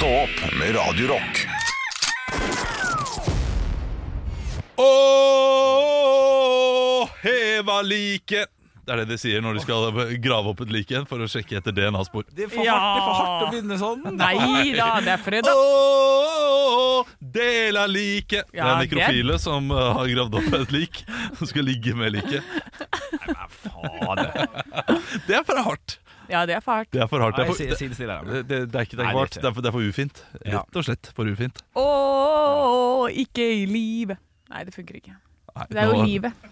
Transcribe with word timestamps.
Stå 0.00 0.08
opp 0.08 0.52
med 0.58 0.74
Radio 0.74 1.08
Rock. 1.08 1.40
Å, 4.80 4.86
heva 7.20 7.82
like 7.84 8.46
Det 8.80 8.94
er 8.94 9.02
det 9.02 9.04
de 9.10 9.18
sier 9.20 9.44
når 9.44 9.58
de 9.58 9.64
skal 9.66 9.98
grave 10.24 10.54
opp 10.54 10.62
et 10.64 10.72
like 10.72 10.88
igjen 10.94 11.04
for 11.10 11.20
å 11.20 11.28
sjekke 11.28 11.58
etter 11.60 11.76
DNA-spor. 11.76 12.24
Det 12.32 12.46
er 12.48 12.54
for, 12.54 12.64
Ja. 12.64 12.78
hardt, 12.80 12.96
det 12.96 13.02
er 13.02 13.04
for 13.04 13.12
hardt 13.20 13.44
å 13.44 13.52
begynne 13.52 13.76
sånn. 13.84 14.00
Nei 14.16 14.72
da, 14.72 14.88
det 15.04 15.12
er 15.18 15.20
fredag. 15.20 15.52
del 17.20 17.76
av 17.84 17.92
like 17.92 18.40
Det 18.40 18.56
Ja, 18.56 18.72
er 18.72 18.80
nekrofile 18.86 19.36
som 19.38 19.68
uh, 19.68 19.92
har 20.00 20.08
gravd 20.16 20.40
opp 20.40 20.60
et 20.62 20.72
lik 20.72 21.04
som 21.36 21.44
skal 21.52 21.68
ligge 21.68 21.92
med 21.92 22.16
liket. 22.16 22.40
Faen. 23.68 24.24
Det 25.28 25.36
er 25.36 25.44
for 25.44 25.60
hardt. 25.60 25.99
Ja, 26.30 26.44
det 26.46 26.54
er 26.56 26.60
fælt. 26.64 26.90
Det 26.94 27.02
er 27.02 27.08
for 27.10 27.20
hardt. 27.24 27.36
Det 27.36 27.42
er 27.42 27.50
for, 27.50 27.58
det, 27.58 27.68
det, 27.68 28.48
det, 28.48 28.58
det 28.72 28.78
er 28.78 28.86
ikke 28.86 28.96
det 29.00 29.06
er 29.06 29.16
hardt. 29.16 29.34
Det 29.40 29.44
er 29.50 29.52
for, 29.56 29.60
det 29.64 29.68
er 29.68 29.74
for 29.76 29.88
ufint. 29.90 30.22
Rett 30.46 30.76
og 30.80 30.84
slett 30.86 31.10
for 31.16 31.26
ufint. 31.30 31.60
Å, 31.74 33.08
ikke 33.24 33.46
i 33.62 33.66
livet. 33.70 34.18
Nei, 34.50 34.64
det 34.66 34.74
funker 34.74 34.98
ikke. 35.00 35.16
Nei, 35.56 35.66
Det 35.70 35.82
er 35.82 35.90
jo 35.92 36.02
livet. 36.06 36.32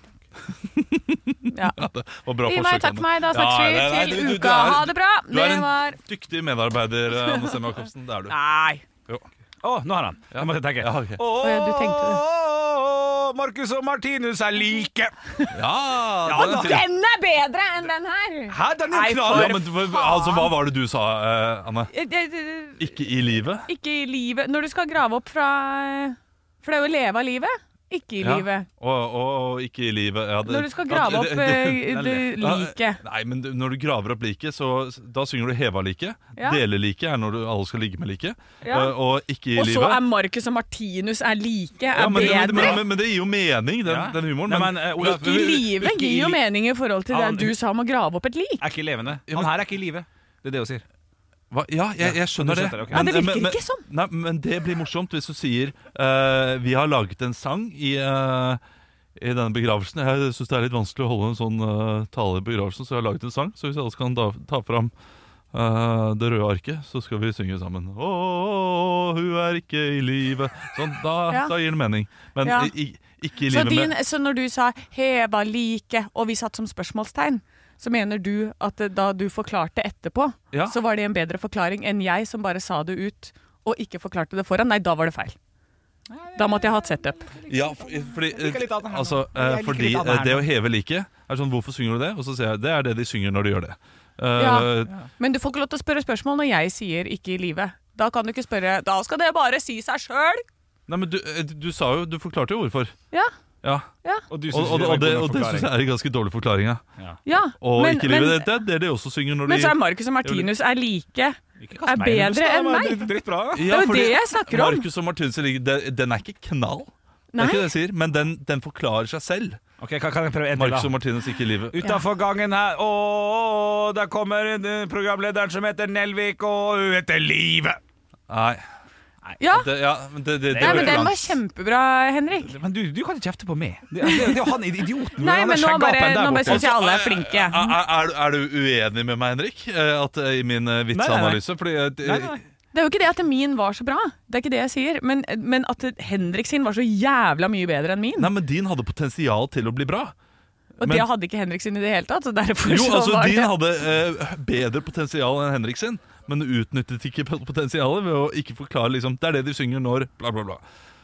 Ja. 1.59 1.71
Det 1.75 2.03
var 2.27 2.35
bra 2.39 2.49
Gi 2.53 2.61
meg, 2.63 2.77
takk 2.83 2.95
for 2.99 3.03
meg. 3.03 3.23
Da 3.25 3.31
snakkes 3.35 3.59
Ja, 3.59 3.87
vi 3.91 3.99
til 3.99 4.11
du- 4.11 4.21
du- 4.23 4.29
du 4.29 4.35
uka. 4.39 4.49
er- 4.53 4.71
Ha 4.73 4.85
det 4.87 4.95
bra. 4.95 5.09
Du 5.27 5.39
er 5.39 5.49
Det 5.49 5.57
en 5.57 5.63
var 5.65 5.97
dyktig 6.13 6.45
medarbeider, 6.45 7.17
eh, 7.17 7.33
Anne 7.35 7.49
Sem 7.51 7.63
Jacobsen. 7.65 8.07
Det 8.07 8.15
er 8.15 8.23
du. 8.23 8.29
Nei. 8.29 8.83
Å, 9.67 9.79
nå 9.85 9.95
har 9.95 10.05
han. 10.11 10.19
Ja. 10.33 10.41
Nå 10.43 10.47
måtte 10.51 10.61
jeg 10.61 10.67
tenke. 10.69 10.85
Ja, 10.87 10.93
ok. 11.01 11.17
Å, 11.19 11.31
ja, 11.49 11.59
du 11.67 11.73
tenkte. 11.81 12.11
Marcus 13.39 13.73
og 13.77 13.83
Martinus 13.85 14.41
er 14.41 14.55
like. 14.57 15.09
Ja, 15.61 15.73
Ja, 16.31 16.39
den 16.47 16.55
da. 16.55 16.63
Den 16.71 16.95
er 17.11 17.19
bedre 17.23 17.67
enn 17.77 17.89
den 17.91 18.07
her! 18.09 18.37
Hæ, 18.57 18.69
den 18.81 18.91
Nei, 18.95 19.03
er 19.11 19.17
knall. 19.19 19.43
Ja, 19.43 19.49
men 19.53 19.69
hva- 19.93 20.05
altså, 20.15 20.33
Hva 20.37 20.47
var 20.55 20.69
det 20.71 20.75
du 20.79 20.87
sa, 20.91 21.03
eh, 21.29 21.69
Anne? 21.69 21.85
Eh, 21.93 22.07
det- 22.09 22.31
det- 22.33 22.89
Ikke 22.89 23.05
i 23.05 23.21
livet? 23.23 23.69
Ikke 23.69 23.93
i 24.03 24.07
livet. 24.09 24.49
Når 24.49 24.63
du 24.65 24.69
skal 24.73 24.89
grave 24.91 25.13
opp 25.21 25.29
fra 25.29 25.49
For 26.63 26.73
det 26.73 26.79
er 26.79 26.83
jo 26.85 26.89
å 26.89 26.95
leve 26.97 27.17
av 27.21 27.25
livet. 27.29 27.65
Ikke 27.91 28.19
i 28.19 28.21
Ja. 28.23 28.35
livet. 28.37 28.67
Og, 28.83 29.15
og, 29.15 29.29
og 29.53 29.61
ikke 29.65 29.87
i 29.89 29.91
livet. 29.97 30.29
Ja, 30.29 30.43
det- 30.43 30.53
Når 30.53 30.63
du 30.63 30.69
skal 30.69 30.87
grave 30.89 31.17
opp 31.17 31.25
det- 31.25 31.39
eh, 31.39 32.37
liket. 32.37 32.97
Nei, 33.05 33.25
men 33.25 33.41
du- 33.41 33.55
når 33.55 33.71
du 33.71 33.77
graver 33.87 34.13
opp 34.13 34.23
liket, 34.23 34.53
så 34.53 34.91
da 35.13 35.25
synger 35.25 35.49
du 35.49 35.55
heva 35.55 35.81
liket. 35.83 36.15
Ja. 36.37 36.51
Dele 36.51 36.77
liket 36.79 37.09
er 37.13 37.17
når 37.17 37.33
du, 37.33 37.39
alle 37.49 37.65
skal 37.67 37.81
ligge 37.81 37.99
med 37.99 38.09
liket. 38.09 38.37
Ja. 38.67 38.91
Uh, 38.91 38.99
Og 39.01 39.21
ikke 39.27 39.55
i 39.57 39.59
Og 39.61 39.67
så 39.67 39.83
er 39.89 40.01
Marcus 40.01 40.47
og 40.47 40.53
Martinus 40.53 41.23
er 41.23 41.35
like, 41.35 41.83
er 41.83 42.03
ja, 42.03 42.09
men, 42.09 42.23
bedre. 42.23 42.53
men, 42.53 42.77
men, 42.77 42.89
men 42.89 42.99
det 42.99 43.07
gir 43.07 43.17
jo 43.17 43.25
mening, 43.25 43.85
den, 43.85 43.95
Ja. 43.97 44.11
den 44.13 44.25
humoren. 44.25 44.51
Nei, 44.51 44.59
men, 44.59 44.75
men, 44.75 44.85
eh, 44.85 44.93
Olav, 44.95 45.19
Ikke 45.23 45.35
i 45.35 45.47
livet 45.49 45.99
gir 45.99 46.23
jo 46.23 46.29
mening 46.29 46.67
i 46.69 46.75
forhold 46.75 47.05
til 47.07 47.15
Han- 47.17 47.37
det 47.37 47.49
du 47.49 47.55
sa 47.55 47.71
om 47.71 47.79
å 47.81 47.87
grave 47.89 48.15
opp 48.15 48.27
et 48.27 48.35
lik. 48.37 48.59
Er 48.63 48.69
ikke 48.69 48.85
levende. 48.85 49.21
Han 49.33 49.45
her 49.45 49.59
er 49.61 49.65
ikke 49.65 49.75
i 49.75 49.79
live. 49.81 50.05
Det 50.45 50.49
er 50.49 50.51
det 50.51 50.59
hun 50.61 50.67
sier. 50.67 50.83
Hva? 51.49 51.65
Ja, 51.73 51.91
jeg, 51.97 52.17
jeg 52.19 52.29
skjønner 52.29 52.59
det. 52.59 52.67
Okay. 52.69 52.77
det, 52.77 52.87
ok. 52.87 52.91
Ja, 52.93 53.03
det 53.07 53.13
virker 53.17 53.29
men, 53.29 53.45
men, 53.47 53.55
ikke 53.57 53.65
sånn. 53.65 53.85
Nei, 54.01 54.07
men 54.25 54.41
det 54.45 54.59
blir 54.67 54.77
morsomt 54.77 55.15
hvis 55.17 55.31
du 55.31 55.37
sier 55.37 55.71
uh, 55.97 56.59
Vi 56.61 56.75
har 56.77 56.91
laget 56.91 57.23
en 57.25 57.33
sang 57.37 57.69
i, 57.73 57.95
uh, 57.97 58.59
i 59.17 59.33
denne 59.33 59.53
begravelsen. 59.57 60.03
Jeg 60.05 60.35
syns 60.37 60.51
det 60.51 60.59
er 60.59 60.67
litt 60.67 60.77
vanskelig 60.77 61.07
å 61.07 61.13
holde 61.15 61.31
en 61.33 61.39
sånn 61.39 61.63
uh, 61.65 62.05
tale 62.13 62.43
i 62.43 62.45
begravelsen, 62.45 62.85
så 62.85 62.97
jeg 62.97 63.01
har 63.01 63.09
laget 63.09 63.25
en 63.25 63.35
sang. 63.35 63.55
Så 63.57 63.71
hvis 63.71 63.81
alle 63.81 63.97
kan 63.97 64.19
da, 64.19 64.29
ta 64.51 64.61
fram 64.67 64.93
eh, 65.55 66.15
det 66.21 66.31
røde 66.31 66.49
arket, 66.53 66.85
så 66.85 67.01
skal 67.05 67.21
vi 67.23 67.33
synge 67.33 67.59
sammen. 67.61 67.91
Å, 67.97 68.11
hun 69.17 69.37
er 69.41 69.61
ikke 69.63 69.81
i 69.97 70.01
live. 70.05 70.49
Sånn, 70.77 70.93
da, 71.05 71.19
Ja. 71.37 71.45
da 71.51 71.61
gir 71.61 71.73
det 71.73 71.81
mening. 71.81 72.09
Men 72.37 72.53
Ja. 72.53 72.63
i, 72.69 72.91
ikke 73.25 73.49
i 73.49 73.55
live 73.55 73.89
med 73.89 73.97
så 74.07 74.21
når 74.21 74.37
du 74.37 74.49
sa 74.49 74.73
'heva 74.93 75.45
like', 75.45 76.09
og 76.15 76.29
vi 76.29 76.35
satt 76.35 76.57
som 76.57 76.67
spørsmålstegn, 76.67 77.41
så 77.79 77.91
mener 77.95 78.19
du 78.19 78.53
at 78.61 78.81
eh, 78.85 78.89
da 78.93 79.13
du 79.15 79.29
forklarte 79.31 79.85
etterpå, 79.87 80.33
Ja. 80.53 80.67
så 80.67 80.83
var 80.83 80.97
det 80.99 81.05
en 81.07 81.15
bedre 81.17 81.39
forklaring 81.39 81.85
enn 81.87 82.01
jeg 82.03 82.27
som 82.29 82.43
bare 82.43 82.61
sa 82.61 82.83
det 82.83 82.99
ut 82.99 83.33
og 83.69 83.77
ikke 83.79 84.01
forklarte 84.03 84.37
det 84.37 84.47
foran? 84.49 84.69
Nei, 84.69 84.79
da 84.83 84.95
var 84.99 85.07
det 85.11 85.15
feil. 85.15 85.35
Da 86.39 86.47
måtte 86.49 86.65
jeg 86.65 86.73
hatt 86.73 86.89
setup. 86.89 87.25
Ja, 87.53 87.67
fordi, 87.77 88.31
litt 88.41 88.73
av 88.73 88.83
det 88.83 88.93
altså, 88.97 89.27
eh, 89.37 89.59
fordi 89.67 89.91
det 89.93 90.09
eh, 90.15 90.23
det 90.25 90.37
å 90.39 90.43
heve 90.45 90.71
liket 90.73 91.05
er 91.29 91.37
sånn 91.37 91.51
Hvorfor 91.53 91.75
synger 91.77 91.99
du 91.99 92.05
det? 92.07 92.13
Og 92.17 92.25
så 92.25 92.35
sier 92.37 92.55
jeg 92.55 92.63
det 92.65 92.71
er 92.73 92.87
det 92.87 92.95
de 92.97 93.05
synger 93.05 93.35
når 93.35 93.45
de 93.45 93.51
gjør 93.53 93.67
det. 93.69 93.75
Eh, 94.19 94.47
Ja. 94.47 95.03
Men 95.19 95.33
du 95.33 95.39
får 95.39 95.53
ikke 95.53 95.61
lov 95.67 95.69
til 95.69 95.79
å 95.79 95.85
spørre 95.85 96.03
spørsmål 96.07 96.41
når 96.41 96.49
jeg 96.49 96.73
sier 96.73 97.05
'ikke 97.05 97.35
i 97.37 97.39
livet'. 97.39 97.73
Da 97.95 98.09
kan 98.11 98.25
du 98.25 98.33
ikke 98.33 98.47
spørre 98.47 98.81
'da 98.83 99.03
skal 99.03 99.19
det 99.19 99.35
bare 99.35 99.61
si 99.61 99.81
seg 99.83 100.01
sjøl'. 100.01 100.43
Nei, 100.89 100.97
men 100.97 101.11
du, 101.11 101.19
eh, 101.19 101.43
du 101.43 101.71
sa 101.73 101.93
jo 101.95 102.05
Du 102.07 102.19
forklarte 102.19 102.57
jo 102.57 102.63
hvorfor. 102.65 102.89
Ja. 103.13 103.29
Ja. 103.65 103.79
Og 104.31 104.39
du 104.41 104.49
Og, 104.49 104.55
synes 104.55 104.71
og, 104.71 104.79
det 104.81 104.89
og, 104.89 105.01
det, 105.03 105.17
og 105.17 105.33
det 105.35 105.43
syns 105.45 105.63
jeg 105.63 105.73
er 105.73 105.83
en 105.83 105.91
ganske 105.91 106.11
dårlig 106.15 106.33
forklaring. 106.33 106.69
Ja. 106.71 107.15
ja. 107.27 107.43
Og 107.61 107.83
men, 107.83 107.97
ikke 107.99 108.09
livet 108.09 108.29
livet, 108.29 108.47
det, 108.47 108.59
det 108.67 108.75
er 108.75 108.79
det 108.79 108.87
de 108.87 108.93
også 108.95 109.11
synger 109.11 109.35
når 109.35 109.51
men 109.51 109.59
de 109.59 109.65
så 109.65 109.73
er 109.73 109.79
Marcus 109.81 110.07
og 110.07 110.15
Martinus 110.17 110.61
er 110.61 110.79
like. 110.79 111.31
Er 111.59 111.97
bedre 112.05 112.51
enn 112.55 112.69
meg. 112.71 112.93
Det 113.09 113.19
er 113.19 113.83
jo 113.83 113.97
det 113.97 114.05
jeg 114.13 114.31
snakker 114.31 114.63
om. 114.63 114.77
Marcus 114.77 114.97
og 114.97 115.05
Martinus 115.05 115.35
det- 115.35 115.97
Den 115.97 116.13
er 116.13 116.23
ikke 116.23 116.39
knall, 116.53 116.85
det 117.33 117.41
er 117.41 117.49
ikke 117.49 117.57
det 117.57 117.67
jeg 117.67 117.75
sier, 117.77 117.93
men 117.93 118.15
den, 118.15 118.37
den 118.49 118.63
forklarer 118.63 119.11
seg 119.11 119.23
selv. 119.23 119.59
Ok, 119.81 119.91
kan, 120.01 120.11
kan 120.11 120.25
jeg 120.27 120.33
prøve 120.33 120.49
en 120.51 120.59
Marcus 120.59 120.85
og 120.85 120.91
Martinus 120.91 121.27
ikke 121.31 121.45
i 121.45 121.51
livet. 121.53 121.75
Utafor 121.75 122.17
gangen 122.19 122.53
her, 122.53 122.79
å, 122.83 123.93
der 123.95 124.09
kommer 124.11 124.55
eh, 124.57 124.87
programlederen 124.91 125.51
som 125.51 125.67
heter 125.69 125.87
Nelvik, 125.87 126.43
og 126.43 126.79
hun 126.81 126.97
heter 126.97 127.21
Live. 127.23 127.75
Nei. 128.29 128.57
Ja. 129.45 129.55
Det, 129.67 129.75
ja, 129.81 129.93
men 130.13 130.23
det, 130.27 130.37
det, 130.43 130.53
det 130.57 130.63
Nei, 130.63 130.73
men 130.79 130.87
den 130.89 131.05
var 131.07 131.17
kjempebra, 131.21 131.81
Henrik. 132.17 132.53
Men 132.63 132.75
du, 132.75 132.81
du 132.93 133.01
kan 133.07 133.19
ikke 133.19 133.29
kjefte 133.31 133.49
på 133.49 133.57
meg. 133.59 133.79
Det, 133.91 134.03
altså, 134.03 134.19
det, 134.19 134.27
det 134.27 134.37
er 134.37 134.43
jo 134.43 134.47
han 134.53 134.67
idioten. 134.69 135.25
Nei, 135.29 135.39
men 135.51 135.63
nå 135.63 135.73
bare, 135.83 136.05
nå 136.19 136.29
bare 136.37 136.45
syns 136.49 136.67
jeg 136.67 136.73
alle 136.75 136.95
er 136.97 137.03
flinke. 137.05 137.47
Er, 137.49 137.73
er, 137.79 137.91
er, 137.99 138.13
er 138.27 138.37
du 138.37 138.57
uenig 138.59 139.05
med 139.11 139.19
meg, 139.21 139.35
Henrik, 139.37 139.65
eh, 139.73 139.95
at, 140.03 140.21
eh, 140.25 140.39
i 140.41 140.47
min 140.47 140.69
eh, 140.73 140.85
vitsanalyse? 140.89 141.59
Fordi 141.61 141.75
eh, 141.77 141.91
det- 141.99 142.09
Nei, 142.15 142.21
nei. 142.27 142.39
Det 142.69 142.83
er 142.83 142.85
jo 142.85 142.91
ikke 142.93 143.01
det 143.01 143.07
at 143.09 143.21
min 143.27 143.55
var 143.59 143.73
så 143.75 143.83
bra, 143.83 143.97
det 144.29 144.37
er 144.39 144.43
ikke 144.45 144.51
det 144.53 144.59
jeg 144.61 144.71
sier. 144.75 144.99
Men, 145.03 145.23
men 145.41 145.65
at 145.73 145.83
Henrik 146.05 146.47
sin 146.47 146.63
var 146.67 146.77
så 146.77 146.85
jævla 146.85 147.49
mye 147.51 147.67
bedre 147.67 147.97
enn 147.97 148.03
min. 148.05 148.19
Nei, 148.23 148.31
men 148.31 148.45
din 148.47 148.69
hadde 148.71 148.85
potensial 148.87 149.49
til 149.51 149.67
å 149.71 149.73
bli 149.75 149.87
bra. 149.89 150.05
Og 150.79 150.87
men- 150.87 150.95
det 150.95 151.07
hadde 151.11 151.27
ikke 151.27 151.41
Henrik 151.41 151.65
sin 151.65 151.77
i 151.77 151.83
det 151.83 151.91
hele 151.91 152.07
tatt. 152.07 152.29
Så 152.29 152.31
derfor 152.37 152.71
Jo, 152.71 152.85
så 152.85 153.01
altså 153.01 153.17
var 153.17 153.27
Din 153.27 153.41
det 153.41 153.49
hadde 153.51 153.71
eh, 153.75 154.37
bedre 154.53 154.83
potensial 154.85 155.41
enn 155.43 155.57
Henrik 155.57 155.81
sin, 155.81 155.97
men 156.29 156.45
utnyttet 156.45 157.05
ikke 157.09 157.27
potensialet 157.29 158.05
ved 158.07 158.17
å 158.17 158.27
ikke 158.37 158.57
forklare 158.59 158.95
liksom, 158.97 159.17
Det 159.21 159.29
er 159.31 159.39
det 159.39 159.47
de 159.49 159.57
synger 159.57 159.83
når 159.85 160.07
bla, 160.21 160.33
bla, 160.35 160.45
bla. 160.45 160.59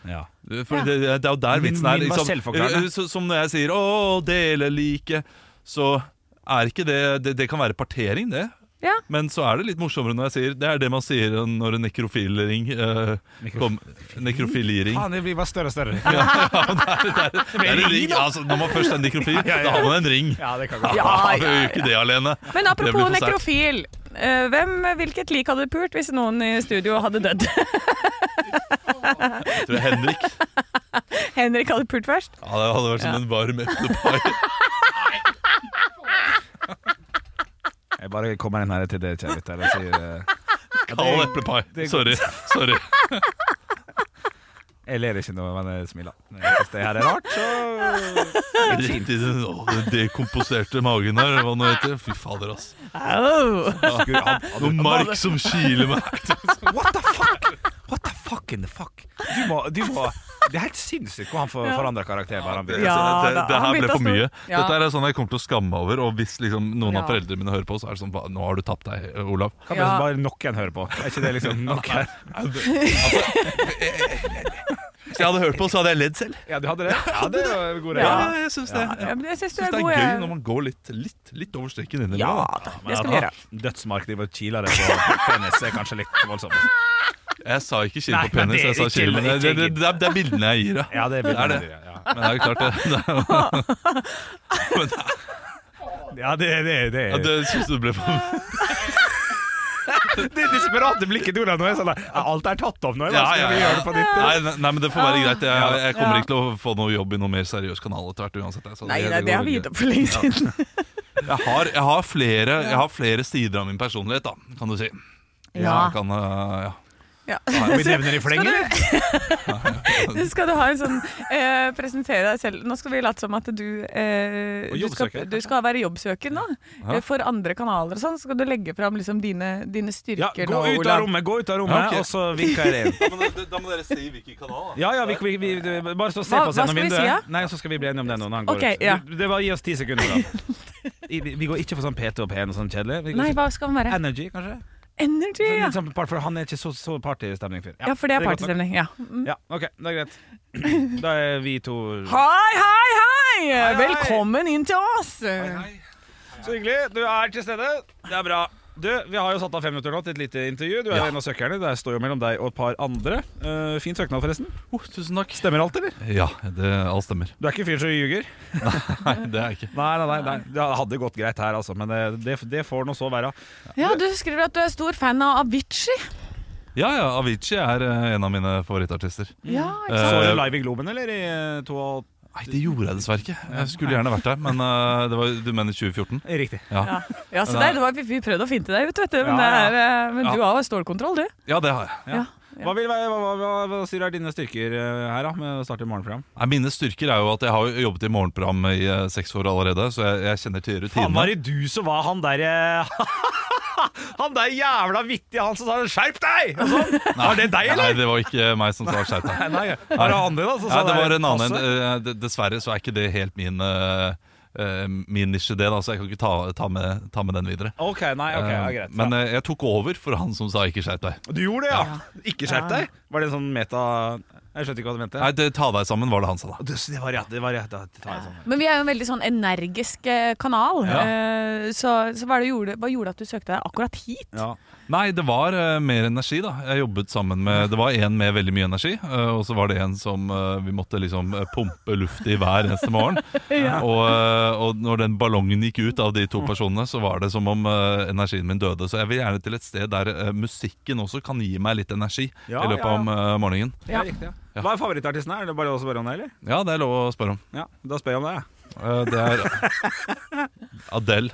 Ja. 0.04 0.24
For 0.68 0.84
det, 0.84 0.98
det 1.00 1.24
er 1.24 1.30
jo 1.32 1.40
der 1.40 1.62
vitsen 1.64 1.86
er. 1.88 2.02
Liksom. 2.02 2.28
Eh, 2.60 2.88
som 3.08 3.24
når 3.28 3.44
jeg 3.44 3.54
sier 3.54 3.72
'å, 3.72 4.20
dele 4.24 4.68
like', 4.68 5.24
så 5.64 6.02
er 6.44 6.68
ikke 6.68 6.84
det 6.84 7.22
Det, 7.24 7.36
det 7.36 7.48
kan 7.48 7.58
være 7.58 7.72
partering, 7.72 8.28
det. 8.30 8.50
Ja. 8.84 8.92
Men 9.08 9.30
så 9.32 9.40
er 9.48 9.56
det 9.56 9.64
litt 9.70 9.78
morsommere 9.80 10.12
når 10.12 10.26
jeg 10.28 10.32
sier 10.34 10.56
Det 10.60 10.68
er 10.68 10.80
det 10.82 10.90
man 10.92 11.00
sier 11.00 11.32
når 11.48 11.78
en 11.78 11.86
nekrofilring 11.86 12.66
eh, 12.74 13.14
kom, 13.56 13.78
Nekrofiliring. 14.20 14.98
Faen, 14.98 15.14
det 15.16 15.22
blir 15.24 15.38
bare 15.38 15.48
større 15.48 15.72
og 15.72 15.76
større. 15.76 15.96
Ja, 16.04 16.12
ja, 16.12 16.64
det 16.68 16.84
er, 16.84 17.04
det 17.08 17.24
er, 17.24 17.30
det 17.62 17.68
er 17.70 17.80
en 17.80 17.92
ring. 17.94 18.12
Altså, 18.12 18.44
når 18.44 18.60
man 18.60 18.72
først 18.76 18.92
er 18.92 19.00
nekrofil, 19.00 19.40
Ja, 19.40 19.46
ja, 19.54 19.56
ja. 19.56 19.64
da 19.64 19.74
har 19.78 19.88
man 19.88 19.96
en 20.02 20.10
ring. 20.12 20.32
Ja, 20.36 20.52
det 20.60 20.68
kan 20.68 20.84
gå. 20.84 20.92
Ja, 21.00 21.10
ja, 21.32 21.38
ja, 21.40 21.68
ikke 21.70 21.86
det 21.88 21.96
alene. 21.96 22.36
Men 22.52 22.68
apropos 22.74 23.14
nekrofil. 23.16 23.86
Eh, 24.16 24.46
hvem, 24.52 24.72
hvilket 24.98 25.30
lik 25.34 25.48
hadde 25.50 25.64
du 25.66 25.70
pult 25.74 25.92
hvis 25.96 26.10
noen 26.14 26.40
i 26.44 26.52
studio 26.64 27.00
hadde 27.04 27.20
dødd? 27.24 27.42
Jeg 29.04 29.66
tror 29.68 29.80
Henrik 29.84 30.22
Henrik 31.38 31.68
hadde 31.72 31.86
pult 31.90 32.06
først. 32.06 32.32
Ja, 32.40 32.46
Det 32.60 32.68
hadde 32.76 32.90
vært 32.92 33.02
som 33.04 33.10
Ja. 33.10 33.16
en 33.18 33.28
varm 33.30 33.58
eplepai. 33.64 34.18
Jeg 38.04 38.10
bare 38.12 38.36
kommer 38.36 38.62
inn 38.64 38.70
her 38.74 38.86
til 38.90 39.00
det, 39.00 39.14
kjære 39.22 39.36
lyttere, 39.38 39.58
og 39.64 39.68
sier 39.72 41.24
eplepai. 41.24 41.60
Sorry. 41.88 42.14
Sorry. 42.52 42.76
Jeg 44.84 45.00
ler 45.00 45.16
ikke 45.16 45.32
når 45.32 45.54
man 45.62 45.86
smiler. 45.88 46.12
Hvis 46.28 46.70
det 46.72 46.82
her 46.84 46.98
er 47.00 47.06
rart, 47.06 47.28
så 47.32 47.44
Rett 48.74 49.08
i 49.12 49.16
den, 49.20 49.40
å, 49.46 49.64
den 49.68 49.86
dekomposerte 49.92 50.82
magen 50.84 51.18
her. 51.20 51.38
Hva 51.46 51.54
nå 51.56 51.68
heter 51.70 51.94
det? 51.94 51.98
Fy 52.04 52.12
fader, 52.18 52.52
ass. 52.54 52.72
Noe 54.60 54.72
mark 54.84 55.14
som 55.20 55.38
kiler 55.40 55.88
meg. 55.90 56.04
What 56.70 56.92
the 56.96 57.02
fuck? 57.14 57.50
What 57.88 58.04
the 58.04 58.14
fuck 58.26 58.52
in 58.52 58.64
the 58.64 58.70
fuck? 58.70 59.06
Du 59.24 59.42
må, 59.50 59.62
du 59.72 59.82
må 59.94 60.08
Det 60.52 60.58
er 60.58 60.64
helt 60.66 60.76
sinnssykt 60.76 61.30
hvor 61.32 61.40
han 61.44 61.48
får 61.52 61.70
forandra 61.72 62.02
karakter. 62.04 62.36
Ja, 62.44 62.62
det. 62.66 62.78
Ja, 62.84 62.96
det, 63.24 63.30
det, 63.34 63.44
det 63.48 63.60
her 63.64 63.72
ble 63.78 63.88
for 63.94 64.04
mye. 64.04 64.26
Ja. 64.50 64.58
Dette 64.60 64.76
er 64.76 64.90
sånn 64.92 65.06
jeg 65.08 65.16
kommer 65.16 65.32
til 65.32 65.40
å 65.40 65.44
skamme 65.44 65.70
meg 65.72 65.80
over. 65.86 66.02
Og 66.04 66.18
hvis 66.20 66.34
liksom 66.44 66.62
noen 66.80 66.98
av 67.00 67.08
foreldrene 67.08 67.40
mine 67.40 67.54
hører 67.54 67.64
på, 67.68 67.78
så 67.80 67.88
er 67.88 67.96
det 67.96 68.02
sånn 68.04 68.12
Nå 68.34 68.40
har 68.44 68.54
du 68.60 68.62
tapt 68.66 68.84
deg, 68.90 69.08
Olav. 69.24 69.54
Kan 69.68 69.76
Ja. 69.80 69.88
bare 70.02 70.16
noen 70.20 70.54
høre 70.60 70.72
på. 70.76 70.84
Er 71.00 71.08
ikke 71.10 71.24
det 71.24 71.32
liksom 71.38 71.64
nok 71.64 71.88
her? 71.94 72.06
Hvis 75.04 75.20
jeg 75.20 75.26
hadde 75.28 75.40
hørt 75.44 75.58
på, 75.60 75.66
så 75.70 75.78
hadde 75.78 75.90
jeg 75.92 75.98
ledd 76.00 76.16
selv. 76.18 76.36
Ja, 76.50 76.58
du 76.58 76.66
hadde 76.66 76.86
det? 76.88 76.94
Ja, 77.06 77.26
det 77.30 77.42
var 77.46 77.76
god 77.84 77.98
Ja, 78.00 78.06
regel. 78.14 78.38
jeg 78.42 78.52
syns 78.54 78.72
det. 78.74 78.84
Ja, 79.04 79.12
jeg 79.28 79.38
syns 79.38 79.58
er 79.60 79.68
det 79.70 79.78
er 79.78 79.84
gøy 79.84 79.92
jeg. 79.94 80.16
når 80.24 80.30
man 80.32 80.40
går 80.48 80.62
litt, 80.70 80.90
litt, 80.96 81.32
litt 81.38 81.58
over 81.60 81.68
streken 81.70 82.02
innimellom. 82.06 82.24
Ja, 82.24 82.46
da. 82.64 82.72
det 82.88 82.96
skal 82.98 83.10
vi 83.12 83.18
gjøre. 83.20 83.30
Dødsmark 83.68 84.08
driver 84.08 84.26
og 84.26 84.32
kiler 84.40 84.66
det 84.66 84.72
på 84.74 85.18
penis 85.28 85.60
er 85.68 85.76
kanskje 85.76 86.00
litt 86.02 86.24
voldsomt. 86.26 86.56
Jeg 87.44 87.60
sa 87.60 87.82
ikke 87.84 88.00
kinn 88.00 88.16
på 88.16 88.28
penis, 88.38 88.60
er 88.62 88.70
jeg 88.70 88.76
sa 88.78 88.86
kinn. 88.94 89.12
Men 89.12 89.24
det, 89.28 89.34
det, 89.44 89.54
det, 89.76 89.84
er, 89.84 89.92
det 90.00 90.06
er 90.08 90.14
bildene 90.16 90.52
jeg 90.54 90.64
gir, 90.64 90.76
ja. 90.80 90.86
Ja, 90.96 91.04
det 91.12 91.18
er, 91.18 91.22
bildene 91.28 91.44
er 91.44 91.48
det. 91.52 91.58
Ja, 91.68 91.96
Men 92.06 92.16
det 92.16 92.24
er 92.24 92.32
jo 92.32 92.40
klart 92.44 92.60
det. 92.60 92.70
det 92.84 92.96
er, 94.84 94.98
ja 96.24 96.36
det, 96.40 96.48
det, 96.64 96.76
det, 96.94 97.04
ja, 97.10 97.18
det 97.18 97.34
syns 97.50 97.66
du 97.68 97.78
ble 97.82 97.92
for 97.96 98.04
Det 100.14 100.44
desperate 100.52 101.06
blikket 101.10 101.34
til 101.34 101.42
Olav 101.42 101.58
nå 101.58 101.66
er 101.66 101.74
sånn 101.76 101.90
Alt 101.90 102.46
er 102.46 102.58
tatt 102.60 102.86
opp 102.86 102.96
nå. 102.96 103.08
Ja, 103.12 103.24
ja, 103.36 103.48
vi 103.50 103.56
ja. 103.58 103.64
gjøre 103.66 103.78
det 103.80 103.84
på 103.84 103.94
ditt? 103.96 104.12
Nei, 104.14 104.36
nei, 104.46 104.52
nei, 104.62 104.70
men 104.70 104.80
det 104.84 104.90
får 104.94 105.02
være 105.02 105.22
greit. 105.24 105.42
Jeg, 105.48 105.80
jeg 105.82 105.96
kommer 105.98 106.14
Ja. 106.14 106.20
ikke 106.22 106.30
til 106.30 106.38
å 106.38 106.44
få 106.62 106.74
noe 106.78 106.92
jobb 106.94 107.16
i 107.16 107.18
noe 107.20 107.32
mer 107.34 107.48
seriøs 107.50 107.82
kanal 107.82 108.06
etter 108.12 108.28
hvert 108.28 108.38
uansett. 108.44 108.68
så 108.78 108.88
Nei, 108.88 109.00
det, 109.02 109.20
det 109.26 109.34
har 109.34 109.44
vi 109.44 109.56
gitt 109.58 109.66
opp 109.68 109.76
for 109.80 109.90
lenge 109.90 110.08
siden. 110.14 110.52
Jeg 111.24 111.38
har, 111.46 111.68
jeg, 111.70 111.82
har 111.86 112.00
flere, 112.04 112.54
jeg 112.66 112.76
har 112.76 112.88
flere 112.90 113.22
sider 113.24 113.60
av 113.60 113.68
min 113.68 113.78
personlighet, 113.80 114.24
da, 114.26 114.34
kan 114.58 114.68
du 114.68 114.74
si. 114.76 114.88
Ja. 115.54 115.86
Jeg 115.86 115.92
kan, 115.94 116.10
øh, 116.10 116.64
ja. 117.28 117.38
Ja. 117.48 117.64
Vi 117.76 117.84
nevner 117.88 118.14
i 118.14 118.20
fleng, 118.20 118.40
eller? 118.44 118.68
du, 120.16 120.22
skal 120.28 120.48
du 120.50 120.52
ha 120.58 120.66
en 120.70 120.78
sånn 120.80 120.96
eh, 121.32 121.70
Presentere 121.76 122.26
deg 122.34 122.40
selv. 122.42 122.64
Nå 122.68 122.76
skal 122.76 122.92
vi 122.92 123.00
late 123.04 123.24
som 123.24 123.34
at 123.38 123.48
du 123.56 123.64
eh, 123.88 124.68
du, 124.74 124.84
skal, 124.92 125.10
du 125.30 125.36
skal 125.44 125.62
være 125.64 125.80
jobbsøker 125.84 126.34
nå. 126.34 126.44
Ja. 126.82 126.96
Eh, 126.98 127.00
For 127.04 127.24
andre 127.24 127.56
kanaler 127.58 127.96
og 127.96 128.02
sånn. 128.02 128.18
Skal 128.20 128.36
du 128.38 128.44
legge 128.48 128.74
fram 128.76 128.98
liksom 129.00 129.22
dine, 129.24 129.64
dine 129.66 129.92
Ja, 129.92 129.96
styrker 129.96 130.50
gå 130.50 130.52
nå, 130.52 130.62
ut 130.82 130.90
av 130.90 131.00
rommet, 131.04 131.24
gå 131.24 131.38
ut 131.40 131.50
av 131.54 131.60
rommet, 131.62 131.78
Ja, 131.80 131.88
ok. 131.94 132.02
og 132.02 132.08
så 132.10 132.26
vinker 132.38 132.70
jeg 132.70 132.92
inn. 132.92 132.98
Da 133.54 133.58
må, 133.60 133.70
dere 133.70 133.84
si 133.86 134.08
hvilken 134.10 134.36
kanal. 134.38 134.72
Ja, 134.80 134.92
ja, 134.98 135.04
vi, 135.08 135.16
vi, 135.20 135.34
vi, 135.40 135.54
vi- 135.62 135.94
bare 135.96 136.12
så 136.14 136.24
se 136.26 136.34
Hva- 136.34 136.44
på 136.48 136.52
oss 136.52 136.58
gjennom 136.60 136.76
vinduet. 136.78 137.00
si, 137.00 137.06
ja? 137.08 137.18
Nei, 137.30 137.44
så 137.50 137.58
skal 137.60 137.72
vi 137.74 137.78
bli 137.82 137.90
enige 137.92 138.04
om 138.04 138.10
det 138.10 138.18
når 138.20 138.36
han 138.38 138.48
går 138.50 138.60
ut. 138.62 138.82
ja. 138.84 138.98
Du- 139.04 139.16
Det 139.20 139.28
var 139.30 139.40
Gi 139.44 139.50
oss 139.52 139.62
ti 139.64 139.74
sekunder, 139.76 140.04
da. 140.12 140.52
Vi 141.08 141.46
går 141.48 141.60
ikke 141.62 141.76
for 141.78 141.84
sånn 141.86 141.94
PT 141.96 142.20
og 142.24 142.28
P1 142.32 142.50
og 142.52 142.56
sånn 142.56 142.68
kjedelig. 142.72 143.14
Nei, 143.16 143.30
hva 143.36 143.46
skal 143.52 143.70
man 143.72 143.82
være? 143.84 143.94
Energy, 143.96 144.26
kanskje? 144.32 144.56
Energy, 145.04 145.46
ja. 145.60 145.70
sånn 145.74 145.90
for 145.94 146.22
han 146.24 146.40
er 146.40 146.48
ikke 146.48 146.58
så, 146.60 146.72
så 146.76 146.96
partystemning 147.02 147.64
fyr. 147.64 147.76
Ja, 147.78 147.94
for 147.98 148.10
det 148.10 148.18
er 148.18 148.24
godt 148.24 148.28
nok. 148.28 148.48
partystemning. 148.48 148.74
Ja. 148.76 148.86
Mm. 148.98 149.24
Ja, 149.28 149.38
ok, 149.48 149.68
det 149.76 149.92
er 149.92 150.00
greit. 150.00 150.18
Da 151.04 151.14
er 151.18 151.40
vi 151.42 151.56
to 151.64 151.78
Hei, 152.10 152.50
hei, 152.60 152.90
hei! 152.98 153.38
hei! 153.50 153.72
Velkommen 153.80 154.50
inn 154.50 154.66
til 154.68 154.78
oss! 154.98 155.16
Så 156.44 156.52
hyggelig. 156.52 156.92
Du 156.94 157.00
er 157.02 157.32
til 157.32 157.42
stede. 157.42 157.70
Det 158.04 158.12
er 158.12 158.26
bra. 158.26 158.44
Du, 158.76 158.88
Vi 159.06 159.14
har 159.16 159.30
jo 159.30 159.38
satt 159.38 159.54
av 159.54 159.62
fem 159.62 159.70
minutter 159.70 159.92
nå 159.94 160.00
til 160.02 160.10
et 160.16 160.18
lite 160.18 160.42
intervju. 160.50 160.80
Du 160.82 160.90
er 160.90 160.96
Ja. 160.98 161.04
en 161.06 161.16
av 161.16 161.22
søkerne. 161.22 161.60
Det 161.62 161.70
står 161.78 161.94
jo 161.94 162.00
mellom 162.02 162.18
deg 162.18 162.40
og 162.40 162.48
et 162.50 162.54
par 162.56 162.74
andre. 162.82 163.20
Uh, 163.38 163.78
fin 163.78 163.94
søknad, 163.94 164.18
forresten. 164.20 164.48
Oh, 164.74 164.80
tusen 164.82 165.14
takk. 165.14 165.30
Stemmer 165.30 165.62
alt, 165.62 165.76
eller? 165.78 165.92
Ja, 166.10 166.26
det, 166.42 166.72
alt 166.90 167.04
stemmer. 167.06 167.30
Du 167.38 167.46
er 167.46 167.52
ikke 167.54 167.68
fyren 167.68 167.78
som 167.84 167.92
ljuger? 167.94 168.26
Nei, 169.06 169.14
det 169.30 169.38
er 169.38 169.54
jeg 169.54 169.58
ikke. 169.60 169.70
Nei, 169.78 169.92
nei, 170.02 170.06
nei, 170.10 170.18
nei. 170.26 170.36
Det 170.58 170.66
hadde 170.82 170.98
gått 171.04 171.14
greit 171.22 171.38
her, 171.38 171.54
altså. 171.54 171.76
Men 171.78 171.88
det, 171.94 172.00
det, 172.26 172.36
det 172.50 172.66
får 172.66 172.84
nå 172.90 172.96
så 172.98 173.06
være. 173.14 173.30
Ja, 173.78 173.94
Du 173.94 174.08
skriver 174.18 174.48
at 174.48 174.54
du 174.54 174.60
er 174.64 174.74
stor 174.74 174.92
fan 174.98 175.22
av 175.22 175.44
Avicii. 175.46 175.94
Ja, 176.74 176.88
ja, 176.98 177.06
Avicii 177.20 177.54
er 177.62 177.84
eh, 177.86 178.08
en 178.16 178.24
av 178.26 178.32
mine 178.34 178.56
favorittartister. 178.66 179.28
Ja, 179.46 179.68
ikke 179.86 179.94
Eh, 179.94 180.02
sant? 180.02 180.24
Så 180.26 180.32
du 180.34 180.40
live 180.42 180.58
i 180.58 180.62
Globen, 180.64 180.88
eller? 180.90 181.06
I 181.14 181.20
eh, 181.22 181.60
to 181.62 181.78
Nei, 182.34 182.44
det 182.50 182.60
gjorde 182.64 182.88
jeg 182.88 182.98
dessverre 182.98 183.22
ikke. 183.22 183.34
Jeg 183.54 183.68
skulle 183.70 183.94
gjerne 183.94 184.10
vært 184.10 184.24
der, 184.26 184.38
men 184.42 184.58
uh, 184.58 185.04
det 185.10 185.18
var, 185.20 185.34
du 185.46 185.50
mener 185.54 185.76
2014? 185.76 186.22
Riktig. 186.42 186.58
Ja, 186.66 186.82
Ja, 186.88 186.96
ja 187.36 187.44
så 187.46 187.60
der, 187.60 187.76
det 187.76 187.82
var, 187.84 187.92
vi, 187.94 188.02
vi 188.08 188.18
prøvde 188.24 188.42
å 188.42 188.50
finte 188.50 188.74
deg 188.74 188.90
ut, 188.90 188.98
vet 189.04 189.12
du. 189.14 189.20
Men, 189.22 189.38
Ja, 189.38 189.50
ja. 189.52 189.68
det 189.70 189.82
er, 189.84 190.08
eh, 190.08 190.14
men 190.16 190.30
du 190.32 190.40
Ja. 190.42 190.48
har 190.50 190.66
stålkontroll, 190.66 191.20
du. 191.22 191.26
ja 191.46 191.60
det 191.62 191.70
har 191.76 191.86
jeg. 191.86 192.16
Ja. 192.16 192.24
Hva, 192.62 192.74
vil, 192.76 192.86
hva, 192.86 192.96
hva, 193.10 193.32
hva, 193.40 193.52
hva 193.72 193.78
sier 193.90 194.02
du 194.02 194.06
er 194.06 194.14
dine 194.14 194.30
styrker 194.34 194.74
eh, 194.78 195.04
her, 195.10 195.26
da, 195.26 195.32
med 195.38 195.62
å 195.62 195.64
starte 195.66 195.86
morgenprogram? 195.88 196.22
Nei, 196.38 196.46
Mine 196.54 196.70
styrker 196.70 197.10
er 197.10 197.22
jo 197.24 197.32
at 197.34 197.42
jeg 197.46 197.54
har 197.54 197.80
jobbet 197.86 198.06
i 198.06 198.12
morgenprogram 198.14 198.68
i 198.70 198.84
eh, 198.86 199.06
seks 199.12 199.34
år 199.40 199.48
allerede, 199.50 199.88
så 199.94 200.04
jeg, 200.06 200.22
jeg 200.28 200.42
kjenner 200.44 200.64
til 200.66 200.86
Faen, 200.92 201.14
var 201.16 201.32
det 201.32 201.40
du 201.46 201.66
som 201.72 201.88
var 201.88 202.04
han 202.06 202.22
der 202.24 202.44
eh, 202.46 202.94
Han 204.20 204.32
der 204.36 204.52
jævla 204.54 205.00
vittige, 205.04 205.42
han 205.42 205.56
som 205.58 205.66
sa 205.66 205.76
'skjerp 205.90 206.18
deg!' 206.22 206.60
Og 206.62 206.68
sånn. 206.70 206.94
Var 207.18 207.34
det 207.40 207.46
deg, 207.50 207.66
Nei, 207.66 207.72
eller? 207.74 207.96
det 207.98 208.06
var 208.08 208.22
ikke 208.22 208.46
meg 208.56 208.76
som 208.76 208.86
sa 208.88 209.02
skjerp 209.04 209.26
deg. 209.26 209.40
Nei, 209.42 209.48
nei. 209.74 209.96
Var 209.98 210.12
det 210.12 210.18
din 210.20 210.46
da? 210.46 210.54
Som 210.62 210.68
Nei, 210.70 210.76
sa 210.78 210.84
det 210.88 210.94
var 211.00 211.14
en 211.16 211.26
annen 211.30 211.56
en. 211.58 211.58
Eh, 211.58 211.96
d- 212.06 212.14
Dessverre 212.22 212.60
så 212.62 212.72
er 212.72 212.80
ikke 212.80 212.94
det 212.96 213.08
helt 213.12 213.34
min 213.36 213.60
eh, 213.60 214.14
eh, 214.58 214.86
Min 214.88 215.32
nisje, 215.34 215.56
det, 215.58 215.66
da, 215.70 215.80
så 215.82 215.94
jeg 215.94 216.00
kan 216.02 216.08
ikke 216.10 216.20
ta, 216.22 216.32
ta, 216.52 216.68
med, 216.68 217.10
ta 217.14 217.22
med 217.26 217.34
den 217.38 217.46
videre. 217.50 217.72
Ok, 217.78 218.00
nei, 218.18 218.30
ok, 218.38 218.48
ja, 218.50 218.62
Eh, 218.68 218.72
greit. 218.78 218.94
Men 218.94 219.10
ja. 219.12 219.22
eh, 219.24 219.32
jeg 219.38 219.44
tok 219.50 219.62
over 219.68 219.94
for 219.94 220.16
han 220.16 220.34
som 220.34 220.48
sa 220.52 220.66
'ikke 220.66 220.82
skjerp 220.84 221.00
deg'. 221.02 221.32
Du 221.34 221.42
gjorde 221.42 221.68
det, 221.68 221.74
ja? 221.74 221.98
Ikke 222.32 222.46
skjerp 222.50 222.68
deg? 222.70 222.88
Var 223.10 223.20
det 223.20 223.28
en 223.30 223.34
sånn 223.38 223.52
meta 223.52 223.82
Jeg 224.54 224.66
skjønte 224.68 224.78
ikke 224.78 224.90
hva 224.92 224.94
du 224.94 225.02
mente. 225.02 225.18
Nei, 225.18 225.32
det, 225.34 225.48
Ta 225.54 225.72
deg 225.74 225.86
sammen, 225.86 226.08
var 226.10 226.20
det 226.22 226.28
han 226.30 226.38
sa 226.38 226.46
da. 226.52 226.56
Det 226.62 226.76
det 226.78 227.00
var 227.02 227.10
rett. 227.12 227.30
Det 227.30 227.40
var 227.42 227.52
rett 227.56 227.70
det 227.70 228.00
tar 228.00 228.12
jeg 228.14 228.22
sånn. 228.22 228.36
Men 228.46 228.58
vi 228.60 228.66
er 228.70 228.76
jo 228.78 228.84
en 228.84 228.86
veldig 228.86 229.06
sånn 229.08 229.22
energisk 229.26 230.06
kanal. 230.38 230.84
ja. 230.86 231.02
Så, 231.74 231.90
så 232.14 232.26
hva, 232.28 232.38
det 232.38 232.52
gjorde, 232.52 232.76
hva 232.78 232.86
gjorde 232.92 233.10
at 233.10 233.18
du 233.18 233.24
søkte 233.26 233.50
deg 233.56 233.62
akkurat 233.66 233.94
hit? 234.06 234.28
Ja. 234.30 234.54
Nei, 234.92 235.12
det 235.16 235.22
var 235.24 235.54
eh, 235.56 235.78
mer 235.80 236.04
energi, 236.10 236.42
da. 236.44 236.50
Jeg 236.68 236.82
jobbet 236.82 237.12
sammen 237.12 237.40
med 237.46 237.70
Det 237.72 237.78
var 237.80 237.94
en 237.96 238.16
med 238.20 238.34
veldig 238.36 238.52
mye 238.52 238.66
energi, 238.68 238.92
eh, 239.00 239.30
og 239.32 239.40
så 239.48 239.56
var 239.56 239.70
det 239.70 239.78
en 239.80 239.94
som 239.96 240.28
eh, 240.28 240.58
vi 240.66 240.74
måtte 240.76 241.00
liksom 241.00 241.32
eh, 241.38 241.46
pumpe 241.54 241.96
luft 241.96 242.26
i 242.28 242.36
hver 242.40 242.68
eneste 242.68 242.90
morgen. 242.92 243.16
og, 243.88 244.00
eh, 244.04 244.60
og 244.66 244.82
når 244.84 245.04
den 245.06 245.16
ballongen 245.20 245.64
gikk 245.64 245.80
ut 245.86 246.02
av 246.04 246.12
de 246.16 246.26
to 246.28 246.42
personene, 246.44 246.84
så 246.90 247.00
var 247.00 247.24
det 247.24 247.30
som 247.32 247.48
om 247.48 247.64
eh, 247.70 248.10
energien 248.12 248.44
min 248.48 248.60
døde. 248.60 248.88
Så 248.90 249.00
jeg 249.00 249.08
vil 249.12 249.22
gjerne 249.22 249.40
til 249.44 249.56
et 249.56 249.64
sted 249.64 249.88
der 249.94 250.10
eh, 250.12 250.32
musikken 250.36 251.00
også 251.04 251.22
kan 251.24 251.40
gi 251.40 251.54
meg 251.56 251.80
litt 251.80 251.94
energi 251.96 252.28
Ja, 252.52 252.66
i 252.66 252.74
løpet 252.74 252.84
ja, 252.84 252.92
ja. 252.92 252.98
av 252.98 253.14
eh, 253.14 253.38
morgenen. 253.40 253.72
Ja, 253.88 254.04
riktig, 254.04 254.28
ja. 254.28 254.60
Hva 254.60 254.74
er 254.76 254.82
favorittartisten 254.84 255.32
her? 255.34 255.46
Er 255.46 255.50
det 255.50 255.56
bare 255.58 255.72
å 255.72 255.80
spørre 255.82 256.04
om 256.04 256.10
det, 256.12 256.18
eller? 256.18 256.36
Ja, 256.44 256.60
det 256.66 256.76
er 256.76 256.84
lov 256.84 256.92
å 256.98 257.08
spørre 257.14 257.38
om. 257.38 257.40
Ja, 257.56 257.64
da 257.88 257.98
spør 258.02 258.18
jeg 258.18 258.20
om 258.22 258.28
det, 258.28 258.36
jeg. 258.36 258.44
Eh, 258.84 259.02
det 259.08 259.24
er 259.24 260.48
Adele. 261.00 261.32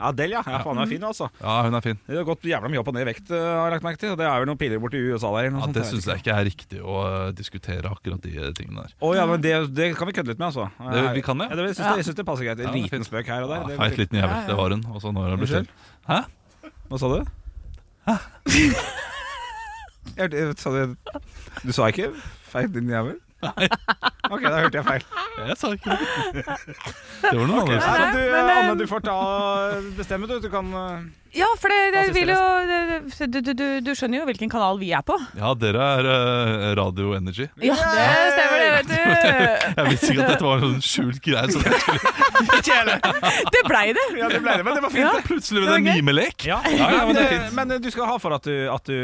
Adele, 0.00 0.34
ja. 0.34 0.42
ja 0.46 0.58
faen, 0.64 0.76
hun 0.78 0.82
er 0.82 0.90
fin, 0.90 1.02
altså. 1.06 1.28
Ja, 1.40 1.56
hun 1.66 1.74
er 1.78 1.82
fin. 1.84 1.98
Det 2.08 2.16
har 2.16 2.24
gått 2.26 2.42
jævla 2.48 2.70
mye 2.72 2.80
opp 2.80 2.88
og 2.90 2.94
ned 2.96 3.04
i 3.04 3.08
vekt, 3.12 3.30
eh, 3.30 3.38
har 3.38 3.68
jeg 3.68 3.74
lagt 3.76 3.84
merke 3.86 4.00
til. 4.02 4.14
Det 4.18 4.26
er 4.26 4.40
vel 4.42 4.48
noen 4.50 4.58
piller 4.58 4.80
borti 4.82 4.98
USA 5.12 5.30
der. 5.36 5.50
Ja, 5.52 5.68
det 5.76 5.84
syns 5.86 6.08
jeg 6.10 6.22
ikke 6.22 6.34
er 6.34 6.44
riktig 6.48 6.80
å 6.82 6.96
eh, 7.06 7.32
diskutere 7.38 7.92
akkurat 7.92 8.24
de 8.24 8.52
tingene 8.58 8.82
der. 8.86 8.96
Å 8.98 9.12
ja, 9.14 9.26
men 9.30 9.44
det, 9.44 9.52
det 9.76 9.90
kan 9.98 10.10
vi 10.10 10.16
kødde 10.16 10.32
litt 10.32 10.40
med, 10.40 10.48
altså. 10.50 10.66
Det- 10.80 11.14
vi 11.14 11.22
kan 11.22 11.38
det. 11.38 11.50
Ja, 11.52 11.56
det 11.60 11.68
jeg, 11.68 11.76
syns 11.76 11.86
det, 11.86 11.96
jeg 12.02 12.08
syns 12.10 12.18
det 12.22 12.26
passer 12.26 12.48
greit. 12.48 12.64
En 12.66 12.74
liten 12.74 12.90
fint. 12.96 13.06
spøk 13.10 13.26
her 13.30 13.46
og 13.46 13.52
der. 13.52 13.68
Ja, 13.68 13.78
Feit 13.84 13.98
liten 14.00 14.18
jævel, 14.18 14.46
det 14.48 14.56
var 14.58 14.74
hun. 14.76 14.84
Og 14.90 14.98
så 15.04 15.12
nå 15.14 15.22
har 15.22 15.36
hun 15.36 15.44
blitt 15.44 15.54
Unnskyld? 15.60 15.68
Hæ? 16.08 16.20
Hva 16.90 16.98
sa 16.98 17.12
du? 17.12 17.20
Jeg, 20.16 20.32
jeg, 20.34 20.54
sa 20.58 20.70
du, 20.74 20.96
du 21.62 21.70
sa 21.72 21.86
ikke 21.88 22.10
'feit 22.50 22.72
liten 22.74 22.90
jævel'? 22.90 23.20
Nei. 23.42 23.68
Ok, 24.32 24.44
da 24.46 24.60
hørte 24.62 24.78
jeg 24.78 24.86
feil. 24.86 25.02
Jeg 25.42 25.56
sa 25.60 25.70
ikke 25.76 25.92
det. 25.92 26.44
Det 27.20 27.32
var 27.36 27.48
noen 27.50 27.58
okay. 27.58 27.74
annet. 27.76 27.82
Nei, 27.84 28.06
du, 28.14 28.20
men, 28.32 28.46
Anne, 28.52 28.68
eh, 28.70 28.76
du 28.80 28.84
får 28.88 29.02
ta 29.04 29.16
bestemme, 29.98 30.28
du. 30.30 30.38
Du 30.40 30.46
kan 30.52 30.70
eh, 30.78 31.02
Ja, 31.36 31.48
for 31.60 31.72
det, 31.72 31.80
det 31.92 32.14
vil 32.16 32.30
jo 32.32 32.38
du, 33.26 33.40
du, 33.42 33.50
du, 33.52 33.64
du 33.84 33.90
skjønner 33.98 34.22
jo 34.22 34.28
hvilken 34.30 34.52
kanal 34.52 34.78
vi 34.80 34.88
er 34.96 35.04
på. 35.04 35.18
Ja, 35.36 35.52
dere 35.58 35.88
er 35.98 36.08
eh, 36.14 36.64
Radio 36.78 37.12
Energy. 37.18 37.48
Ja, 37.60 37.76
det 37.76 38.06
stemmer 38.38 38.62
det, 38.62 38.70
vet 38.76 38.92
du. 38.92 38.94
Jeg 39.82 39.90
visste 39.90 40.12
ikke 40.14 40.24
at 40.24 40.32
dette 40.32 40.46
var 40.46 40.62
en 40.62 40.64
sånn 40.70 40.86
skjult 40.86 41.20
greie. 41.26 41.50
Så 41.52 41.60
det, 41.66 41.82
skulle 42.62 42.96
Det 43.58 43.64
blei 43.68 43.84
det. 43.98 44.06
Ja, 44.22 44.30
det 44.32 44.40
ble 44.46 44.54
det, 44.62 44.68
men 44.68 44.78
det 44.78 44.84
var 44.86 44.94
fint. 44.94 45.08
Ja. 45.08 45.26
plutselig 45.26 45.66
Det 45.66 45.74
med 45.74 45.82
en 45.82 46.00
mimelek. 46.00 46.46
Ja, 46.48 46.62
ja, 46.70 46.88
men 46.94 47.10
men, 47.10 47.18
det 47.18 47.26
er 47.26 47.28
eh, 47.34 47.44
fint. 47.50 47.58
men 47.58 47.76
du 47.84 47.90
skal 47.92 48.08
ha 48.14 48.16
for 48.22 48.38
at 48.38 48.48
du, 48.48 48.56
at 48.72 48.88
du, 48.88 48.96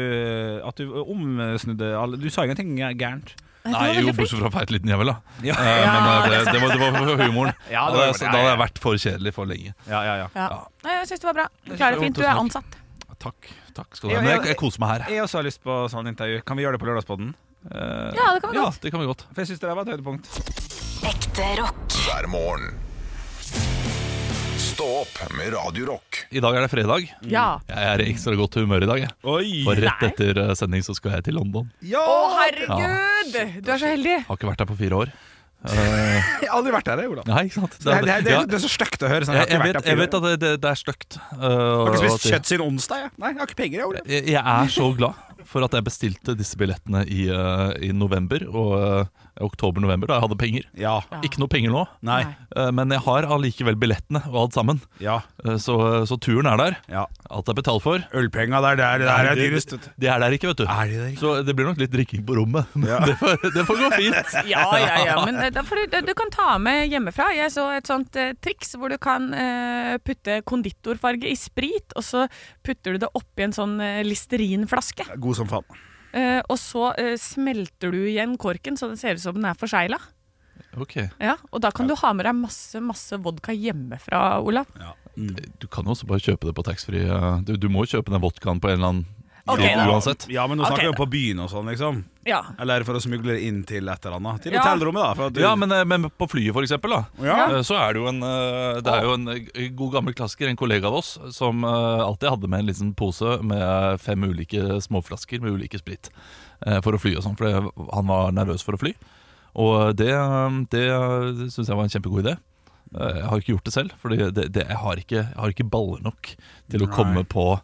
at 0.71 0.81
du 0.81 0.97
omsnudde 1.03 1.93
alle 1.99 2.17
Du 2.17 2.31
sa 2.33 2.47
ingenting 2.47 2.73
gærent. 2.97 3.35
Nei, 3.73 3.87
jo, 3.99 4.13
bortsett 4.17 4.39
fra 4.43 4.51
feit 4.59 4.71
liten 4.73 4.89
jævel, 4.91 5.11
da. 5.11 5.15
Ja. 5.45 5.55
Eh, 5.55 5.81
Men 5.85 6.07
eh, 6.09 6.29
det, 6.29 6.39
det, 6.53 6.61
var, 6.61 6.73
det 6.75 6.79
var 6.83 6.97
for 6.99 7.23
humoren. 7.23 7.53
Ja, 7.71 7.85
da, 7.85 7.91
det 7.91 7.99
var 7.99 8.05
jeg- 8.13 8.19
da 8.19 8.37
hadde 8.37 8.49
jeg 8.53 8.59
vært 8.63 8.81
for 8.83 9.01
kjedelig 9.05 9.33
for 9.35 9.45
lenge. 9.49 9.73
Ja, 9.89 10.01
ja, 10.07 10.15
ja. 10.35 10.47
Nei, 10.85 10.95
jeg 10.99 11.07
syns 11.11 11.19
det 11.25 11.29
var 11.31 11.37
bra. 11.41 11.47
Du 11.65 11.75
klarer 11.75 11.97
det 11.99 12.03
fint. 12.07 12.15
Du 12.19 12.23
er 12.25 12.33
ansatt. 12.39 12.79
Takk. 13.19 13.49
takk 13.75 13.95
skal 13.99 14.09
du 14.09 14.15
ha. 14.15 14.21
Men 14.23 14.31
jeg, 14.37 14.45
jeg 14.53 14.57
koser 14.61 14.79
meg 14.79 14.93
her. 14.93 15.07
Jeg 15.11 15.23
også 15.25 15.41
har 15.41 15.43
lyst 15.49 15.59
på 15.63 15.75
sånn 15.91 16.07
intervju. 16.07 16.41
Kan 16.47 16.55
vi 16.59 16.63
gjøre 16.63 16.77
det 16.77 16.83
på 16.83 16.87
Lørdagspodden? 16.87 17.33
Eh, 17.67 18.11
Ja, 18.15 18.29
det 18.35 18.41
kan 18.41 18.53
vi 18.53 18.55
godt. 18.55 18.61
ja, 18.61 18.69
det 18.85 18.91
kan 18.95 19.01
vi 19.03 19.09
godt. 19.09 19.25
For 19.33 19.41
jeg 19.43 19.49
syns 19.51 19.59
det 19.59 19.67
der 19.67 19.75
var 19.75 19.83
et 19.83 19.91
høydepunkt. 19.91 20.29
Ekte 21.09 21.49
rock. 21.59 21.97
hver 22.05 22.27
morgen. 22.31 22.69
Stå 24.79 24.85
opp 25.01 25.17
med 25.35 25.49
Radio 25.51 25.85
Rock. 25.89 26.21
I 26.31 26.39
dag 26.39 26.55
er 26.55 26.63
det 26.63 26.69
fredag. 26.71 27.03
Ja. 27.27 27.57
Jeg 27.67 27.87
er 27.89 27.99
i 27.99 28.05
ekstra 28.13 28.31
godt 28.39 28.55
humør 28.61 28.85
i 28.85 28.87
dag. 28.87 29.01
Jeg. 29.01 29.09
Oi! 29.27 29.47
For 29.65 29.75
rett 29.75 30.05
Nei. 30.05 30.07
etter 30.13 30.39
eh, 30.39 30.51
sending 30.55 30.85
så 30.87 30.93
skal 30.95 31.17
jeg 31.17 31.25
til 31.25 31.35
London. 31.35 31.65
Ja! 31.83 31.99
Å, 31.99 32.29
herregud! 32.37 33.35
Du 33.65 33.73
er 33.73 33.81
så 33.81 33.89
heldig. 33.91 34.13
Har 34.29 34.39
ikke 34.39 34.47
vært 34.47 34.63
der 34.63 34.69
på 34.69 34.77
fire 34.79 35.01
år. 35.01 35.11
Eh, 35.67 35.75
Jeg 36.45 36.47
har 36.47 36.55
aldri 36.61 36.71
vært 36.77 36.87
der, 36.93 37.01
jeg, 37.03 37.11
Olav. 37.11 37.27
nei, 37.27 37.41
ikke 37.49 37.57
sant? 37.59 37.75
Det, 37.75 37.91
er- 37.91 38.07
det, 38.07 38.13
er- 38.15 38.23
det, 38.23 38.31
Ja. 38.31 38.39
er- 38.45 38.47
det 38.53 38.55
er 38.61 38.63
så 38.63 38.71
stygt 38.71 39.03
å 39.03 39.11
høre. 39.11 39.27
Sånn, 39.27 39.35
Jeg, 39.41 39.49
jeg, 39.51 39.63
vet, 39.67 39.81
jeg 39.91 39.99
vet 39.99 40.15
at 40.21 40.27
det, 40.29 40.35
det, 40.45 40.51
det 40.63 40.71
er 40.71 40.79
stygt. 40.85 41.19
uh, 41.19 41.43
Har 41.43 41.91
ikke 41.91 41.91
og 41.91 41.99
spist 42.05 42.15
at 42.23 42.31
kjøtt 42.37 42.53
siden 42.53 42.67
onsdag? 42.69 43.01
Jeg? 43.03 43.11
Nei, 43.19 43.33
jeg 43.33 43.41
har 43.43 43.51
ikke 43.51 43.59
penger. 43.65 43.81
Jeg, 43.83 43.89
Ole. 43.91 44.05
jeg, 44.15 44.27
jeg 44.31 44.45
er 44.55 44.71
så 44.79 44.87
glad 44.95 45.43
for 45.49 45.65
at 45.67 45.75
jeg 45.75 45.83
bestilte 45.91 46.37
disse 46.39 46.55
billettene 46.61 47.03
i, 47.11 47.25
uh, 47.33 47.73
i 47.83 47.91
november 47.91 48.47
og 48.47 48.71
uh, 48.79 49.27
oktober-november, 49.43 50.09
da 50.09 50.19
jeg 50.19 50.25
hadde 50.27 50.39
penger. 50.39 50.67
Ja. 50.79 50.97
Ikke 51.25 51.41
noe 51.41 51.51
penger 51.51 51.73
nå, 51.73 51.85
Nei. 52.05 52.21
uh, 52.57 52.69
men 52.75 52.91
jeg 52.95 53.03
har 53.05 53.27
allikevel 53.29 53.77
billettene 53.79 54.21
og 54.31 54.37
alt 54.45 54.57
sammen. 54.57 54.81
Ja. 55.03 55.19
Uh, 55.45 55.55
så, 55.61 55.77
så 56.09 56.17
turen 56.21 56.49
er 56.49 56.59
der. 56.59 56.79
ja. 56.91 57.05
Alt 57.29 57.49
er 57.51 57.53
betalt 57.59 57.83
for. 57.83 58.01
Ølpenga 58.17 58.57
der, 58.63 58.77
det 58.79 58.85
er, 58.85 59.03
det 59.03 59.09
er 59.29 59.37
dyrest. 59.37 59.75
Det. 59.75 59.91
De 60.01 60.07
er 60.09 60.21
der 60.23 60.33
ikke, 60.33 60.49
vet 60.49 60.63
du. 60.63 60.65
Er 60.65 60.89
de 60.89 60.95
der 60.97 61.11
ikke? 61.11 61.21
Så 61.21 61.33
det 61.45 61.53
blir 61.57 61.67
nok 61.67 61.77
litt 61.77 61.91
drikking 61.93 62.23
på 62.25 62.35
rommet. 62.39 62.71
Ja. 62.89 62.97
det, 63.05 63.13
får, 63.19 63.35
det 63.53 63.65
får 63.67 63.81
gå 63.83 63.89
fint. 63.93 64.33
Ja, 64.49 64.63
ja, 64.81 64.95
ja. 65.05 65.17
Men 65.27 65.37
eh, 65.43 65.51
da 65.53 65.61
får 65.65 65.83
du, 65.91 65.99
du 66.07 66.13
kan 66.17 66.31
ta 66.33 66.55
med 66.61 66.87
hjemmefra. 66.89 67.29
Jeg 67.37 67.53
så 67.53 67.67
et 67.75 67.89
sånt 67.89 68.17
eh, 68.17 68.31
triks 68.41 68.73
hvor 68.79 68.89
du 68.89 68.97
kan 69.01 69.29
eh, 69.35 69.99
putte 70.01 70.39
konditorfarge 70.49 71.29
i 71.29 71.37
sprit, 71.37 71.93
og 71.99 72.05
så 72.07 72.25
putter 72.65 72.97
du 72.97 73.03
det 73.05 73.11
oppi 73.19 73.45
en 73.45 73.53
sånn 73.55 73.77
eh, 73.83 74.01
Listerin-flaske. 74.07 75.05
God 75.21 75.37
som 75.37 75.49
faen. 75.51 75.85
Eh, 76.13 76.39
og 76.49 76.57
så 76.57 76.91
uh, 76.97 77.15
smelter 77.21 77.93
du 77.93 77.99
igjen 78.09 78.37
korken 78.41 78.79
så 78.79 78.89
det 78.89 78.97
ser 79.01 79.19
ut 79.19 79.23
som 79.23 79.37
den 79.37 79.45
er 79.49 79.57
forsegla. 79.59 79.99
Okay. 80.79 81.07
Ja, 81.21 81.35
og 81.49 81.61
da 81.63 81.71
kan 81.73 81.89
du 81.89 81.95
ha 81.97 82.11
med 82.13 82.27
deg 82.27 82.35
masse 82.37 82.81
masse 82.83 83.17
vodka 83.21 83.53
hjemmefra, 83.55 84.39
Olav. 84.45 84.69
Ja. 84.79 84.93
Du 85.59 85.65
kan 85.67 85.87
jo 85.87 85.95
også 85.95 86.07
bare 86.07 86.23
kjøpe 86.23 86.47
det 86.47 86.55
på 86.55 86.63
taxfree. 86.63 87.07
uh, 87.09 87.41
Du, 87.45 87.55
du 87.59 87.69
må 87.71 87.85
kjøpe 87.89 88.13
den 88.13 88.23
vodkaen 88.23 88.61
på 88.61 88.71
en 88.71 88.77
eller 88.77 88.93
annen 88.93 89.07
Ok, 89.47 89.59
Ja, 89.63 89.85
uansett. 89.89 90.25
Ja, 90.29 90.43
men 90.47 90.57
nå 90.59 90.65
snakker 90.67 90.81
vi 90.83 90.89
jo 90.89 90.91
da. 90.91 90.97
på 90.99 91.07
byen 91.09 91.39
og 91.39 91.49
sånn, 91.49 91.65
liksom. 91.71 92.03
Ja. 92.27 92.41
Eller 92.59 92.83
for 92.85 92.93
å 92.93 93.01
smugle 93.01 93.37
inn 93.41 93.63
til 93.65 93.87
et 93.89 94.05
eller 94.05 94.17
annet. 94.19 94.41
Til 94.43 94.53
Ja. 94.53 94.61
hotellrommet, 94.61 95.01
da. 95.01 95.13
For 95.15 95.25
at 95.27 95.33
du, 95.33 95.39
Ja, 95.41 95.55
men, 95.55 95.71
eh, 95.71 95.83
men 95.85 96.03
på 96.09 96.27
flyet, 96.29 96.53
for 96.53 96.61
eksempel, 96.61 96.89
da. 96.89 97.05
Ja. 97.23 97.37
eh, 97.57 97.61
Så 97.63 97.75
er 97.79 97.93
det 97.93 98.01
jo 98.01 98.07
en 98.07 98.21
eh, 98.21 98.81
Det 98.81 98.93
er 98.93 99.03
jo 99.03 99.13
en 99.13 99.75
god 99.75 99.93
gammel 99.93 100.13
klassiker, 100.13 100.47
en 100.49 100.55
kollega 100.57 100.85
av 100.87 100.93
oss, 100.95 101.17
som 101.31 101.63
alltid 101.63 102.29
hadde 102.29 102.47
med 102.49 102.59
en 102.59 102.65
liten 102.67 102.93
pose 102.95 103.41
med 103.41 103.99
fem 103.99 104.21
ulike 104.23 104.81
småflasker 104.81 105.41
med 105.41 105.53
ulike 105.53 105.79
sprit 105.79 106.09
for 106.83 106.91
å 106.91 106.99
fly 106.99 107.15
og 107.15 107.23
sånn, 107.23 107.37
for 107.37 107.47
han 107.93 108.07
var 108.07 108.31
nervøs 108.31 108.61
for 108.63 108.73
å 108.73 108.79
fly. 108.79 108.93
Og 109.55 109.95
det, 109.95 110.11
det 110.69 110.85
syns 111.51 111.67
jeg 111.67 111.75
var 111.75 111.83
en 111.87 111.89
kjempegod 111.89 112.25
idé. 112.25 112.37
Eh, 112.99 113.15
Jeg 113.21 113.25
har 113.29 113.37
ikke 113.39 113.53
gjort 113.55 113.63
det 113.65 113.73
selv, 113.73 113.91
for 114.01 114.09
det, 114.09 114.33
det, 114.35 114.49
jeg, 114.67 115.05
jeg 115.09 115.25
har 115.35 115.49
ikke 115.49 115.69
baller 115.69 116.01
nok 116.03 116.35
til 116.69 116.81
å 116.83 116.87
Nei. 116.87 116.95
komme 116.95 117.23
på 117.23 117.59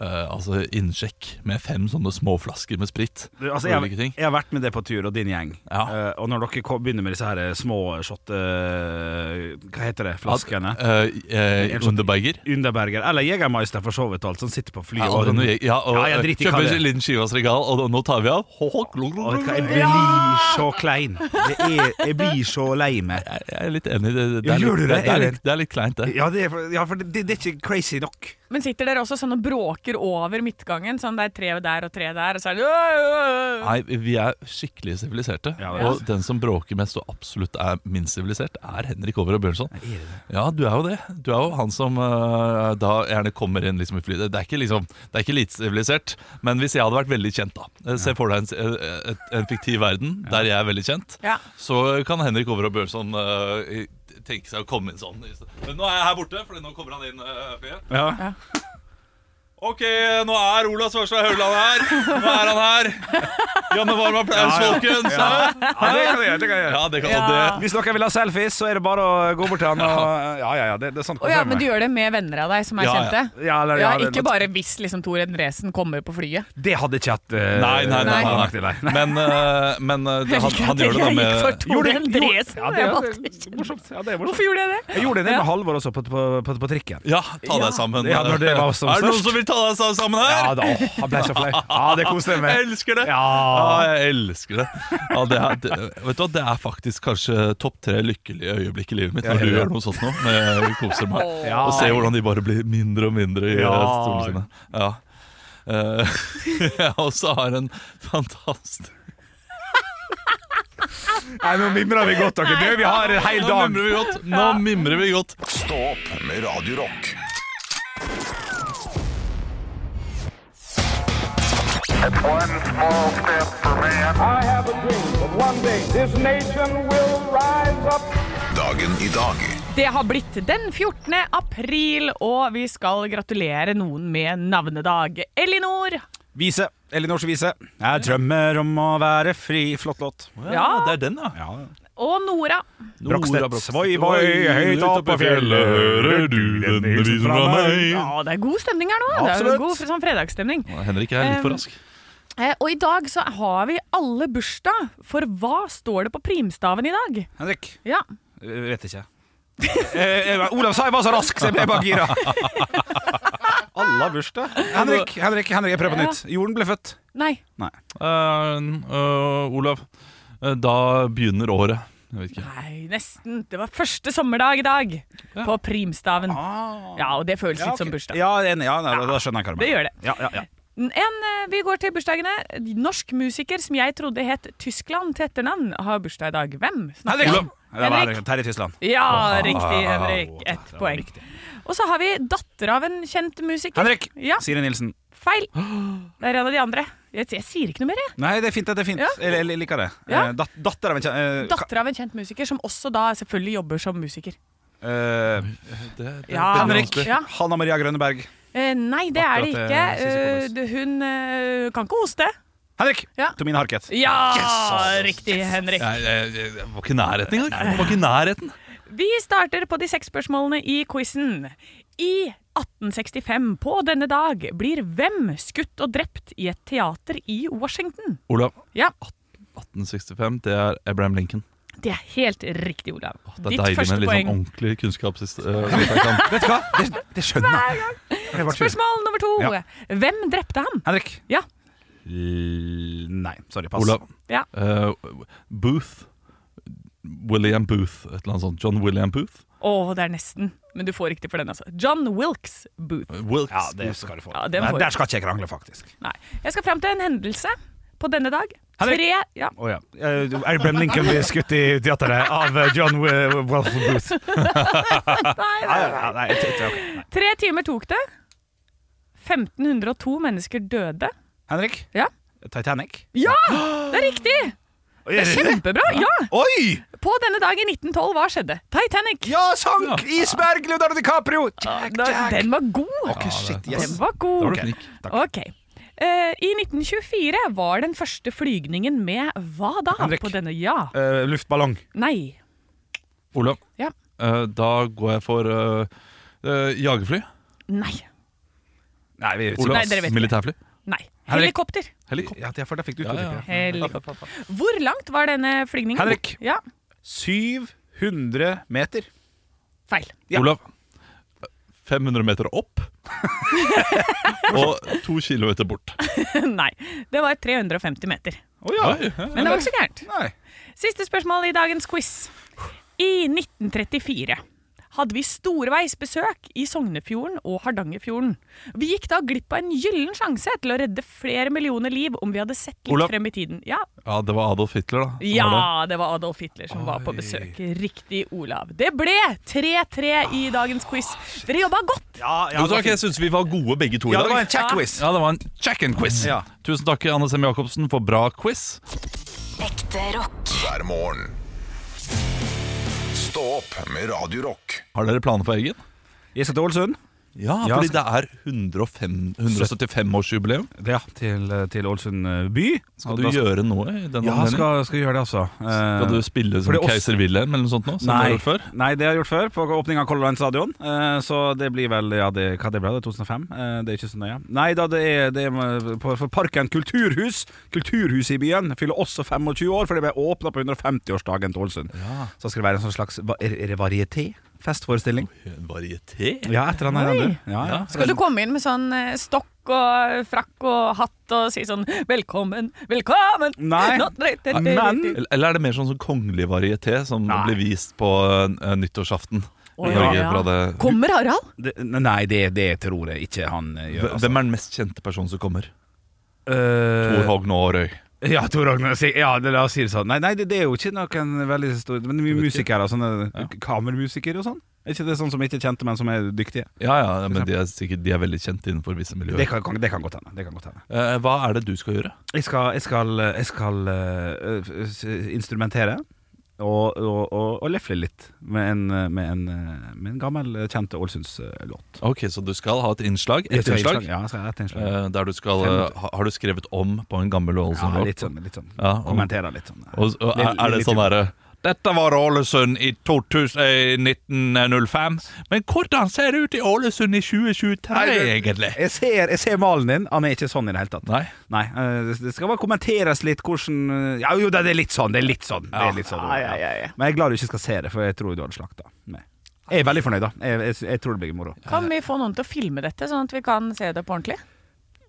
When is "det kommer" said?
400.42-401.08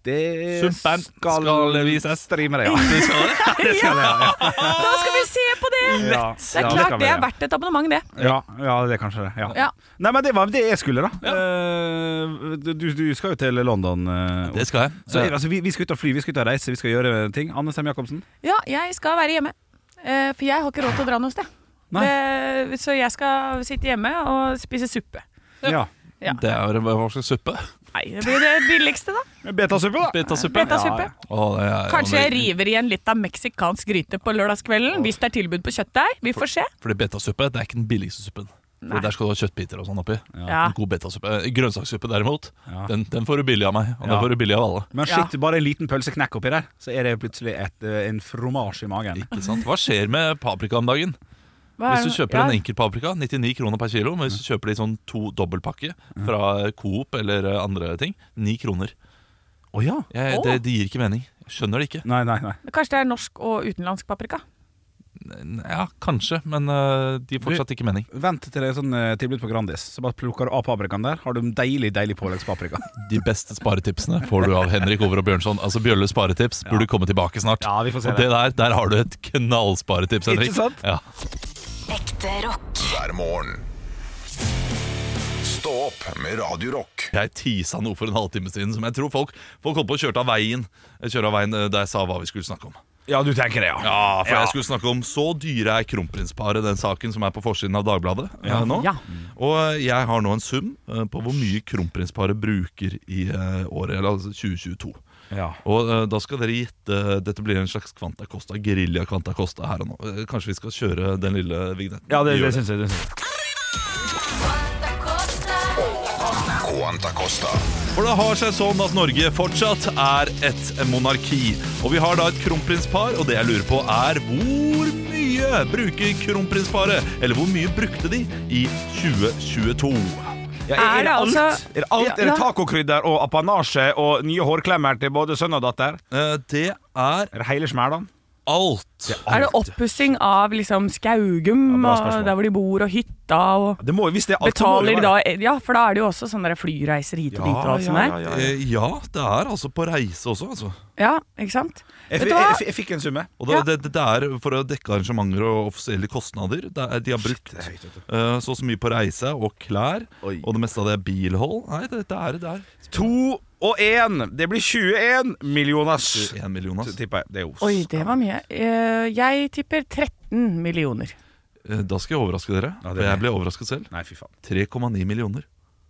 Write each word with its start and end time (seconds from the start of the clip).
Det 0.01 0.61
Sumpen 0.63 1.01
skal 1.03 1.73
vises. 1.85 2.21
streame 2.23 2.57
det, 2.57 2.65
ja. 2.69 2.75
Det 2.75 3.01
skal 3.03 3.19
det, 3.19 3.35
det, 3.59 3.73
skal 3.79 3.95
det 3.99 4.03
ja. 4.07 4.31
Da 4.39 4.91
skal 4.95 5.13
vi 5.15 5.23
se 5.27 5.45
på 5.59 5.68
Ja, 5.89 6.23
Det 6.37 6.59
er 6.59 6.65
ja, 6.65 6.69
klart 6.69 6.99
det 7.01 7.07
er 7.09 7.21
verdt 7.23 7.43
et 7.47 7.53
abonnement, 7.57 7.89
det. 7.91 7.99
Ja, 8.23 8.37
ja, 8.59 8.75
det 8.87 8.95
er 8.97 9.01
kanskje 9.01 9.25
det. 9.27 9.31
Ja. 9.41 9.49
Ja. 9.55 9.67
Nei, 9.99 10.11
men 10.15 10.23
det 10.23 10.33
var 10.35 10.51
det 10.53 10.61
jeg 10.69 10.77
skulle, 10.81 11.01
da. 11.07 11.11
Eh, 11.31 12.57
du, 12.63 12.85
du 12.93 13.03
skal 13.17 13.33
jo 13.33 13.39
til 13.41 13.53
London. 13.65 14.07
eh, 14.07 14.51
Det 14.55 14.67
skal 14.67 14.87
jeg. 14.87 14.91
så, 15.07 15.19
altså, 15.27 15.47
vi, 15.51 15.59
vi 15.65 15.71
skal 15.71 15.83
ut 15.87 15.91
og 15.95 16.01
fly, 16.01 16.13
vi 16.13 16.21
skal 16.21 16.33
ut 16.35 16.41
og 16.43 16.47
reise, 16.51 16.71
vi 16.71 16.79
skal 16.79 16.91
gjøre 16.95 17.13
ting. 17.35 17.51
Anne 17.57 17.73
Sem 17.75 17.87
Jacobsen. 17.89 18.23
Ja, 18.45 18.57
jeg 18.67 18.95
skal 18.97 19.17
være 19.19 19.37
hjemme. 19.37 19.53
Eh, 20.03 20.31
For 20.33 20.45
jeg 20.47 20.61
har 20.63 20.69
ikke 20.71 20.85
råd 20.85 20.95
til 20.99 21.05
å 21.05 21.09
dra 21.11 21.19
noe 21.19 21.31
sted. 21.33 21.55
Det, 21.89 22.77
så 22.79 22.93
jeg 22.93 23.09
skal 23.11 23.63
sitte 23.65 23.89
hjemme 23.89 24.11
og 24.29 24.59
spise 24.61 24.87
suppe. 24.87 25.23
Ja. 25.65 25.87
Ja. 26.21 26.33
Det 26.35 26.51
er 26.51 26.77
hva 26.83 27.07
slags 27.09 27.29
suppe? 27.31 27.53
Nei, 27.93 28.03
det 28.13 28.23
blir 28.25 28.39
det 28.43 28.51
billigste, 28.69 29.15
da. 29.15 29.51
Betasuppe, 29.59 29.97
da. 30.05 30.11
Betasuppe? 30.13 30.61
Betasuppe. 30.65 31.07
Å, 31.29 31.47
det 31.57 31.65
er- 31.71 31.89
Kanskje 31.93 32.21
jeg 32.23 32.31
river 32.35 32.65
igjen 32.73 32.89
litt 32.91 33.07
av 33.09 33.17
meksikansk 33.17 33.87
gryte 33.89 34.19
på 34.21 34.35
lørdagskvelden, 34.37 35.01
hvis 35.05 35.17
det 35.19 35.29
er 35.31 35.35
tilbud 35.41 35.63
på 35.65 35.73
kjøttdeig. 35.73 36.19
Vi 36.21 36.33
får 36.37 36.53
se. 36.59 36.65
Fordi 36.83 36.97
betasuppe 37.01 37.49
det 37.49 37.61
er 37.63 37.69
ikke 37.69 37.79
den 37.81 37.87
billigste 37.89 38.21
suppen. 38.27 38.47
Nei. 38.79 38.93
For 38.95 39.03
Der 39.03 39.11
skal 39.11 39.27
du 39.27 39.31
ha 39.33 39.35
kjøttbiter 39.35 39.79
og 39.81 39.87
sånn 39.89 39.97
oppi. 39.99 40.15
Ja. 40.39 40.61
En 40.69 40.75
god 40.77 40.87
betasuppe. 40.93 41.27
Eh, 41.43 41.49
Grønnsakssuppe 41.51 42.07
derimot, 42.07 42.51
Ja. 42.69 42.85
den, 42.87 43.03
den 43.11 43.25
får 43.27 43.41
du 43.41 43.43
billig 43.49 43.65
av 43.67 43.73
meg. 43.75 43.89
Og 43.99 44.05
den 44.07 44.13
Ja. 44.15 44.21
får 44.21 44.29
du 44.29 44.35
billig 44.39 44.55
av 44.55 44.63
alle. 44.63 44.85
Men 44.95 45.05
shit, 45.05 45.35
bare 45.41 45.57
en 45.59 45.63
liten 45.65 45.89
pølseknekk 45.91 46.37
oppi 46.39 46.49
der, 46.53 46.63
så 46.79 46.93
er 46.95 47.03
det 47.03 47.17
plutselig 47.19 47.57
et, 47.59 47.75
eh, 47.83 48.07
en 48.07 48.21
fromasje 48.23 48.87
i 48.87 48.87
magen. 48.87 49.17
Ikke 49.19 49.41
sant? 49.43 49.65
Hva 49.67 49.75
skjer 49.75 50.07
med 50.07 50.39
paprika 50.39 50.77
om 50.79 50.85
dagen? 50.87 51.11
Hva 51.79 51.93
er 51.93 52.01
Hvis 52.03 52.11
du 52.11 52.21
kjøper 52.21 52.41
ja, 52.41 52.45
en 52.45 52.57
enkel 52.57 52.75
paprika, 52.75 53.13
99 53.15 53.53
kroner 53.61 53.79
per 53.79 53.91
kilo. 53.93 54.11
Men 54.19 54.27
hvis 54.27 54.41
du 54.41 54.49
kjøper 54.51 54.69
det 54.69 54.75
i 54.75 54.81
sånn 54.81 54.97
to 55.07 55.29
dobbeltpakke 55.31 55.93
fra 56.27 56.41
Coop 56.79 57.15
eller 57.15 57.47
eh, 57.53 57.59
andre 57.61 57.93
ting, 58.01 58.15
9 58.35 58.57
kroner. 58.65 58.93
Oh, 59.71 59.83
ja? 59.85 59.99
Jeg, 60.11 60.39
Åh. 60.39 60.45
det, 60.45 60.59
det 60.65 60.75
gir 60.75 60.91
ikke 60.91 61.01
mening. 61.01 61.23
Jeg 61.45 61.55
skjønner 61.55 61.79
det 61.79 61.91
ikke. 61.91 62.05
Nei, 62.09 62.23
nei, 62.27 62.39
nei. 62.43 62.55
Kanskje 62.73 62.97
det 62.97 63.03
er 63.05 63.11
norsk 63.13 63.39
og 63.39 63.69
utenlandsk 63.69 64.09
paprika? 64.09 64.41
Ja, 65.67 65.87
kanskje, 65.99 66.39
men 66.47 66.69
uh, 66.71 67.19
de 67.19 67.35
gir 67.35 67.43
fortsatt 67.43 67.73
ikke 67.73 67.85
mening. 67.85 68.05
Vent 68.23 68.45
til 68.45 68.63
det 68.63 68.69
er 68.71 68.77
sånn 68.77 68.93
uh, 68.95 69.17
tilbud 69.19 69.41
på 69.43 69.49
Grandis, 69.51 69.83
så 69.93 70.03
bare 70.05 70.15
plukker 70.17 70.47
du 70.47 70.53
av 70.55 70.63
paprikaen 70.65 71.05
der. 71.05 71.19
Har 71.23 71.35
du 71.35 71.41
en 71.41 71.51
deilig, 71.55 71.91
deilig 71.95 72.15
påleggspaprika. 72.19 72.79
De 73.11 73.19
beste 73.25 73.57
sparetipsene 73.57 74.21
får 74.29 74.47
du 74.47 74.55
av 74.57 74.71
Henrik 74.73 75.03
Over 75.05 75.21
og 75.21 75.27
Bjørnson. 75.27 75.61
Altså 75.65 75.83
Bjølles 75.83 76.15
sparetips 76.15 76.63
burde 76.69 76.87
komme 76.89 77.09
tilbake 77.09 77.43
snart. 77.43 77.67
Ja, 77.67 77.81
vi 77.85 77.93
får 77.95 78.07
se 78.07 78.13
og 78.13 78.21
det 78.21 78.29
der, 78.31 78.55
der 78.63 78.75
har 78.77 78.91
du 78.91 78.99
et 79.01 79.19
knallsparetips, 79.31 80.31
Henrik. 80.31 80.53
Ikke 80.53 80.61
sant? 80.63 80.85
Ja. 80.87 80.99
Ekte 81.89 82.27
rock. 82.47 82.77
hver 82.91 83.13
morgen. 83.13 83.59
Stå 85.43 85.71
opp 85.87 86.03
med 86.23 86.37
Radio 86.39 86.71
Rock. 86.71 87.09
Jeg 87.13 87.31
tisa 87.35 87.79
noe 87.83 87.97
for 87.97 88.07
en 88.07 88.15
halvtime 88.15 88.51
siden 88.51 88.71
som 88.75 88.85
jeg 88.87 88.95
tror 88.95 89.09
folk, 89.11 89.33
folk 89.63 89.79
holdt 89.79 89.89
på 89.89 89.97
å 89.97 90.01
kjøre 90.03 90.21
av 90.21 90.29
veien. 90.29 90.63
Kjøre 91.03 91.31
av 91.31 91.35
veien 91.35 91.57
eh, 91.57 91.65
da 91.73 91.81
jeg 91.83 91.91
sa 91.91 92.05
hva 92.07 92.19
vi 92.21 92.29
skulle 92.29 92.47
snakke 92.47 92.69
om. 92.69 92.77
Ja, 93.09 93.23
du 93.25 93.31
tenker 93.33 93.63
det, 93.65 93.71
ja. 93.71 93.79
Ja, 93.81 94.21
for 94.21 94.35
jeg 94.37 94.49
skulle 94.51 94.67
snakke 94.67 94.85
om 94.91 94.99
Så 95.01 95.31
dyre 95.41 95.79
er 95.81 95.85
kronprinsparet, 95.89 96.61
den 96.61 96.77
saken 96.77 97.09
som 97.15 97.23
er 97.25 97.33
på 97.33 97.41
forsiden 97.41 97.73
av 97.79 97.87
Dagbladet 97.87 98.27
eh, 98.45 98.63
nå. 98.69 98.83
Ja. 98.85 98.93
Og 99.41 99.55
eh, 99.57 99.79
jeg 99.87 100.09
har 100.11 100.21
nå 100.23 100.35
en 100.35 100.43
sum 100.45 100.75
eh, 100.87 101.05
på 101.09 101.23
hvor 101.25 101.33
mye 101.35 101.63
kronprinsparet 101.65 102.37
bruker 102.37 102.99
i 103.09 103.25
eh, 103.33 103.63
året, 103.65 103.97
eller 103.97 104.13
altså 104.13 104.29
2022. 104.35 104.93
Ja. 105.35 105.51
Og 105.69 105.89
eh, 105.93 106.03
da 106.09 106.19
skal 106.23 106.39
dere 106.41 106.55
gitte 106.55 107.19
Dette 107.21 107.43
blir 107.45 107.59
en 107.61 107.69
slags 107.69 107.93
Kvanta 107.93 108.25
Costa, 108.29 108.57
gerilja 108.57 109.05
Kvanta 109.09 109.35
Costa 109.37 109.67
her 109.69 109.83
og 109.85 109.91
nå. 109.93 109.97
Eh, 110.09 110.23
Kanskje 110.29 110.53
vi 110.53 110.57
skal 110.57 110.73
kjøre 110.73 111.15
den 111.21 111.37
lille 111.37 111.59
vignetten? 111.77 112.07
Ja, 112.09 112.23
det, 112.25 112.37
Vi 112.39 112.45
gjør 112.45 112.53
det 112.53 112.57
syns 112.59 112.73
jeg. 112.73 112.85
Det 112.85 112.89
synes 112.93 113.05
jeg. 113.05 113.25
Quanta 116.69 117.09
Costa. 117.13 117.51
For 117.95 118.05
det 118.07 118.13
har 118.17 118.37
seg 118.39 118.53
sånn 118.55 118.79
at 118.83 118.93
Norge 118.95 119.29
fortsatt 119.35 119.89
er 119.93 120.31
et 120.47 120.69
monarki. 120.89 121.55
Og 121.83 121.93
vi 121.93 122.01
har 122.01 122.17
da 122.19 122.29
et 122.31 122.39
kronprinspar, 122.45 123.17
og 123.19 123.27
det 123.29 123.35
jeg 123.37 123.49
lurer 123.49 123.65
på 123.69 123.81
er 123.83 124.21
hvor 124.29 124.89
mye 125.09 125.63
bruker 125.73 126.15
kronprinsparet? 126.23 127.05
Eller 127.21 127.37
hvor 127.37 127.49
mye 127.51 127.69
brukte 127.75 128.11
de 128.11 128.23
i 128.53 128.65
2022? 129.01 130.28
Ja, 130.69 130.99
Er 130.99 131.03
det 131.03 131.11
alt? 131.11 131.35
altså- 131.35 131.67
Er 131.75 131.81
det 131.81 131.89
alt? 131.91 132.07
Ja, 132.07 132.13
Er 132.17 132.25
det 132.31 132.37
tacokrydder 132.37 133.05
og 133.05 133.23
apanasje 133.25 133.93
og 133.97 134.23
nye 134.23 134.41
hårklemmer 134.45 134.99
til 134.99 135.09
både 135.09 135.35
sønn 135.35 135.53
og 135.53 135.61
datter? 135.65 135.97
Uh, 136.13 136.37
Det 136.47 136.69
er 136.95 137.27
Er 137.33 137.37
det 137.43 137.47
hele 137.47 137.67
smælan? 137.67 138.07
alt. 138.49 139.11
Er 139.29 139.39
det 139.43 139.49
oppussing 139.53 140.15
av 140.19 140.49
liksom 140.51 140.87
Skaugum, 140.89 141.83
Ja, 141.85 141.91
og 142.17 142.25
der 142.25 142.33
hvor 142.33 142.41
de 142.41 142.49
bor, 142.49 142.81
og 142.81 142.89
hytta, 142.89 143.37
og 143.37 143.77
Det 143.85 143.93
må, 143.93 144.09
hvis 144.09 144.25
det 144.25 144.33
er 144.39 144.43
alt, 144.43 144.55
det 144.55 144.63
betaler 144.63 144.95
de 144.95 145.01
da 145.01 145.35
Ja, 145.43 145.59
for 145.59 145.73
da 145.73 145.83
er 145.89 145.93
det 145.93 146.01
jo 146.01 146.07
også 146.07 146.25
sånne 146.31 146.55
flyreiser 146.57 147.17
hit 147.21 147.37
og 147.39 147.45
dit 147.45 147.53
og 147.55 147.69
alt 147.75 147.83
sånt 147.85 147.97
der. 147.97 148.19
ja, 148.25 148.29
Eh, 148.35 148.63
Ja, 148.71 148.89
det 149.13 149.21
er 149.21 149.45
altså 149.53 149.69
på 149.69 149.85
reise 149.85 150.25
også, 150.33 150.49
altså. 150.49 150.71
Ja, 150.97 151.19
ikke 151.37 151.51
sant? 151.51 151.83
Jeg, 152.09 152.27
hva? 152.29 152.39
jeg, 152.57 152.67
jeg 152.67 152.75
fikk 152.75 152.91
en 152.95 153.03
summe. 153.03 153.23
Og 153.39 153.47
det, 153.49 153.55
Ja. 153.59 153.63
det, 153.69 153.75
det 153.93 154.03
er 154.03 154.25
for 154.43 154.55
å 154.57 154.63
dekke 154.65 154.95
arrangementer 154.95 155.43
og 155.45 155.67
offisielle 155.73 156.07
kostnader. 156.09 156.69
Det 156.73 156.85
er, 156.85 156.99
de 157.05 157.11
har 157.15 157.21
brukt 157.21 157.53
Shit, 157.63 157.85
eh, 157.85 158.39
så 158.41 158.49
og 158.53 158.57
så 158.57 158.65
mye 158.65 158.79
på 158.81 158.89
reise 158.93 159.33
og 159.35 159.53
klær, 159.61 160.07
Oi. 160.23 160.39
og 160.43 160.53
det 160.57 160.61
meste 160.65 160.81
av 160.81 160.89
det 160.89 160.95
er 160.97 161.03
bilhold. 161.05 161.67
Nei, 161.69 161.83
det, 161.91 162.01
det 162.09 162.17
er 162.17 162.39
det 162.41 162.49
er. 162.55 162.63
To 162.97 163.39
og 163.61 163.75
én. 163.83 164.21
Det 164.39 164.47
blir 164.49 164.61
21 164.63 165.35
millioner. 165.43 165.99
1 165.99 166.49
million, 166.51 166.79
ass. 166.79 166.93
Tipper 166.95 167.21
jeg. 167.25 167.31
Det 167.35 167.41
er 167.43 167.49
os. 167.51 167.61
Oi, 167.67 167.83
det 167.91 168.05
var 168.07 168.15
mye. 168.19 168.41
Eh, 168.49 169.09
Jeg 169.13 169.49
tipper 169.51 169.83
13 169.83 170.61
millioner. 170.63 171.11
Eh, 171.69 171.81
Da 171.83 171.99
skal 171.99 172.15
jeg 172.17 172.23
overraske 172.23 172.55
dere. 172.55 172.73
Ja, 172.83 172.93
for 172.95 173.03
jeg 173.03 173.19
ble 173.19 173.29
overrasket 173.35 173.67
selv. 173.67 173.89
Nei, 173.91 174.01
fy 174.07 174.15
faen. 174.15 174.31
3,9 174.47 175.05
millioner. 175.05 175.43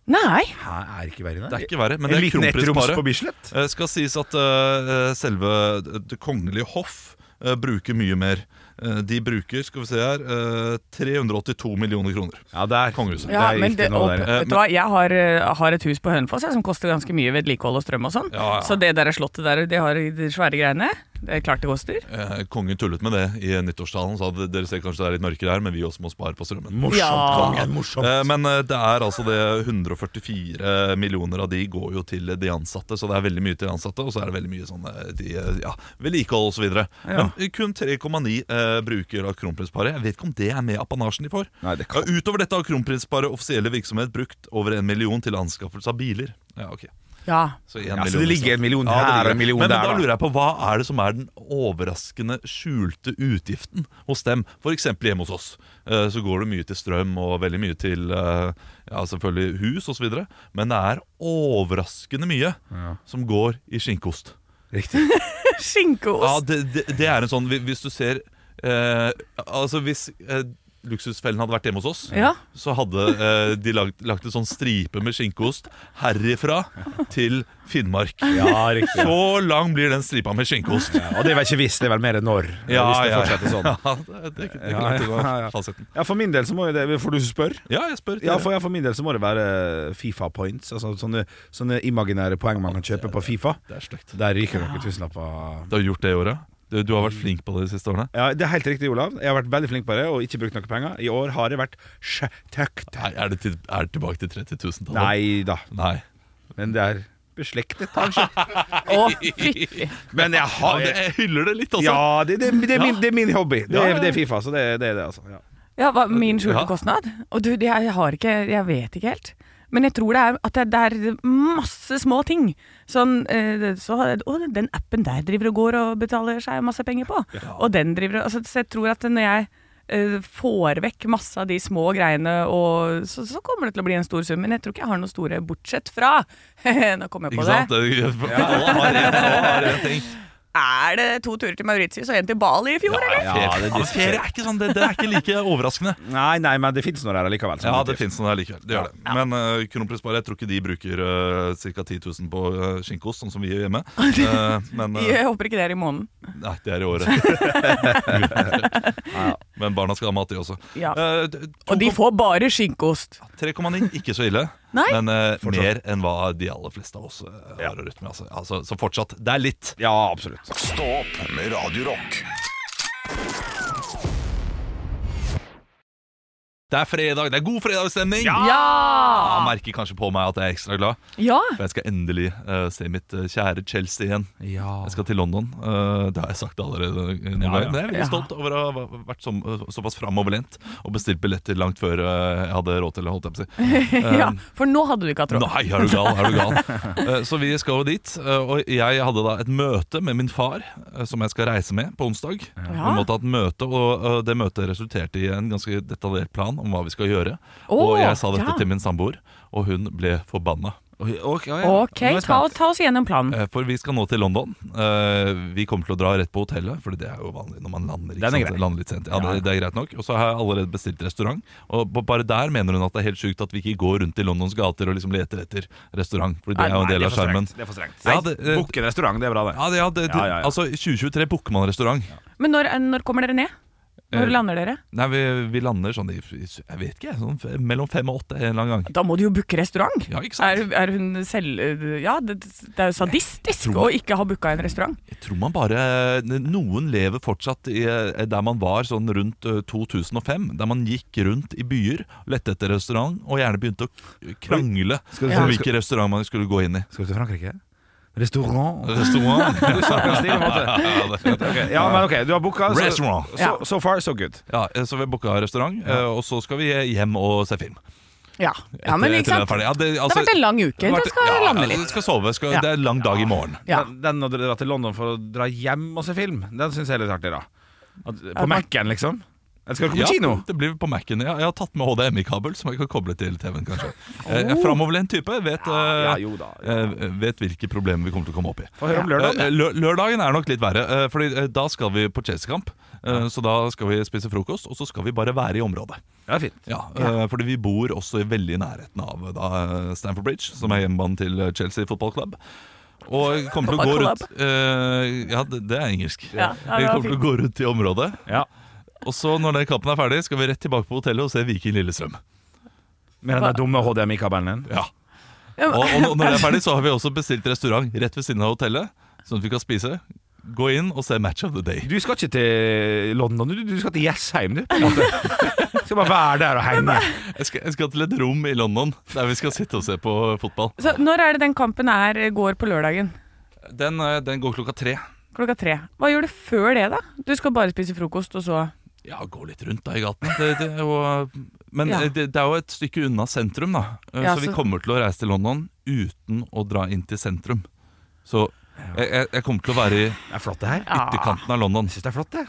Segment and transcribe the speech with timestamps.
[0.09, 0.43] Nei!
[0.63, 3.05] Her er ikke verre Det er ikke verre, men det er liten på kronprinsparet.
[3.05, 3.51] Bislett?
[3.53, 5.51] Eh, skal sies at eh, selve
[6.09, 6.97] Det kongelige hoff
[7.43, 8.41] eh, bruker mye mer.
[8.81, 12.39] Eh, de bruker, skal vi se her, eh, 382 millioner kroner.
[12.53, 12.93] Ja, der.
[12.95, 13.31] Kongehuset.
[13.33, 14.39] Ja, det, det og, der, ja.
[14.39, 17.33] vet du hva, jeg har, eh, har et hus på Hønefoss som koster ganske mye
[17.35, 18.31] vedlikehold og strøm og sånn.
[18.33, 18.61] Ja, ja.
[18.65, 20.89] Så det der slottet der det har de svære greiene,
[21.21, 21.99] det er klart det koster.
[22.11, 24.17] Eh, kongen tullet med det i nyttårstalen.
[24.17, 26.33] Sa at dere ser kanskje det er litt mørkere her, men vi også må spare
[26.37, 26.71] på strømmen.
[26.73, 27.11] Morsomt, Ja.
[27.39, 27.73] kongen.
[27.75, 28.05] Morsomt.
[28.05, 32.49] Eh, Men eh, det er altså det 144 millioner av de går jo til de
[32.53, 34.05] ansatte, så det er veldig mye til de ansatte.
[34.05, 36.65] Og så er det veldig mye sånn eh, de, eh, ja, vedlikehold osv.
[36.67, 37.29] videre Ja.
[37.37, 39.93] Men kun 3,9 eh, bruker av kronprinsparet.
[39.97, 41.47] Jeg vet ikke om det er med apanasjen de får.
[41.63, 45.33] Nei, det Ja, kan utover dette har kronprinsparet offisielle virksomhet brukt over en million til
[45.39, 46.33] anskaffelse av biler.
[46.57, 46.87] Ja, ok
[47.29, 47.41] Ja.
[47.69, 49.83] Så, en Ja, så det ligger en million her ja, og en million men, der,
[49.85, 54.23] Men da lurer jeg på, hva er det som er den overraskende skjulte utgiften hos
[54.25, 54.43] dem?
[54.73, 55.47] Eksempel hjemme hos oss.
[55.85, 58.51] Eh, Så går det mye til strøm og veldig mye til eh,
[58.89, 60.09] ja, selvfølgelig hus osv.
[60.57, 62.95] Men det er overraskende mye Ja.
[63.05, 64.33] som går i skinkeost.
[64.73, 65.05] Riktig.
[65.59, 68.21] Ja, det, det, det er en sånn Hvis du ser
[68.63, 69.09] eh,
[69.43, 70.45] Altså hvis eh,
[70.87, 72.33] Luksusfellen hadde vært hjemme hos oss, Ja.
[72.55, 75.67] så hadde eh, de lagt, lagt en sånn stripe med skinkeost
[75.99, 76.61] herifra
[77.11, 78.15] til Finnmark.
[78.23, 79.03] Ja, riktig.
[79.05, 80.95] Så lang blir den stripa med skinkeost.
[80.97, 82.47] Ja, og det er vel ikke hvis, det er vel mer når.
[82.65, 83.67] hvis det fortsetter sånn.
[83.69, 85.49] Ja, det, det, det, det, Ja, ja,
[85.99, 86.05] ja.
[86.07, 87.53] For min del så må jo det For du spør?
[87.69, 88.23] Ja, jeg spør.
[88.25, 89.45] Ja, for, ja, for min del så må det være
[89.99, 90.71] Fifa points.
[90.73, 93.57] Altså sånne, sånne imaginære poeng man kan kjøpe på Fifa.
[93.69, 94.15] Det er stygt.
[94.17, 95.67] Der ryker dere tusenlapper.
[95.69, 96.47] Du har gjort det i året?
[96.69, 98.07] Du, du har vært flink på det de siste årene?
[98.13, 99.15] Ja, Det er helt riktig, Olav.
[99.17, 100.97] Jeg har vært veldig flink på det og ikke brukt noen penger.
[101.01, 102.99] I år har jeg vært sjøtøkt.
[103.09, 104.99] Er det, til, er det tilbake til 30 000-tallet?
[104.99, 105.55] Nei da.
[105.79, 105.95] Nei.
[106.59, 107.01] Men det er
[107.39, 108.25] beslektet, kanskje.
[108.95, 109.09] oh.
[110.13, 111.85] Men jeg Ja, har det, jeg hyller det litt, altså.
[111.89, 113.63] Ja, det, det, det, er, min, det er min hobby.
[113.65, 115.23] Det, Ja, er- det er Fifa, så det, det er det, altså.
[115.31, 115.39] Ja.
[115.79, 117.05] Ja, hva, min skjulte kostnad?
[117.31, 119.29] Og du, jeg har ikke Jeg vet ikke helt.
[119.71, 120.79] Men jeg tror det er at det, det
[121.13, 122.49] er masse små ting.
[122.89, 127.05] Sånn eh, så, og den appen der driver og går og betaler seg masse penger
[127.09, 127.19] på.
[127.59, 129.47] Og den driver altså, Så jeg tror at når jeg
[129.93, 133.87] eh, får vekk masse av de små greiene, og, så, så kommer det til å
[133.89, 134.41] bli en stor sum.
[134.41, 136.15] Men jeg tror ikke jeg har noe store, bortsett fra
[136.99, 137.69] Nå kom jeg på Ikke sant?
[137.77, 138.09] det.
[138.09, 140.01] Det, alle har en, alle har en ting.
[140.59, 143.21] Er det to turer til Mauritius og en til Bali i fjor, eller?
[143.23, 143.37] Ja, det-
[143.69, 145.93] Ja, men ferie er ikke sånn, det, det er ikke like overraskende.
[146.15, 147.57] Nei, nei, men det fins noe der likevel.
[147.63, 148.61] Ja, det fins noe der likevel.
[148.67, 148.95] Det gjør det.
[149.19, 149.39] Men uh,
[149.71, 151.07] kronprinsparet, jeg tror ikke de bruker uh,
[151.55, 151.83] ca.
[151.83, 153.81] 10 000 på uh, skinkeost, sånn som vi gjør hjemme.
[153.99, 156.05] Uh, men uh, Jeg håper ikke det er i måneden.
[156.43, 157.07] Nei, det er i året.
[159.59, 160.57] Men barna skal ha mat, de også.
[160.79, 160.93] Ja.
[160.95, 163.19] Eh, to, Og de får bare skinkeost.
[163.41, 164.45] 3,9, ikke så ille.
[164.79, 164.87] Nei.
[164.93, 168.11] Men eh, mer enn hva de aller fleste av oss uh, har å rutte med.
[168.13, 168.29] Altså.
[168.29, 169.73] Altså, så fortsatt, det er litt.
[169.81, 170.53] Ja, absolutt.
[170.53, 171.89] Stå opp med Radio
[176.69, 178.27] Det er fredag, det er god fredagsstemning!
[178.27, 178.35] Ja!
[178.45, 179.37] ja!
[179.47, 180.99] merker kanskje på meg at jeg er ekstra glad.
[181.17, 181.39] Ja!
[181.55, 184.27] For jeg skal endelig uh, se mitt uh, kjære Chelsea igjen.
[184.45, 184.75] Ja.
[184.85, 185.47] Jeg skal til London.
[185.57, 187.07] Uh, det har jeg sagt allerede.
[187.15, 187.33] Ja, ja.
[187.39, 188.05] Men jeg er veldig Ja.
[188.11, 189.33] stolt over å ha vært så,
[189.73, 193.15] såpass framoverlent og bestilt billetter langt før jeg hadde råd til det.
[193.15, 194.03] holdt jeg på å si.
[194.21, 194.29] ja.
[194.61, 195.47] For nå hadde du ikke hatt råd.
[195.47, 196.11] Nei, er du gal?
[196.13, 197.25] Er du gal?
[197.31, 198.13] Så vi skal jo dit.
[198.45, 200.61] Og jeg hadde da et møte med min far,
[201.09, 202.45] som jeg skal reise med på onsdag.
[202.45, 206.75] Vi måtte ha et møte, og det møtet resulterte i en ganske detaljert plan om
[206.75, 207.37] hva vi skal gjøre.
[207.67, 208.57] Oh, og jeg sa dette ja.
[208.59, 209.19] til min samboer,
[209.55, 210.75] og hun ble forbanna.
[210.99, 211.67] Ok, ja, ja.
[211.85, 213.31] Ok, Nå jeg ta, ta oss gjennom planen.
[213.31, 214.51] Eh, For vi skal nå til London.
[214.67, 217.71] Eh, Vi kommer til å dra rett på hotellet, for det er jo vanlig når
[217.71, 218.17] man lander.
[218.17, 218.59] Ikke er sant?
[218.59, 219.07] Lander litt sent.
[219.07, 219.93] Ja, det, det er greit nok.
[219.95, 221.39] Og så har jeg allerede bestilt restaurant.
[221.71, 224.19] Og bare der mener hun at det er helt sjukt at vi ikke går rundt
[224.19, 226.35] i Londons gater og liksom leter etter restaurant.
[226.43, 227.47] For det er jo en del av er skjermen.
[227.53, 228.03] Det er for strengt.
[228.03, 229.55] Ja, det- eh, en restaurant, det er bra, det.
[229.55, 230.45] Ja, det, ja, det, det, Ja, ja, ja.
[230.51, 232.03] Altså, 2023 booker man restaurant.
[232.43, 233.55] Men når, når kommer dere ned?
[234.09, 234.73] Når Eh, lander dere?
[234.97, 235.19] Nei, vi,
[235.53, 238.71] vi lander sånn i Jeg vet ikke, sånn mellom fem og åtte en eller annen
[238.73, 238.93] gang.
[238.95, 240.07] Da må du jo booke restaurant.
[240.09, 240.63] Ja, ikke sant?
[240.73, 241.61] Er, er hun selv
[242.01, 244.97] Ja, det, det er jo sadistisk man, å ikke ha booka en restaurant.
[245.13, 245.83] Jeg tror man bare
[246.25, 250.49] Noen lever fortsatt i, eh, der man var sånn rundt eh, 2005.
[250.57, 255.49] Der man gikk rundt i byer, lette etter restaurant og gjerne begynte å krangle om
[255.53, 256.85] hvilken restaurant man skulle gå inn i.
[256.89, 257.59] Skal du til Frankrike?
[258.15, 258.85] Restaurant?
[258.89, 259.59] Restaurant.
[259.75, 262.73] Du sa det en ja, det, Ja, men ok, du har booka.
[262.73, 263.25] Så, Restaurant.
[263.37, 264.35] so, so far, so good.
[264.51, 267.77] ja, så vi booka restaurant, eh, og så skal vi hjem og se film.
[268.39, 268.53] Ja,
[268.85, 269.51] ja men ikke sant?
[269.61, 270.79] Ja, det, Det altså, har vært en lang uke.
[270.79, 271.81] det Du vært- skal ja, lande litt.
[271.83, 272.33] du skal sove.
[272.33, 272.61] Skal, Ja.
[272.63, 273.57] Det er en lang dag i morgen.
[273.67, 273.83] Ja.
[273.83, 276.87] Den, den å dra til London for å dra hjem og se film, den syns
[276.87, 277.41] jeg er litt artig, da.
[278.07, 279.19] At, på Mac-en, liksom.
[279.69, 280.31] Eller skal du på Ja, kino?
[280.47, 281.21] det blir på Mac-en.
[281.21, 283.91] Jeg, jeg har tatt med HDMI-kabel, som jeg kan koble til TV-en, kanskje.
[284.25, 285.29] Jeg er framoverlent type.
[285.45, 286.47] Vet, Ja, ja, jo da.
[286.65, 288.67] eh, vet hvilke problemer vi kommer til å komme opp i.
[288.81, 289.37] Få høre om lørdag.
[289.45, 292.71] Eh, Lørdagen er nok litt verre, eh, Fordi eh, da skal vi på Chelsea-kamp.
[293.03, 296.01] eh, Så da skal vi spise frokost, og så skal vi bare være i området.
[296.27, 296.57] Ja, fint.
[296.65, 300.71] Ja, eh, Fordi vi bor også i veldig nærheten av eh, da, Stamford Bridge, som
[300.73, 302.35] er hjemmebanen til eh, Chelsea Football Club.
[303.09, 306.25] Og kommer til å gå rundt uh, Ja, det, det er engelsk.
[306.35, 308.09] Ja, vi kommer til å gå rundt i området.
[308.29, 308.43] Ja.
[309.07, 311.43] Og så når den kampen er ferdig, skal vi rett tilbake på hotellet og se
[311.47, 312.15] Viking Lillestrøm.
[313.21, 314.65] Med den der dumme HDMI-kabelen din.
[314.75, 314.87] Ja.
[315.67, 318.43] Og, og når det er ferdig, så har vi også bestilt restaurant rett ved siden
[318.45, 318.91] av hotellet,
[319.27, 319.97] sånn at vi kan spise.
[320.55, 321.83] Gå inn og se Match of the Day.
[321.87, 324.63] Du skal ikke til London, du, du skal til Jessheim, du.
[324.63, 325.03] Du.
[325.89, 326.95] Skal bare være der og henge.
[327.39, 329.97] Jeg skal, jeg skal til et rom i London der vi skal sitte og se
[330.01, 330.71] på fotball.
[330.81, 333.09] Så når er det den kampen er, går på lørdagen?
[333.73, 334.95] Den, eh, den går klokka tre.
[335.35, 335.75] Klokka tre.
[335.99, 336.99] Hva gjør du før det, da?
[337.25, 338.63] Du skal bare spise frokost, og så
[339.07, 340.33] Ja, gå litt rundt da i gatene.
[340.37, 340.69] Det, det,
[341.71, 342.01] men Ja.
[342.03, 343.97] eh, det, det er jo et stykke unna sentrum, da.
[344.13, 347.17] Eh, Ja, så vi kommer til å reise til London uten å dra inn til
[347.17, 347.63] sentrum.
[348.27, 348.49] Så
[348.97, 350.83] jeg, jeg, jeg kommer til å være i Det er flott, det her.
[350.83, 351.85] Ytterkanten av London.
[351.87, 352.45] Jeg syns det er flott, det.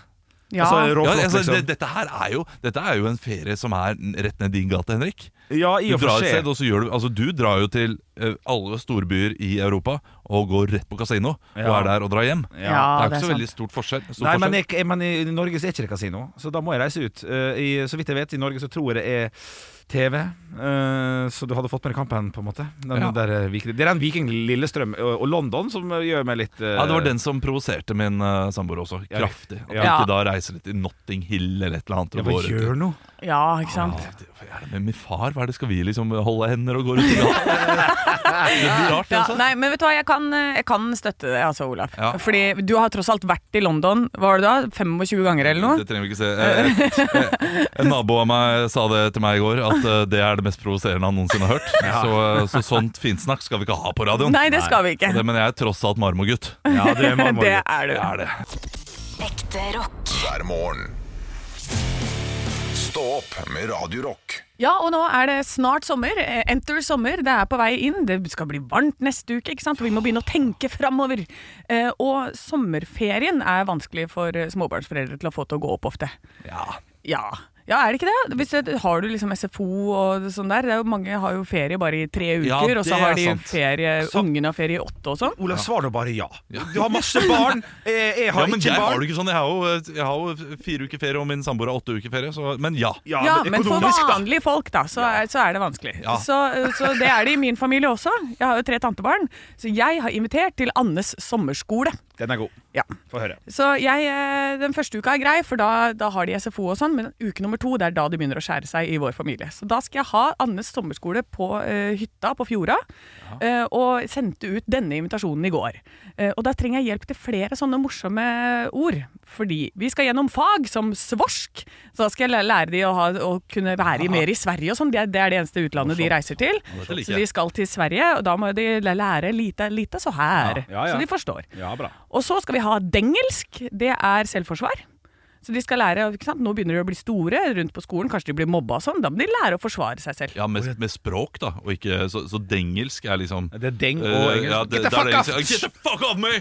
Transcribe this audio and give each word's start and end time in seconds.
Ja. 0.51 0.67
Altså, 0.67 1.05
Ja, 1.05 1.13
altså, 1.15 1.39
liksom. 1.39 1.55
det, 1.55 1.67
dette, 1.69 1.87
her 1.87 2.11
er 2.11 2.33
jo, 2.35 2.45
dette 2.65 2.83
er 2.83 2.99
jo 2.99 3.07
en 3.11 3.19
ferie 3.21 3.57
som 3.59 3.75
er 3.77 3.95
rett 4.27 4.41
ned 4.43 4.55
din 4.55 4.71
gate, 4.71 4.97
Henrik. 4.97 5.29
Ja, 5.51 5.77
i 5.83 5.91
Du 5.91 5.97
og 5.97 6.03
for 6.05 6.23
seg. 6.23 6.43
sted, 6.43 6.67
gjør 6.67 6.85
du 6.87 6.93
Altså, 6.95 7.09
du 7.11 7.33
drar 7.35 7.59
jo 7.63 7.69
til 7.71 7.97
eh, 8.19 8.35
alle 8.47 8.79
storbyer 8.79 9.35
i 9.43 9.59
Europa 9.59 9.99
og 10.31 10.47
går 10.51 10.75
rett 10.77 10.87
på 10.91 10.99
kasino 10.99 11.35
og 11.57 11.73
er 11.75 11.89
der 11.89 12.07
og 12.07 12.11
drar 12.13 12.23
hjem. 12.27 12.45
Ja. 12.55 12.61
det 12.61 12.71
er 12.71 13.09
det 13.09 13.11
ikke 13.11 13.15
så 13.15 13.27
sant. 13.27 13.35
veldig 13.35 13.49
stort 13.51 13.75
forskjell. 13.75 14.05
Stor 14.11 14.29
Nei, 14.29 14.37
men, 14.39 14.59
jeg, 14.61 14.87
men 14.87 15.03
i 15.03 15.25
Norge 15.35 15.59
så 15.59 15.67
er 15.67 15.75
ikke 15.75 15.89
det 15.89 15.93
kasino, 15.97 16.29
så 16.39 16.53
da 16.55 16.63
må 16.63 16.75
jeg 16.77 16.85
reise 16.85 17.03
ut. 17.03 17.25
Uh, 17.27 17.59
I, 17.59 17.69
så 17.91 17.99
vidt 17.99 18.13
jeg 18.15 18.21
vet, 18.21 18.39
i 18.39 18.43
Norge 18.43 18.63
så 18.63 18.71
tror 18.71 18.93
jeg 18.93 19.01
det 19.01 19.07
er 19.11 19.47
TV, 19.90 20.22
Uh, 20.50 21.31
så 21.31 21.46
du 21.46 21.55
hadde 21.55 21.70
fått 21.70 21.85
med 21.87 21.92
deg 21.92 21.98
kampen, 22.00 22.31
på 22.35 22.42
en 22.42 22.48
måte. 22.48 22.66
Den, 22.83 22.98
Ja. 23.00 23.11
der, 23.14 23.31
eh, 23.46 23.48
det 23.48 23.81
er 23.81 23.87
den 23.94 24.00
Viking 24.03 24.26
Lillestrøm 24.29 24.96
og, 24.98 25.20
og 25.22 25.29
London 25.29 25.70
som 25.70 25.87
eh, 25.92 26.03
gjør 26.11 26.26
meg 26.26 26.40
litt 26.42 26.59
uh, 26.61 26.74
Ja, 26.74 26.87
Det 26.87 26.96
var 26.96 27.07
den 27.07 27.20
som 27.22 27.40
provoserte 27.40 27.94
min 27.94 28.20
uh, 28.20 28.50
samboer 28.50 28.83
også. 28.83 28.98
Kraftig. 29.09 29.61
At 29.68 29.76
ja. 29.79 29.94
ikke 29.94 30.11
da 30.11 30.18
reiser 30.26 30.59
litt 30.59 30.66
til 30.66 30.76
Notting 30.76 31.22
Hill 31.22 31.62
eller 31.62 31.79
et 31.79 31.87
eller 31.87 32.03
annet. 32.03 32.18
Ja, 32.18 32.26
hva 32.26 32.42
i- 32.42 32.50
gjør 32.50 32.76
nå? 32.83 32.90
Ja, 33.22 33.42
ikke 33.62 33.72
sant? 33.74 33.94
Ah, 34.00 34.12
det- 34.18 34.26
er 34.50 34.64
det 34.64 34.70
med 34.72 34.83
min 34.88 34.94
far? 34.96 35.30
Hva 35.30 35.42
er 35.44 35.46
det 35.50 35.54
Skal 35.54 35.68
vi 35.70 35.76
liksom 35.85 36.11
holde 36.24 36.48
hender 36.50 36.74
og 36.80 36.85
gå 36.88 36.94
rundt 36.96 37.06
i 37.06 37.18
gata? 37.20 37.56
Det 38.40 38.70
blir 38.72 38.90
rart, 38.90 39.09
det 39.11 39.14
Ja, 39.14 39.20
også. 39.22 39.35
nei, 39.38 39.48
men 39.54 39.70
vet 39.70 39.80
du 39.80 39.85
hva, 39.85 39.90
jeg 39.94 40.06
kan, 40.09 40.24
jeg 40.56 40.64
kan 40.66 40.87
støtte 40.96 41.28
det, 41.28 41.40
altså, 41.44 41.66
Olaf. 41.70 41.92
Ja. 41.98 42.11
Fordi 42.18 42.40
du 42.66 42.72
har 42.78 42.88
tross 42.90 43.11
alt 43.12 43.24
vært 43.28 43.59
i 43.59 43.62
London 43.62 44.06
hva 44.16 44.30
var 44.33 44.40
det 44.40 44.46
da, 44.48 44.54
25 44.74 45.22
ganger 45.26 45.50
eller 45.52 45.61
noe? 45.64 45.78
Det 45.83 45.87
trenger 45.90 46.06
vi 46.06 46.11
ikke 46.11 46.20
se. 46.22 46.30
Eh, 46.35 46.83
eh, 47.20 47.64
En 47.85 47.90
nabo 47.92 48.18
av 48.22 48.26
meg 48.30 48.66
sa 48.72 48.87
det 48.90 49.02
til 49.14 49.22
meg 49.24 49.38
i 49.38 49.42
går, 49.44 49.62
at 49.68 49.85
eh, 49.92 50.04
det 50.14 50.22
er 50.24 50.40
det 50.40 50.46
mest 50.48 50.62
provoserende 50.64 51.04
han 51.11 51.18
noensinne 51.20 51.46
har 51.46 51.59
hørt. 51.59 51.70
Så, 52.00 52.14
eh, 52.24 52.46
så 52.54 52.62
sånt 52.72 52.98
finsnakk 53.02 53.44
skal 53.44 53.61
vi 53.62 53.68
ikke 53.68 53.78
ha 53.83 53.92
på 53.96 54.06
radioen. 54.09 54.33
Nei, 54.35 54.48
det 54.54 54.62
skal 54.66 54.87
vi 54.88 54.96
ikke. 54.98 55.12
Det, 55.14 55.26
men 55.26 55.37
jeg 55.38 55.52
er 55.52 55.59
tross 55.62 55.85
alt 55.87 56.00
marmorgutt. 56.00 56.54
Ja, 56.66 56.90
det 56.96 57.12
er 57.12 57.20
marmorgutt. 57.20 57.44
Det 57.50 57.61
er 57.61 57.87
du. 57.92 57.94
Jeg 57.94 58.06
er 58.06 58.24
det. 58.24 58.30
Ekte 59.30 59.66
rock. 59.76 60.00
hver 60.22 60.46
morgen. 60.48 60.88
Stå 62.90 63.03
opp 63.20 63.35
med 63.55 63.68
Radio 63.70 64.03
Rock. 64.03 64.40
Ja, 64.59 64.72
og 64.83 64.90
nå 64.90 64.98
er 65.07 65.29
det 65.31 65.37
snart 65.46 65.87
sommer. 65.87 66.16
Eh, 66.18 66.40
Enter 66.50 66.81
sommer. 66.83 67.20
Det 67.22 67.31
er 67.31 67.46
på 67.46 67.59
vei 67.61 67.68
inn. 67.87 68.00
Det 68.09 68.16
skal 68.33 68.48
bli 68.50 68.59
varmt 68.72 68.98
neste 69.05 69.37
uke, 69.38 69.55
ikke 69.55 69.62
sant? 69.62 69.79
Og 69.79 69.87
vi 69.87 69.92
må 69.94 70.03
begynne 70.03 70.22
å 70.24 70.26
tenke 70.26 70.66
framover. 70.72 71.22
Eh, 71.70 71.92
og 72.03 72.35
sommerferien 72.35 73.44
er 73.46 73.68
vanskelig 73.68 74.09
for 74.11 74.35
eh, 74.35 74.50
småbarnsforeldre 74.50 75.20
til 75.22 75.31
å 75.31 75.35
få 75.37 75.46
til 75.46 75.61
å 75.61 75.62
gå 75.62 75.70
opp 75.76 75.87
ofte. 75.92 76.11
Ja. 76.48 76.66
Ja. 77.07 77.22
Ja, 77.68 77.83
er 77.87 77.92
det 77.92 78.01
ikke 78.01 78.09
det? 78.11 78.37
Hvis 78.40 78.51
det 78.66 78.79
har 78.83 79.01
du 79.01 79.09
liksom 79.09 79.31
SFO 79.37 79.66
og 79.94 80.25
sånn 80.35 80.49
der? 80.51 80.62
Det 80.66 80.73
er 80.75 80.79
jo, 80.81 80.87
mange 80.90 81.18
har 81.23 81.35
jo 81.37 81.44
ferie 81.46 81.77
bare 81.79 82.01
i 82.03 82.07
tre 82.11 82.38
uker, 82.40 82.46
Ja, 82.49 82.59
og 82.81 82.85
så 82.88 82.96
har 82.99 83.14
de 83.14 83.27
ferie, 83.46 83.92
Så- 84.09 84.18
ungene 84.23 84.46
har 84.51 84.53
ferie 84.57 84.79
i 84.79 84.83
åtte 84.83 85.12
og 85.12 85.18
sånn. 85.20 85.35
Olav, 85.38 85.59
svar 85.62 85.83
nå 85.83 85.90
bare 85.92 86.11
ja. 86.14 86.27
Du 86.51 86.81
har 86.81 86.88
masse 86.90 87.20
barn. 87.29 87.62
Jeg, 87.87 88.16
jeg 88.25 88.33
har 88.33 88.40
Ja, 88.42 88.46
men 88.46 88.59
ikke 88.59 88.64
jeg 88.70 88.75
har 88.75 88.90
barn. 88.90 89.01
det 89.01 89.09
ikke 89.11 89.18
sånn. 89.20 89.31
Jeg 89.31 89.38
har 89.38 89.46
jo, 89.46 89.94
jeg 89.94 90.05
har 90.05 90.16
jo 90.16 90.57
fire 90.64 90.88
uker 90.88 90.99
ferie, 91.05 91.20
og 91.20 91.27
min 91.31 91.42
samboer 91.46 91.70
har 91.70 91.79
åtte 91.81 91.94
uker 92.01 92.11
ferie. 92.11 92.33
Så, 92.33 92.59
men 92.59 92.75
ja. 92.75 92.92
Ja, 93.05 93.23
Ja, 93.25 93.37
men 93.44 93.62
for 93.62 93.79
vanlige 93.81 94.42
folk, 94.42 94.70
da, 94.70 94.85
så 94.90 95.05
er, 95.07 95.27
så 95.31 95.38
er 95.46 95.53
det 95.55 95.61
vanskelig. 95.62 95.94
Ja. 96.03 96.16
Så, 96.16 96.37
så 96.77 96.94
det 96.99 97.07
er 97.07 97.25
det 97.25 97.35
i 97.35 97.37
min 97.37 97.57
familie 97.57 97.88
også. 97.88 98.11
Jeg 98.38 98.46
har 98.46 98.57
jo 98.57 98.62
tre 98.66 98.79
tantebarn, 98.81 99.29
så 99.57 99.68
jeg 99.73 100.01
har 100.03 100.11
invitert 100.11 100.57
til 100.57 100.70
Annes 100.75 101.14
sommerskole. 101.23 101.92
Den 102.20 102.30
er 102.35 102.40
god. 102.42 102.50
Ja. 102.76 102.85
Få 103.11 103.18
høre. 103.22 103.38
Så 103.50 103.70
jeg, 103.80 104.04
eh, 104.06 104.59
den 104.61 104.74
første 104.76 105.00
uka 105.00 105.14
er 105.16 105.22
grei, 105.22 105.37
for 105.46 105.56
da, 105.61 105.70
da 105.96 106.11
har 106.14 106.28
de 106.28 106.37
SFO 106.38 106.68
og 106.70 106.78
sånn, 106.78 106.94
men 106.98 107.11
uke 107.22 107.42
nummer 107.44 107.59
to 107.61 107.74
det 107.80 107.88
er 107.90 107.96
da 107.96 108.04
de 108.12 108.20
begynner 108.20 108.38
å 108.38 108.44
skjære 108.44 108.68
seg 108.70 108.90
i 108.92 108.98
vår 109.02 109.16
familie. 109.16 109.48
Så 109.54 109.66
da 109.70 109.80
skal 109.85 110.02
jeg 110.02 110.11
ha 110.12 110.24
Annes 110.44 110.70
sommerskole 110.74 111.22
på 111.26 111.48
uh, 111.59 111.92
hytta 111.98 112.35
på 112.38 112.46
Fjorda, 112.50 112.76
uh, 113.40 113.64
og 113.72 114.06
sendte 114.11 114.50
ut 114.59 114.66
denne 114.70 114.98
invitasjonen 115.00 115.48
i 115.48 115.52
går. 115.54 115.80
Uh, 116.20 116.30
og 116.37 116.44
da 116.46 116.52
trenger 116.54 116.80
jeg 116.83 116.92
hjelp 116.92 117.09
til 117.11 117.18
flere 117.18 117.59
sånne 117.59 117.80
morsomme 117.83 118.26
ord, 118.76 119.00
fordi 119.30 119.70
vi 119.78 119.88
skal 119.92 120.09
gjennom 120.11 120.28
fag 120.33 120.66
som 120.70 120.90
svorsk, 120.96 121.64
så 121.94 122.04
da 122.04 122.11
skal 122.12 122.35
jeg 122.35 122.46
lære 122.46 122.72
de 122.74 122.80
å, 122.87 122.92
ha, 122.96 123.09
å 123.24 123.33
kunne 123.50 123.76
være 123.78 124.04
i- 124.06 124.11
mer 124.12 124.28
i 124.30 124.35
Sverige 124.38 124.72
og 124.74 124.78
sånn, 124.80 124.90
det, 124.94 125.06
det 125.14 125.20
er 125.22 125.30
det 125.30 125.38
eneste 125.40 125.62
utlandet 125.68 125.96
de 126.00 126.09
reiser 126.11 126.38
til. 126.40 126.59
Så 126.87 127.14
de 127.16 127.26
skal 127.30 127.50
til 127.54 127.66
Sverige, 127.70 128.09
og 128.18 128.24
da 128.26 128.35
må 128.40 128.50
de 128.56 128.66
lære 128.83 129.30
lite, 129.35 129.70
lite 129.70 130.00
så 130.02 130.12
her, 130.16 130.64
ja, 130.68 130.87
ja. 130.87 130.94
så 130.94 130.98
de 131.00 131.06
forstår. 131.11 131.46
Ja, 131.59 131.72
bra. 131.78 131.90
Og 132.11 132.25
så 132.27 132.40
skal 132.42 132.57
vi 132.59 132.62
ha 132.64 132.79
dengelsk. 132.83 133.64
Det 133.70 133.92
er 133.94 134.31
selvforsvar. 134.31 134.87
Så 135.40 135.55
de 135.57 135.61
skal 135.64 135.81
lære, 135.81 136.05
ikke 136.12 136.27
sant? 136.29 136.42
Nå 136.44 136.53
begynner 136.53 136.77
de 136.77 136.83
å 136.83 136.87
bli 136.88 136.96
store 136.99 137.38
rundt 137.57 137.73
på 137.73 137.81
skolen, 137.81 138.11
kanskje 138.12 138.29
de 138.29 138.35
blir 138.42 138.49
mobba 138.51 138.77
og 138.77 138.83
sånn. 138.85 138.99
Da 139.01 139.09
må 139.09 139.23
de 139.23 139.29
lære 139.31 139.57
å 139.57 139.62
forsvare 139.62 140.03
seg 140.03 140.18
selv. 140.18 140.35
Ja, 140.37 140.44
med, 140.51 140.66
med 140.83 140.92
språk, 140.92 141.38
da. 141.40 141.55
Og 141.64 141.73
ikke, 141.79 142.03
så, 142.12 142.27
så 142.29 142.40
dengelsk 142.44 143.09
er 143.09 143.23
liksom 143.23 143.49
Det 143.55 143.70
er 143.70 143.79
deng 143.81 144.03
og 144.05 144.11
engelsk. 144.11 144.44
Uh, 144.44 144.51
ja, 144.53 144.61
det- 144.68 144.83
Get 144.83 144.85
the 144.85 144.90
er 144.90 144.96
fuck 144.99 145.16
off! 145.16 145.31
Get 145.49 145.64
the 145.64 145.70
fuck 145.81 146.05
off 146.11 146.20
me! 146.20 146.35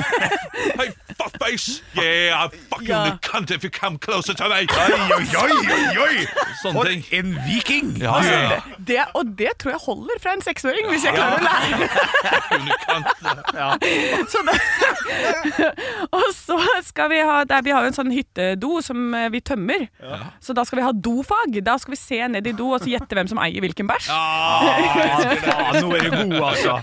hey, 0.80 0.88
fuckface! 1.20 1.80
Yeah, 1.96 2.40
I'll 2.40 2.50
fuck 2.70 2.80
you 2.82 2.88
in 2.88 2.90
Ja. 2.90 3.04
the 3.10 3.18
cunt 3.28 3.50
if 3.54 3.64
you 3.64 3.70
come 3.70 3.98
closer 3.98 4.34
to 4.34 4.48
me! 4.48 4.64
Oi, 4.66 4.92
oi, 5.16 5.26
oi, 5.44 5.98
oi! 6.06 6.26
Sånne 6.62 6.74
For 6.80 6.84
ting. 6.90 7.04
en 7.20 7.34
viking! 7.46 7.94
Ja, 8.02 8.16
ja, 8.24 8.40
ja. 8.54 8.60
Det, 8.78 8.98
og 9.14 9.34
det 9.38 9.52
tror 9.60 9.74
jeg 9.76 9.80
holder 9.86 10.20
fra 10.22 10.34
en 10.36 10.42
seksåring, 10.44 10.88
hvis 10.90 11.04
jeg 11.08 11.14
klarer 11.14 11.38
å 11.38 11.44
lære 11.44 11.88
Under. 12.60 14.24
Så 14.30 14.38
det, 14.46 14.56
og 16.18 16.26
så 16.34 16.56
skal 16.86 17.10
vi 17.12 17.20
ha 17.26 17.42
der, 17.48 17.62
Vi 17.64 17.70
har 17.74 17.84
jo 17.84 17.90
en 17.90 17.96
sånn 17.96 18.10
hyttedo 18.14 18.80
som 18.84 19.14
eh, 19.16 19.28
vi 19.32 19.40
tømmer. 19.44 19.86
Så 20.42 20.54
da 20.56 20.64
skal 20.66 20.80
vi 20.80 20.84
ha 20.86 20.92
dofag. 20.94 21.58
Da 21.66 21.76
skal 21.80 21.94
vi 21.94 22.00
se 22.00 22.20
ned 22.32 22.46
i 22.46 22.54
do 22.56 22.70
og 22.74 22.82
så 22.84 22.90
gjette 22.92 23.16
hvem 23.18 23.28
som 23.30 23.40
eier 23.42 23.62
hvilken 23.64 23.88
bæsj. 23.90 24.10
Ah, 24.10 25.30
faen, 25.44 25.80
nå 25.84 25.92
er 25.96 26.06
du 26.06 26.16
god, 26.16 26.36
altså. 26.52 26.78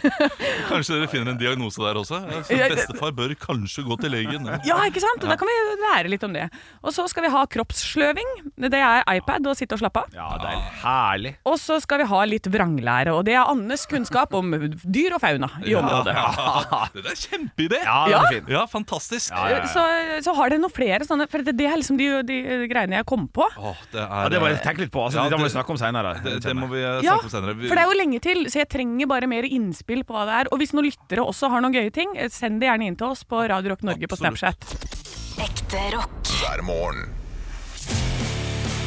Kanskje 0.70 0.98
dere 1.00 1.10
finner 1.12 1.34
en 1.34 1.40
diagnose 1.42 1.82
der 1.84 2.00
også? 2.02 2.22
Så 2.48 2.58
Ja, 2.58 2.70
bestefar 2.74 3.14
bør 3.18 3.34
kanskje 3.42 3.86
gå 3.88 3.98
til 4.02 4.18
legen. 4.28 4.46
Ja. 4.48 4.60
Ja, 4.68 4.78
ikke 4.90 5.02
sant? 5.04 5.22
Da 5.28 5.36
kan 5.40 5.48
vi 5.50 5.56
lære 5.84 6.10
litt 6.12 6.24
om 6.28 6.34
det. 6.36 6.48
Og 6.84 6.94
så 6.96 7.08
skal 7.10 7.24
vi 7.28 7.32
ha 7.34 7.46
kroppssløving. 7.46 8.30
Det 8.58 8.74
er 8.80 9.04
iPad 9.18 9.48
og 9.48 9.58
sitte 9.60 9.76
og 9.78 9.82
slappe 9.82 10.04
av. 10.04 10.14
Ja, 10.16 10.28
det 10.42 10.52
er 10.54 10.62
herlig. 10.84 11.34
Og 11.48 11.58
så 11.62 11.80
skal 11.84 12.00
vi 12.04 12.08
ha 12.10 12.22
litt 12.26 12.48
vranglære, 12.52 13.14
og 13.16 13.26
det 13.28 13.36
er 13.38 13.48
Annes 13.52 13.86
kunnskap 13.90 14.34
om 14.38 14.52
dyr 14.84 15.16
og 15.18 15.22
fauna 15.24 15.50
i 15.66 15.76
området. 15.78 16.16
Ja, 16.18 16.84
Det 16.98 17.06
er 17.06 17.20
kjempeidé! 17.24 17.82
Ja, 17.84 17.98
Ja. 18.12 18.22
er. 18.32 18.42
Ja, 18.52 18.66
fantastisk. 18.70 19.34
Så, 19.74 19.84
så 20.24 20.34
har 20.38 20.50
dere 20.50 20.62
noen 20.62 20.74
flere 20.74 21.06
sånne, 21.08 21.28
for 21.30 21.44
det, 21.46 21.54
det 21.60 21.68
er 21.70 21.78
liksom 21.80 21.98
de, 22.00 22.08
de 22.28 22.38
greiene 22.72 22.98
jeg 23.00 23.06
kom 23.10 23.28
på. 23.28 23.46
Åh, 23.58 23.78
det 23.94 24.02
er, 24.02 24.08
Ja, 24.08 24.30
det 24.34 24.42
må 24.42 24.50
jeg 24.52 24.62
tenke 24.64 24.84
litt 24.86 24.92
på. 24.94 25.04
Altså, 25.06 25.22
Ja, 25.24 25.30
det 25.30 25.38
må 25.40 25.46
vi 25.46 25.50
det- 25.52 25.56
snakke 25.58 25.74
om 25.76 25.80
senere. 25.82 26.14
det, 26.24 26.36
det 26.44 26.56
må 26.58 26.68
vi 26.72 26.82
eh, 26.84 27.00
snakke 27.04 27.28
om 27.30 27.34
senere. 27.34 27.56
Vi- 27.60 27.68
for 27.70 27.76
det 27.80 27.84
er 27.86 27.92
jo 27.92 27.98
lenge 28.00 28.22
til, 28.24 28.44
så 28.52 28.62
jeg 28.64 28.70
trenger 28.74 29.08
bare 29.08 29.28
mer 29.30 29.44
innspill 29.48 30.04
på 30.08 30.16
hva 30.16 30.26
det 30.30 30.36
er. 30.42 30.52
Og 30.52 30.60
hvis 30.62 30.74
noen 30.76 30.88
lyttere 30.90 31.24
også 31.26 31.50
har 31.54 31.62
noen 31.64 31.76
gøye 31.76 31.94
ting, 31.94 32.16
eh, 32.18 32.30
send 32.34 32.60
det 32.62 32.70
gjerne 32.70 32.88
inn 32.92 32.96
til 33.00 33.08
oss 33.12 33.24
på 33.28 33.44
Radio 33.50 33.74
Rock 33.76 33.84
Norge 33.88 34.08
på 34.10 34.17
Absolutt. 34.22 34.40
Snapchat. 34.40 35.50
Ekte 35.50 35.98
rock. 35.98 36.28
hver 36.42 36.62
morgen. 36.62 37.10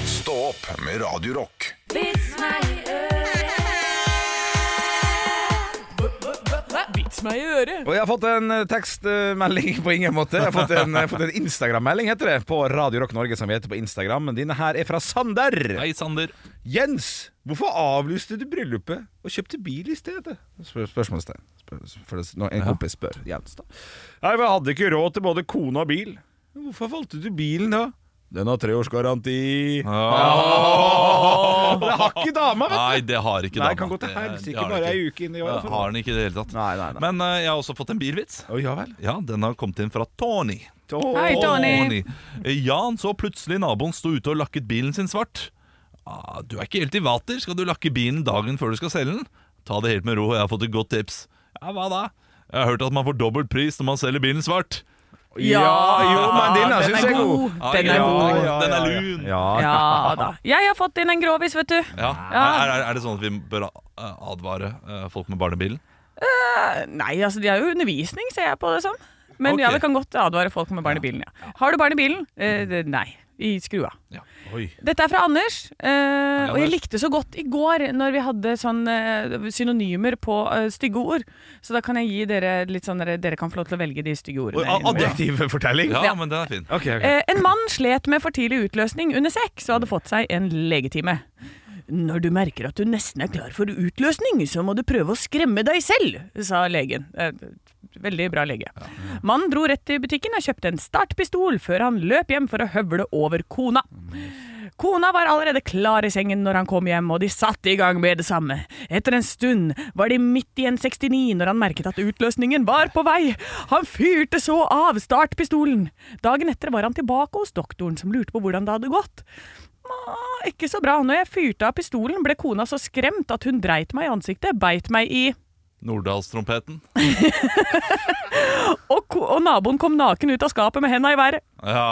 Stå 0.07 0.33
opp 0.33 0.81
med 0.85 1.01
Radiorock. 1.01 1.75
Vits 1.95 2.37
meg 2.39 2.65
i 2.65 2.83
øret! 2.91 3.20
Og 7.85 7.93
jeg 7.95 8.03
har 8.03 8.09
fått 8.09 8.25
en 8.29 8.55
eh, 8.55 8.63
tekstmelding 8.71 9.81
på 9.87 9.95
ingen 9.95 10.15
måte. 10.17 10.39
Jeg 10.41 10.49
har 10.49 10.55
fått 10.55 10.73
en, 10.77 10.97
en 10.97 11.35
Instagram-melding, 11.43 12.11
heter 12.13 12.33
det, 12.33 12.39
på 12.49 12.63
Radio 12.73 13.03
Rock 13.05 13.15
Norge, 13.17 13.37
som 13.39 13.51
vi 13.51 13.57
heter 13.59 13.73
på 13.73 13.79
Instagram. 13.79 14.31
Men 14.31 14.39
dine 14.39 14.57
her 14.59 14.79
er 14.79 14.89
fra 14.89 15.01
Sander. 15.05 15.57
Hei, 15.81 15.91
Sander. 15.97 16.33
Jens, 16.65 17.31
hvorfor 17.49 17.73
avlyste 17.77 18.39
du 18.41 18.47
bryllupet 18.51 19.05
og 19.25 19.35
kjøpte 19.35 19.61
bil 19.63 19.93
i 19.93 19.99
stedet? 19.99 20.39
Spør, 20.65 20.89
spørsmålstegn. 20.91 21.45
Spør, 21.65 21.85
spør, 21.93 22.25
når 22.45 22.57
en 22.57 22.67
kompis 22.67 22.97
spør 22.99 23.21
Jens, 23.29 23.57
da. 23.59 23.69
Nei, 24.25 24.35
jeg 24.37 24.45
hadde 24.47 24.77
ikke 24.77 24.93
råd 24.97 25.17
til 25.17 25.27
både 25.29 25.47
kone 25.49 25.85
og 25.85 25.91
bil. 25.93 26.17
Hvorfor 26.57 26.91
valgte 26.93 27.21
du 27.23 27.31
bilen, 27.35 27.73
da? 27.77 27.89
Den 28.31 28.47
har 28.47 28.61
treårsgaranti. 28.63 29.83
Ah. 29.87 31.79
Det 31.81 31.95
har 31.99 32.13
ikke 32.15 32.35
dama, 32.35 32.69
vet 32.69 32.77
du. 32.77 32.81
Nei, 32.81 33.01
det 33.09 33.23
har 33.25 33.47
ikke 33.49 33.59
dama. 33.59 33.69
Nei, 33.73 33.79
kan 33.81 33.91
gå 33.91 33.99
til 34.03 34.13
helsike 34.15 34.67
bare 34.71 34.79
ikke. 34.79 34.91
ei 34.93 35.09
uke 35.11 35.25
inn 35.27 35.39
i 35.39 35.43
året. 35.43 35.65
Ja, 35.67 35.73
Har 35.75 35.91
den 35.91 35.99
ikke 36.01 36.13
i 36.13 36.17
det 36.17 36.27
hele 36.29 36.37
tatt. 36.37 36.55
Nei, 36.55 36.69
nei, 36.79 36.89
nei. 36.95 37.03
Men 37.07 37.25
uh, 37.25 37.33
jeg 37.41 37.49
har 37.51 37.59
også 37.63 37.75
fått 37.79 37.91
en 37.95 38.01
bilvits. 38.03 38.45
Oh, 38.47 38.59
ja 38.63 38.77
vel. 38.79 38.93
Ja, 39.03 39.17
Den 39.27 39.47
har 39.47 39.57
kommet 39.59 39.83
inn 39.83 39.91
fra 39.91 40.07
Tony. 40.21 40.61
Hei, 40.91 41.35
Tony. 41.43 41.73
Tony. 41.79 42.01
Eh, 42.43 42.55
Jan 42.67 42.99
så 42.99 43.13
plutselig 43.19 43.61
naboen 43.63 43.95
sto 43.95 44.11
ute 44.15 44.33
og 44.33 44.41
lakket 44.41 44.67
bilen 44.71 44.95
sin 44.95 45.11
svart. 45.11 45.49
Ah, 46.07 46.41
du 46.43 46.57
er 46.59 46.67
ikke 46.67 46.83
helt 46.83 46.97
i 46.99 47.03
vater. 47.07 47.39
Skal 47.43 47.59
du 47.59 47.63
lakke 47.67 47.93
bilen 47.95 48.25
dagen 48.27 48.59
før 48.59 48.75
du 48.75 48.79
skal 48.81 48.95
selge 48.95 49.19
den? 49.19 49.27
Ta 49.69 49.79
det 49.83 49.93
helt 49.93 50.09
med 50.09 50.19
ro, 50.19 50.31
jeg 50.35 50.43
har 50.43 50.51
fått 50.51 50.67
et 50.67 50.75
godt 50.75 50.91
tips. 50.95 51.25
Ja, 51.61 51.75
hva 51.77 51.87
da? 51.93 52.03
Jeg 52.51 52.63
har 52.65 52.73
hørt 52.73 52.83
at 52.83 52.95
man 52.95 53.07
får 53.07 53.19
dobbelt 53.21 53.51
pris 53.53 53.79
når 53.79 53.91
man 53.93 54.01
selger 54.01 54.23
bilen 54.23 54.43
svart. 54.43 54.81
Ja, 55.41 55.75
jo, 56.05 56.23
men 56.37 56.57
denne 56.57 56.81
den 56.81 56.89
syns 56.91 57.05
jeg 57.05 57.13
er 57.13 57.21
god. 57.21 57.53
Den 57.75 57.91
er 57.91 58.03
god. 58.05 58.41
ja, 58.45 58.57
Den 58.61 58.73
er 58.77 58.89
lun. 58.89 59.23
Ja, 59.27 59.43
Ja 59.61 60.15
da. 60.21 60.29
Jeg 60.45 60.69
har 60.69 60.75
fått 60.79 60.99
inn 61.03 61.11
en 61.11 61.21
grovis, 61.23 61.55
vet 61.57 61.69
du. 61.69 61.79
Ja. 61.97 62.11
Ja. 62.33 62.45
Er, 62.65 62.75
er, 62.77 62.85
er 62.91 62.95
det 62.99 63.03
sånn 63.05 63.17
at 63.19 63.25
vi 63.25 63.33
bør 63.53 63.69
eh, 63.71 64.13
advare 64.33 64.75
eh, 64.89 65.07
folk 65.13 65.29
med 65.33 65.39
barnebilen? 65.41 65.81
Nei, 66.91 67.15
altså 67.25 67.41
de 67.41 67.49
har 67.49 67.57
jo 67.63 67.71
undervisning, 67.73 68.27
ser 68.35 68.51
jeg 68.51 68.59
på 68.61 68.71
det 68.75 68.83
som. 68.85 68.95
Men 69.41 69.55
Ok. 69.57 69.61
ja, 69.63 69.71
vi 69.73 69.81
kan 69.81 69.95
godt 69.97 70.15
advare 70.21 70.51
folk 70.53 70.71
med 70.77 70.85
barn 70.85 70.99
i 71.01 71.01
bilen. 71.01 71.23
Ja. 71.25 71.53
Har 71.57 71.73
du 71.73 71.79
barn 71.81 71.95
i 71.95 71.97
bilen? 71.97 72.27
Eh, 72.37 72.67
det- 72.69 72.87
nei. 72.87 73.07
I 73.41 73.55
skrua. 73.63 73.89
Ja. 74.13 74.21
Oi. 74.53 74.67
Dette 74.85 75.05
er 75.07 75.09
fra 75.09 75.23
Anders, 75.25 75.71
eh, 75.79 75.89
og 76.51 76.59
jeg 76.59 76.67
Anders. 76.67 76.73
likte 76.75 76.99
så 77.01 77.09
godt 77.13 77.37
i 77.41 77.45
går 77.49 77.87
når 77.97 78.13
vi 78.17 78.23
hadde 78.27 78.53
sånn 78.61 78.81
eh, 78.91 79.37
synonymer 79.55 80.17
på 80.21 80.37
eh, 80.53 80.67
stygge 80.75 81.01
ord. 81.01 81.25
Så 81.65 81.73
da 81.77 81.81
kan 81.87 81.97
jeg 81.97 82.11
gi 82.11 82.25
dere 82.29 82.53
litt 82.69 82.85
sånn 82.89 83.01
dere, 83.01 83.17
dere 83.23 83.39
kan 83.41 83.49
få 83.53 83.61
lov 83.63 83.71
til 83.71 83.79
å 83.79 83.81
velge 83.81 84.05
de 84.05 84.13
stygge 84.19 84.43
ordene. 84.51 84.67
ordene. 84.67 84.93
Adjektiv 85.07 85.41
fortelling? 85.55 85.95
Ja, 85.95 86.05
Ja. 86.11 86.15
men 86.19 86.29
den 86.29 86.39
er 86.43 86.47
fin. 86.53 86.67
Ok, 86.69 86.85
ok. 86.99 87.07
Eh, 87.07 87.23
en 87.33 87.43
mann 87.47 87.65
slet 87.73 88.07
med 88.11 88.21
for 88.23 88.31
tidlig 88.31 88.67
utløsning 88.69 89.15
under 89.17 89.31
sex 89.31 89.69
og 89.71 89.79
hadde 89.81 89.89
fått 89.89 90.11
seg 90.13 90.27
en 90.29 90.51
legetime. 90.51 91.21
Når 91.91 92.23
du 92.23 92.31
merker 92.35 92.69
at 92.71 92.79
du 92.79 92.87
nesten 92.89 93.25
er 93.25 93.33
klar 93.33 93.51
for 93.57 93.71
utløsning, 93.71 94.45
så 94.49 94.63
må 94.67 94.77
du 94.79 94.85
prøve 94.87 95.15
å 95.15 95.19
skremme 95.19 95.65
deg 95.67 95.83
selv, 95.85 96.21
sa 96.47 96.67
legen. 96.71 97.09
Eh, 97.19 97.33
Veldig 98.01 98.29
bra 98.31 98.45
lege. 98.47 98.69
Mannen 99.27 99.51
dro 99.51 99.65
rett 99.67 99.83
til 99.89 99.99
butikken 100.01 100.37
og 100.39 100.45
kjøpte 100.45 100.71
en 100.71 100.79
startpistol 100.79 101.59
før 101.61 101.83
han 101.89 101.99
løp 102.07 102.31
hjem 102.31 102.47
for 102.49 102.63
å 102.63 102.69
høvle 102.71 103.07
over 103.17 103.43
kona. 103.51 103.83
Kona 104.81 105.11
var 105.13 105.29
allerede 105.29 105.61
klar 105.67 106.07
i 106.07 106.11
sengen 106.13 106.41
når 106.47 106.61
han 106.61 106.69
kom 106.71 106.87
hjem, 106.89 107.11
og 107.13 107.21
de 107.21 107.29
satte 107.29 107.69
i 107.73 107.77
gang 107.77 107.99
med 108.01 108.21
det 108.23 108.25
samme. 108.29 108.61
Etter 108.89 109.17
en 109.19 109.27
stund 109.27 109.75
var 109.99 110.09
de 110.09 110.17
midt 110.23 110.63
i 110.63 110.69
en 110.71 110.79
69 110.81 111.35
når 111.37 111.51
han 111.51 111.61
merket 111.61 111.91
at 111.91 112.01
utløsningen 112.01 112.65
var 112.69 112.89
på 112.95 113.05
vei. 113.05 113.35
Han 113.75 113.85
fyrte 113.89 114.41
så 114.41 114.63
av 114.71 115.01
startpistolen. 115.03 115.89
Dagen 116.25 116.49
etter 116.53 116.73
var 116.73 116.87
han 116.89 116.97
tilbake 116.97 117.43
hos 117.43 117.53
doktoren, 117.53 117.99
som 118.01 118.15
lurte 118.15 118.33
på 118.33 118.41
hvordan 118.41 118.65
det 118.69 118.79
hadde 118.79 118.95
gått. 118.95 119.27
Ah, 119.91 120.41
ikke 120.49 120.69
så 120.71 120.81
bra. 120.83 120.99
Når 121.05 121.23
jeg 121.23 121.31
fyrte 121.35 121.69
av 121.69 121.77
pistolen, 121.77 122.23
ble 122.25 122.37
kona 122.39 122.67
så 122.69 122.79
skremt 122.81 123.31
at 123.35 123.47
hun 123.49 123.61
dreit 123.63 123.95
meg 123.97 124.09
i 124.09 124.13
ansiktet, 124.15 124.59
beit 124.61 124.91
meg 124.93 125.11
i 125.11 125.31
Norddalstrompeten. 125.81 126.77
og, 128.93 129.15
og 129.17 129.39
naboen 129.41 129.79
kom 129.81 129.95
naken 129.97 130.29
ut 130.35 130.43
av 130.45 130.51
skapet 130.53 130.85
med 130.85 130.93
henda 130.93 131.15
i 131.15 131.17
været. 131.17 131.41
Ja, 131.65 131.87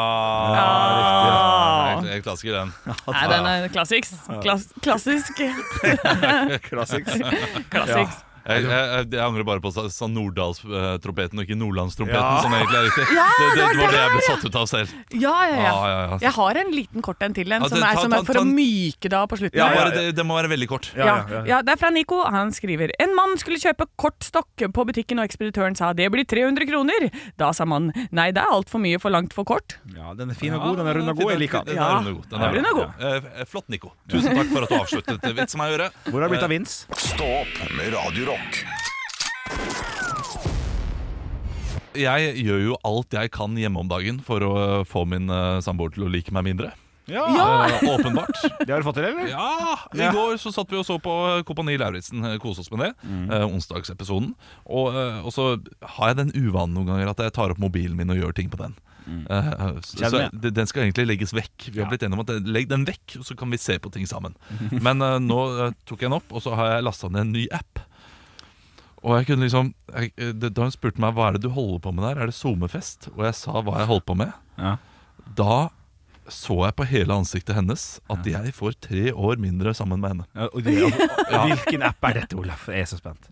ja, 0.53 0.67
riktig. 0.99 1.31
Ja, 1.33 2.13
jeg 2.13 2.25
klassiker 2.27 2.59
den. 2.59 2.75
Nei, 3.09 3.25
den 3.33 3.49
er 3.55 3.65
klassisk. 3.73 4.13
Klass 4.45 4.69
klassisk. 4.85 5.41
Klassisk. 6.69 7.09
klassisk. 7.73 8.28
Jeg, 8.49 8.65
jeg, 8.65 9.09
jeg 9.13 9.21
angrer 9.21 9.45
bare 9.45 9.61
på 9.61 9.69
å 9.69 9.87
sa 9.93 10.07
Norddalstrompeten 10.09 11.39
og 11.41 11.45
ikke 11.45 11.57
Nordlandstrompeten, 11.59 12.19
Ja. 12.19 12.41
som 12.43 12.55
egentlig 12.57 12.79
er 12.79 12.87
riktig. 12.89 13.05
Ja, 13.19 13.27
det, 13.29 13.49
det 13.59 13.67
det 13.69 13.81
var 13.83 13.93
det 13.93 13.99
jeg 14.01 14.13
ble 14.15 14.23
satt 14.27 14.45
ut 14.49 14.57
av 14.61 14.67
selv. 14.71 14.95
Ja, 15.13 15.35
ja, 15.45 15.57
ja. 15.59 15.63
Ja, 15.69 15.75
ja, 15.93 15.99
ja. 16.13 16.19
Jeg 16.25 16.33
har 16.39 16.61
en 16.63 16.71
liten 16.75 17.05
kort 17.05 17.23
en 17.27 17.35
til 17.37 17.53
en, 17.53 17.63
Ja, 17.63 17.69
som 17.69 17.83
er, 17.85 18.01
som 18.01 18.15
er 18.17 18.25
for 18.25 18.39
ta 18.39 18.45
å 18.45 18.49
myke 18.49 19.11
det 19.13 19.19
av 19.19 19.27
på 19.29 19.39
slutten. 19.41 19.59
Ja, 19.61 19.69
bare, 19.77 19.93
det, 19.95 20.15
det 20.17 20.25
må 20.27 20.39
være 20.39 20.51
veldig 20.55 20.69
kort. 20.71 20.91
Ja, 20.97 21.05
Ja, 21.05 21.17
ja, 21.19 21.35
ja. 21.37 21.43
ja, 21.53 21.59
det 21.63 21.75
er 21.77 21.81
fra 21.83 21.91
Nico. 21.93 22.23
Han 22.25 22.53
skriver 22.57 22.93
En 22.99 23.15
mann 23.17 23.37
skulle 23.41 23.61
kjøpe 23.61 23.87
kortstokk 24.01 24.65
på 24.75 24.87
butikken, 24.89 25.21
og 25.21 25.29
ekspeditøren 25.29 25.77
sa 25.79 25.93
det 25.93 26.09
blir 26.15 26.25
300 26.29 26.67
kroner. 26.71 27.09
Da 27.41 27.53
sa 27.57 27.67
mannen 27.69 27.93
nei, 28.11 28.31
det 28.33 28.43
er 28.43 28.49
altfor 28.57 28.81
mye 28.83 28.99
for 29.03 29.13
langt 29.13 29.37
for 29.37 29.45
kort. 29.49 29.77
Ja, 29.95 30.15
den 30.17 30.33
er 30.33 30.39
fin 30.39 30.57
og 30.57 30.65
god, 30.65 30.81
den 30.81 30.89
er 30.89 30.99
rund 31.01 31.13
og 31.13 31.21
god. 31.21 31.33
Jeg 31.37 31.43
liker 31.45 31.69
den. 31.69 31.77
Den 31.77 32.09
er 32.09 32.17
god. 32.17 32.27
Den 32.33 32.47
er 32.49 32.57
rund 32.57 32.73
og 32.73 32.81
bra. 32.81 32.89
Eh, 33.13 33.45
Flott, 33.49 33.69
Nico. 33.69 33.93
Tusen 34.09 34.33
takk 34.37 34.49
for 34.55 34.65
at 34.65 34.73
du 34.73 34.79
avsluttet 34.81 35.29
vits 35.37 35.59
meg 35.61 35.75
i 35.75 35.79
øret. 35.79 36.01
Hvor 36.09 36.21
har 36.23 36.29
det 36.29 36.35
blitt 36.37 36.49
av 36.49 36.53
Vince? 36.55 36.87
Stopp 36.97 37.63
med 37.77 37.93
Radio 37.97 38.38
Rock. 38.39 38.65
Jeg 41.99 42.35
gjør 42.45 42.61
jo 42.63 42.77
alt 42.87 43.15
jeg 43.17 43.31
kan 43.35 43.57
hjemme 43.59 43.81
om 43.83 43.89
dagen 43.91 44.21
for 44.25 44.45
å 44.47 44.53
få 44.87 45.03
min 45.09 45.27
uh, 45.33 45.59
samboer 45.65 45.91
til 45.97 46.07
å 46.07 46.11
like 46.13 46.31
meg 46.35 46.47
mindre. 46.53 46.71
Ja, 47.09 47.23
Eh, 47.25 47.87
åpenbart. 47.89 48.37
Det 48.69 48.69
har 48.69 48.83
du 48.83 48.85
fått 48.85 48.99
til, 49.01 49.07
eller? 49.09 49.31
Ja, 49.33 49.79
I 49.97 50.03
Ja. 50.03 50.11
går 50.13 50.37
så 50.43 50.53
satt 50.53 50.69
vi 50.71 50.77
og 50.77 50.85
så 50.85 50.99
på 51.01 51.13
Kompani 51.49 51.79
Lauritzen. 51.81 52.21
eh, 52.29 52.35
Kose 52.43 52.61
oss 52.61 52.69
med 52.71 52.83
det. 52.85 52.91
eh, 53.33 53.47
onsdagsepisoden. 53.49 54.35
Og, 54.69 54.93
eh, 54.93 55.23
og 55.25 55.33
så 55.33 55.47
har 55.97 56.11
jeg 56.13 56.19
den 56.21 56.33
uvanen 56.37 56.77
noen 56.77 56.91
ganger 56.91 57.09
at 57.15 57.23
jeg 57.25 57.33
tar 57.39 57.55
opp 57.55 57.59
mobilen 57.65 57.97
min 57.97 58.13
og 58.13 58.21
gjør 58.21 58.35
ting 58.37 58.51
på 58.53 58.61
den. 58.61 58.77
Eh, 59.09 59.49
så, 59.81 59.97
Kjenner 59.97 60.11
så 60.13 60.21
jeg. 60.27 60.31
det- 60.43 60.53
den 60.61 60.67
skal 60.69 60.83
egentlig 60.85 61.07
legges 61.09 61.33
vekk. 61.33 61.71
Vi 61.73 61.81
har 61.81 61.87
Ja. 61.89 61.91
blitt 61.97 62.05
enige 62.05 62.13
om 62.21 62.21
at 62.21 62.27
det- 62.27 62.45
legg 62.47 62.69
den 62.69 62.85
vekk, 62.85 63.17
og 63.17 63.25
så 63.25 63.35
kan 63.35 63.49
vi 63.51 63.57
se 63.57 63.79
på 63.79 63.91
ting 63.91 64.05
sammen. 64.05 64.37
Men 64.85 65.01
eh, 65.01 65.17
nå 65.19 65.41
eh, 65.69 65.73
tok 65.89 66.03
jeg 66.05 66.11
den 66.13 66.21
opp, 66.21 66.29
og 66.31 66.43
så 66.45 66.55
har 66.55 66.75
jeg 66.77 66.85
lasta 66.85 67.09
ned 67.09 67.21
en 67.25 67.33
ny 67.33 67.49
app. 67.51 67.81
Og 69.03 69.17
jeg 69.19 69.27
kunne 69.29 69.47
liksom 69.47 69.73
jeg, 69.95 70.13
eh, 70.19 70.33
Da 70.33 70.63
hun 70.65 70.73
spurte 70.75 70.99
meg 71.03 71.15
hva 71.15 71.29
er 71.29 71.39
det 71.39 71.43
du 71.47 71.51
holder 71.55 71.79
på 71.85 71.93
med 71.95 72.05
der, 72.05 72.23
er 72.23 72.31
det 72.33 72.35
SoMe-fest? 72.39 73.11
Og 73.17 73.25
jeg 73.29 73.35
sa 73.39 73.61
hva 73.63 73.79
jeg 73.83 73.91
holdt 73.91 74.07
på 74.09 74.17
med. 74.19 74.33
Ja. 74.59 74.77
Da 75.39 75.69
så 76.29 76.59
jeg 76.67 76.75
på 76.77 76.85
hele 76.85 77.15
ansiktet 77.17 77.57
hennes 77.57 77.85
at 78.13 78.27
jeg 78.29 78.51
får 78.53 78.75
tre 78.85 79.13
år 79.17 79.39
mindre 79.41 79.73
sammen 79.73 80.03
med 80.03 80.11
henne. 80.13 80.27
Ja, 80.37 80.49
og 80.53 80.63
det- 80.63 80.83
og- 80.85 81.47
Hvilken 81.49 81.83
app 81.89 82.05
er 82.05 82.13
dette, 82.21 82.37
Olaf? 82.37 82.67
Jeg 82.69 82.81
er 82.81 82.85
så 82.91 82.99
spent. 82.99 83.31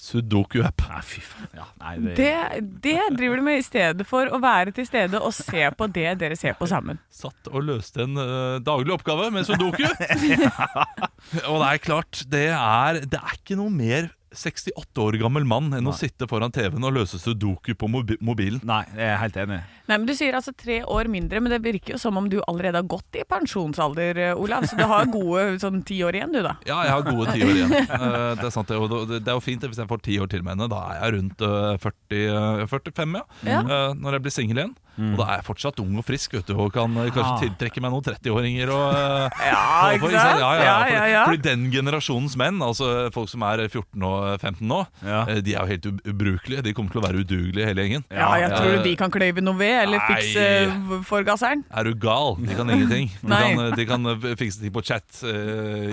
Sudoku-app. 0.00 0.80
Nei, 0.88 1.00
fy 1.04 1.20
faen. 1.20 1.48
Ja, 1.58 1.64
nei, 1.80 1.96
det, 1.98 2.14
Det, 2.16 2.60
det 2.86 3.18
driver 3.18 3.36
du 3.36 3.42
med 3.42 3.58
i 3.58 3.64
stedet 3.66 4.06
for 4.08 4.30
å 4.32 4.38
være 4.40 4.72
til 4.72 4.86
stede 4.86 5.20
og 5.20 5.34
se 5.36 5.66
på 5.76 5.88
det 5.92 6.14
dere 6.22 6.36
ser 6.40 6.54
på 6.56 6.68
sammen. 6.70 6.98
Satt 7.12 7.50
og 7.52 7.64
løste 7.66 8.06
en 8.06 8.16
uh, 8.16 8.58
daglig 8.64 8.94
oppgave 8.96 9.28
med 9.34 9.44
sudoku. 9.44 9.84
og 11.50 11.56
det 11.60 11.68
er 11.68 11.82
klart, 11.84 12.22
det 12.32 12.46
er, 12.54 13.02
det 13.04 13.20
er 13.20 13.36
ikke 13.36 13.58
noe 13.60 13.70
mer 13.74 14.08
68 14.32 15.02
år 15.02 15.16
gammel 15.20 15.44
mann 15.48 15.72
enn 15.74 15.88
å 15.90 15.94
sitte 15.96 16.28
foran 16.30 16.52
TV-en 16.54 16.84
og 16.86 16.94
løse 17.00 17.18
sudoku 17.18 17.74
på 17.74 17.88
mobi 17.90 18.16
mobilen. 18.22 18.60
nei, 18.66 18.84
jeg 18.94 19.08
er 19.08 19.18
helt 19.22 19.36
enig. 19.42 19.60
Nei, 19.90 19.96
men 19.98 20.06
Du 20.06 20.14
sier 20.14 20.36
altså 20.38 20.52
tre 20.54 20.80
år 20.86 21.08
mindre, 21.10 21.40
men 21.42 21.50
det 21.50 21.60
virker 21.64 21.96
jo 21.96 21.98
som 21.98 22.16
om 22.16 22.28
du 22.30 22.38
allerede 22.46 22.78
har 22.78 22.86
gått 22.86 23.18
i 23.18 23.24
pensjonsalder, 23.26 24.18
eh, 24.30 24.38
Olav. 24.38 24.62
Så 24.70 24.76
du 24.78 24.84
har 24.86 25.06
gode 25.10 25.58
sånn 25.62 25.82
ti 25.86 25.98
år 26.06 26.14
igjen, 26.20 26.32
du 26.32 26.42
da. 26.46 26.54
Ja, 26.68 26.78
jeg 26.86 26.94
har 26.94 27.02
gode 27.08 27.32
ti 27.34 27.42
år 27.46 27.54
igjen. 27.56 27.74
Eh, 28.00 28.34
det 28.38 28.46
er 28.46 28.52
sant 28.54 28.70
det, 28.70 28.76
det, 29.10 29.18
det 29.24 29.30
er 29.32 29.36
jo 29.36 29.42
fint 29.42 29.64
hvis 29.66 29.78
jeg 29.80 29.88
får 29.90 30.00
ti 30.04 30.16
år 30.22 30.28
til 30.30 30.44
med 30.46 30.54
henne. 30.54 30.68
Da 30.70 30.78
er 30.92 31.00
jeg 31.02 31.16
rundt 31.18 31.42
eh, 31.42 31.74
40, 31.82 32.20
eh, 32.62 32.66
45, 32.70 33.18
ja. 33.18 33.24
Ja. 33.50 33.60
Eh, 33.60 33.94
når 33.98 34.16
jeg 34.16 34.24
blir 34.26 34.34
singel 34.34 34.62
igjen. 34.62 34.76
Og 34.98 35.16
da 35.16 35.24
er 35.24 35.36
jeg 35.40 35.44
fortsatt 35.46 35.78
ung 35.80 35.96
og 35.98 36.04
frisk 36.04 36.32
vet 36.34 36.46
du, 36.46 36.54
og 36.60 36.72
kan 36.74 36.90
eh, 36.98 37.10
kanskje 37.10 37.30
Ah. 37.30 37.38
tiltrekke 37.40 37.80
meg 37.80 37.90
noen 37.92 38.02
30-åringer. 38.04 38.68
og, 38.74 38.94
eh, 38.94 39.46
Ja, 39.50 39.90
ikke 39.94 40.10
sant? 40.10 40.40
Ja, 40.40 40.50
ja, 40.54 40.62
Ja, 40.64 40.86
ja, 40.88 41.04
ja. 41.06 41.24
fordi 41.24 41.42
den 41.42 41.70
generasjonens 41.72 42.36
menn, 42.36 42.60
altså 42.60 43.10
folk 43.12 43.28
som 43.28 43.42
er 43.42 43.66
14 43.68 44.02
og 44.02 44.40
15 44.40 44.66
nå, 44.68 44.80
eh, 45.06 45.40
de 45.40 45.54
er 45.54 45.60
jo 45.60 45.66
helt 45.66 45.86
ubrukelige. 46.06 46.62
De 46.62 46.72
kommer 46.74 46.90
til 46.92 47.00
å 47.00 47.04
være 47.06 47.24
udugelige 47.24 47.66
hele 47.66 47.82
gjengen. 47.86 48.04
Ja, 48.10 48.34
jeg 48.36 48.50
tror 48.50 48.76
du 48.76 48.82
de 48.82 48.96
kan 48.96 49.10
kløyve 49.10 49.40
noe 49.42 49.56
ved, 49.56 49.82
eller 49.86 49.98
Nei. 49.98 50.08
fikse 50.16 51.04
forgasseren. 51.06 51.64
Er 51.74 51.84
du 51.84 51.94
gal? 51.94 52.36
De 52.40 52.54
kan 52.54 52.68
ingenting. 52.70 53.10
De 53.22 53.28
kan, 53.28 53.74
de 53.76 53.86
kan 53.86 54.36
fikse 54.36 54.60
ting 54.60 54.72
på 54.72 54.82
chat, 54.84 55.04
uh, 55.22 55.90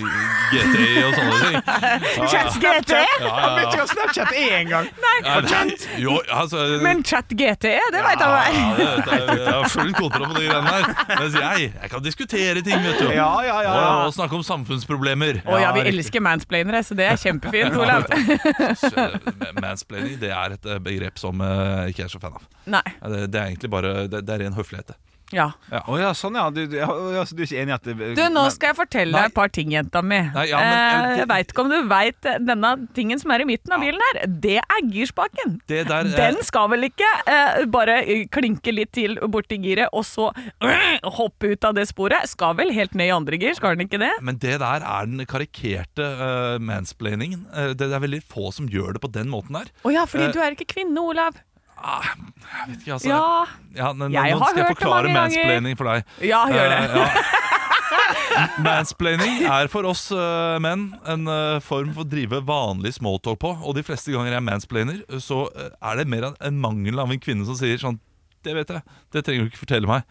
GT 0.52 0.78
og 1.04 1.14
sånne 1.18 1.38
ting. 1.44 1.62
Chat 2.32 2.54
GT! 2.60 2.94
Han 3.22 3.56
vet 3.58 3.68
ikke 3.68 3.78
ja. 3.78 3.86
Snapchat 3.88 4.32
én 4.36 4.70
gang! 4.70 4.88
Ja, 5.24 5.40
det- 5.42 5.88
Jo, 6.00 6.18
altså 6.32 6.82
Men 6.84 7.04
chat 7.04 7.28
GT, 7.30 7.64
det 7.92 8.02
veit 8.04 8.20
jeg 8.20 8.28
hva 8.28 8.42
er. 8.48 8.52
Jeg 8.88 9.48
har 9.48 9.68
full 9.74 9.92
kontroll 9.98 10.28
på 10.32 10.38
de 10.40 10.46
greiene 10.48 10.74
der. 10.74 10.88
Mens 11.22 11.38
jeg, 11.40 11.68
jeg 11.74 11.92
kan 11.94 12.06
diskutere 12.06 12.64
ting, 12.66 12.84
vet 12.86 13.00
du. 13.02 13.08
Ja, 13.14 13.30
ja, 13.46 13.58
ja. 13.66 13.74
Og, 13.74 13.82
ja. 13.82 13.90
og 14.08 14.14
snakke 14.16 14.38
om 14.40 14.46
samfunnsproblemer. 14.48 15.42
Å 15.46 15.60
ja, 15.62 15.72
vi 15.76 15.84
riktig. 15.86 15.96
elsker 16.06 16.24
mansplainere, 16.26 16.84
så 16.88 16.98
det 16.98 17.10
er 17.12 17.20
kjempefint, 17.22 17.76
Olav. 17.78 18.08
Mansplaining 19.64 20.18
det 20.22 20.32
er 20.34 20.56
et 20.58 20.70
eh, 20.72 20.80
begrep 20.84 21.20
som 21.22 21.42
eh, 21.44 21.66
jeg 21.88 21.96
ikke 21.96 22.08
er 22.08 22.14
så 22.16 22.22
fan 22.24 22.40
av. 22.40 22.48
Nei. 22.78 22.84
Det, 23.02 23.26
det 23.32 23.40
er 23.42 23.52
egentlig 23.52 23.72
bare 23.72 23.94
Det, 24.12 24.24
det 24.28 24.34
er 24.36 24.44
ren 24.46 24.58
høflighet. 24.58 24.94
det. 24.94 25.00
Ja. 25.36 25.50
Å 25.68 25.98
ja, 26.00 26.14
sånn 26.16 26.38
ja. 26.40 26.46
Du, 26.54 26.62
du, 26.72 26.78
ja, 26.80 26.88
ja, 27.18 27.24
du 27.28 27.42
er 27.42 27.48
ikke 27.48 27.60
enig 27.60 27.74
i 27.74 27.76
at 27.76 27.88
det, 27.90 27.96
Du, 28.16 28.22
nå 28.32 28.46
skal 28.54 28.72
jeg 28.72 28.78
fortelle 28.78 29.12
Nei. 29.12 29.26
deg 29.26 29.32
et 29.32 29.36
par 29.36 29.50
ting, 29.52 29.74
jenta 29.76 30.02
mi. 30.04 30.22
Nei, 30.34 30.46
ja, 30.52 30.62
men- 30.62 30.76
Eh, 30.78 31.18
jeg 31.20 31.28
veit 31.28 31.52
ikke 31.52 31.64
om 31.66 31.70
du 31.72 31.78
veit 31.90 32.28
denne 32.48 32.72
tingen 32.96 33.20
som 33.20 33.32
er 33.32 33.42
i 33.44 33.48
midten 33.50 33.74
av 33.76 33.82
bilen 33.84 34.00
her. 34.08 34.22
Det 34.28 34.58
er 34.62 34.82
girspaken. 34.94 35.58
Det 35.68 35.82
der, 35.88 36.08
eh, 36.08 36.16
Den 36.16 36.40
skal 36.44 36.70
vel 36.70 36.88
ikke 36.88 37.10
eh, 37.28 37.66
bare 37.66 37.98
eh, 38.06 38.26
klinke 38.32 38.74
litt 38.74 38.92
til 38.96 39.18
borti 39.28 39.60
giret, 39.62 39.90
og 39.92 40.06
så 40.08 40.30
øh, 40.64 41.00
hoppe 41.04 41.52
ut 41.54 41.66
av 41.68 41.76
det 41.76 41.88
sporet? 41.90 42.28
Skal 42.30 42.56
vel 42.56 42.72
helt 42.72 42.96
ned 42.96 43.10
i 43.10 43.16
andre 43.16 43.38
gir, 43.38 43.54
skal 43.58 43.76
den 43.76 43.88
ikke 43.88 44.00
det? 44.00 44.14
Men 44.22 44.38
det 44.38 44.60
der 44.64 44.86
er 44.86 45.06
den 45.06 45.26
karikerte 45.28 46.08
uh, 46.08 46.58
mansplainingen. 46.64 47.46
Uh, 47.52 47.74
det, 47.74 47.90
det 47.90 47.94
er 47.94 48.04
veldig 48.04 48.24
få 48.24 48.52
som 48.56 48.68
gjør 48.72 48.94
det 48.98 49.02
på 49.04 49.12
den 49.12 49.28
måten 49.32 49.60
der. 49.60 49.72
Å 49.84 49.94
ja, 49.94 50.06
fordi 50.10 50.30
uh, 50.30 50.34
du 50.36 50.40
er 50.44 50.56
ikke 50.56 50.70
kvinne, 50.78 50.98
Olav. 51.04 51.36
Ah, 51.78 52.08
jeg 52.12 52.72
vet 52.72 52.80
ikke, 52.82 52.94
altså. 52.98 53.10
Ja, 53.10 53.46
Ja, 53.78 53.92
men, 53.94 54.12
Jeg 54.14 54.34
nå 54.34 54.40
skal 54.42 54.64
jeg 54.64 54.72
forklare 54.76 55.12
mansplaining 55.14 55.78
for 55.78 55.92
deg. 55.92 56.08
ja 56.26 56.46
gjør 56.50 56.74
det. 56.74 56.80
Uh, 56.90 56.98
ja. 56.98 57.44
Mansplaining 58.62 59.44
er 59.50 59.70
for 59.72 59.88
oss 59.90 60.08
uh, 60.14 60.58
menn 60.62 60.90
en 61.10 61.30
uh, 61.30 61.60
form 61.64 61.94
for 61.96 62.06
å 62.06 62.10
drive 62.10 62.42
vanlig 62.46 62.96
smalltalk 62.98 63.40
på. 63.42 63.54
Og 63.62 63.78
de 63.78 63.84
fleste 63.86 64.14
ganger 64.14 64.36
jeg 64.36 64.46
mansplainer, 64.46 65.02
så 65.24 65.46
er 65.56 66.02
det 66.02 66.08
mer 66.10 66.32
en 66.34 66.62
mangel 66.62 67.02
av 67.02 67.14
en 67.14 67.22
kvinne 67.22 67.48
som 67.48 67.58
sier 67.58 67.80
sånn 67.82 68.00
Det 68.46 68.54
vet 68.56 68.70
jeg, 68.72 68.84
det 69.14 69.24
trenger 69.26 69.46
du 69.46 69.52
ikke 69.52 69.64
fortelle 69.66 69.90
meg. 69.90 70.06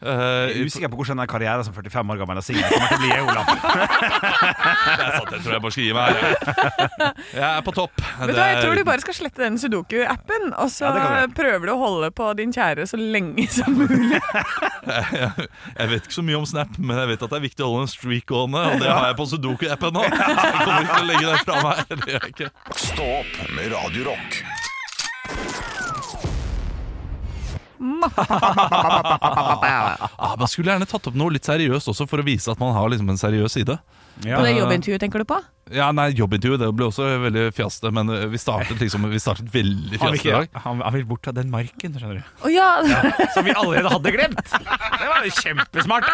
Eh, 0.00 0.08
Jeg 0.48 0.60
er 0.62 0.64
usikker 0.70 0.88
på 0.88 0.96
hvordan 0.96 1.18
den 1.20 1.28
karrieren 1.28 1.64
som 1.66 1.74
45 1.76 2.12
år 2.14 2.20
gammel 2.22 2.38
og 2.40 2.44
singel 2.46 2.64
kommer 2.72 2.88
til 2.88 2.96
å 2.96 3.00
bli. 3.02 3.10
Olav. 3.20 3.44
det 4.96 5.04
er 5.04 5.10
sant, 5.18 5.32
jeg 5.34 5.42
tror 5.44 5.52
jeg 5.52 5.62
bare 5.66 5.74
skal 5.74 5.84
gi 5.84 5.92
meg. 5.92 6.08
her. 6.16 7.12
Jeg 7.34 7.44
er 7.50 7.64
på 7.66 7.74
topp. 7.76 8.00
Vet 8.00 8.32
du 8.32 8.38
hva, 8.38 8.46
Jeg 8.48 8.62
tror 8.64 8.80
du 8.80 8.84
bare 8.88 9.04
skal 9.04 9.16
slette 9.18 9.44
den 9.44 9.58
Sudoku-appen, 9.60 10.48
og 10.56 10.72
så 10.72 10.88
Ja, 10.96 11.26
prøver 11.36 11.68
du 11.68 11.74
å 11.74 11.78
holde 11.82 12.10
på 12.16 12.30
din 12.40 12.54
kjære 12.56 12.86
så 12.88 12.96
lenge 13.00 13.44
som 13.52 13.76
mulig. 13.76 14.22
Jeg 15.80 15.92
vet 15.92 16.08
ikke 16.08 16.16
så 16.16 16.24
mye 16.24 16.40
om 16.40 16.46
Snap, 16.48 16.72
men 16.80 16.96
jeg 16.98 17.08
vet 17.12 17.22
at 17.26 17.30
det 17.34 17.36
er 17.38 17.44
viktig 17.44 17.64
å 17.64 17.68
holde 17.70 17.84
en 17.84 17.92
streak 17.92 18.24
gående. 18.32 18.62
Og 18.72 18.80
det 18.80 18.88
har 18.90 19.10
jeg 19.10 19.18
på 19.20 19.26
Sudoku-appen 19.34 19.94
nå. 19.94 20.06
Jeg 20.10 20.64
kommer 20.64 20.80
ikke 20.80 20.96
til 20.96 21.04
å 21.04 21.10
legge 21.12 21.26
den 21.28 21.44
fra 21.44 21.60
meg. 21.66 21.84
Det 21.92 22.14
gjør 22.14 22.26
jeg 22.26 22.34
ikke. 22.34 22.50
Stå 22.88 23.06
opp 23.20 23.38
med 23.54 23.70
Radio 23.76 24.08
Rock. 24.08 24.40
Ah, 30.20 30.34
man 30.38 30.48
skulle 30.48 30.72
gjerne 30.74 30.86
tatt 30.88 31.06
opp 31.08 31.16
noe 31.16 31.32
litt 31.32 31.46
seriøst 31.48 31.88
også, 31.92 32.06
for 32.10 32.20
å 32.20 32.26
vise 32.26 32.52
at 32.52 32.60
man 32.60 32.74
har 32.76 32.90
liksom 32.92 33.08
en 33.12 33.20
seriøs 33.20 33.56
side. 33.56 33.76
På 34.20 34.42
det 34.44 34.52
jobbintervjuet, 34.58 35.00
tenker 35.00 35.22
du 35.22 35.28
på? 35.32 35.38
Ja, 35.70 35.90
nei, 35.94 36.08
Jobbintervju 36.18 36.56
det 36.58 36.68
ble 36.74 36.86
også 36.88 37.06
veldig 37.22 37.44
fjaste, 37.54 37.92
men 37.94 38.10
eh, 38.10 38.24
vi 38.32 38.38
startet 38.42 38.80
liksom 38.82 39.04
Vi 39.12 39.20
startet 39.22 39.50
veldig 39.54 40.00
Han 40.00 40.16
fjaste 40.16 40.28
i 40.28 40.32
dag. 40.34 40.58
han, 40.64 40.80
han 40.82 40.96
vil 40.96 41.04
bort 41.06 41.26
fra 41.28 41.34
den 41.36 41.50
marken, 41.52 41.94
skjønner 41.94 42.18
du. 42.18 42.32
Oh, 42.42 42.50
ja. 42.50 42.68
Som 43.34 43.46
vi 43.46 43.54
allerede 43.54 43.92
hadde 43.92 44.12
glemt! 44.16 44.42
Det 44.50 45.10
var 45.12 45.26
jo 45.28 45.32
kjempesmart! 45.38 46.08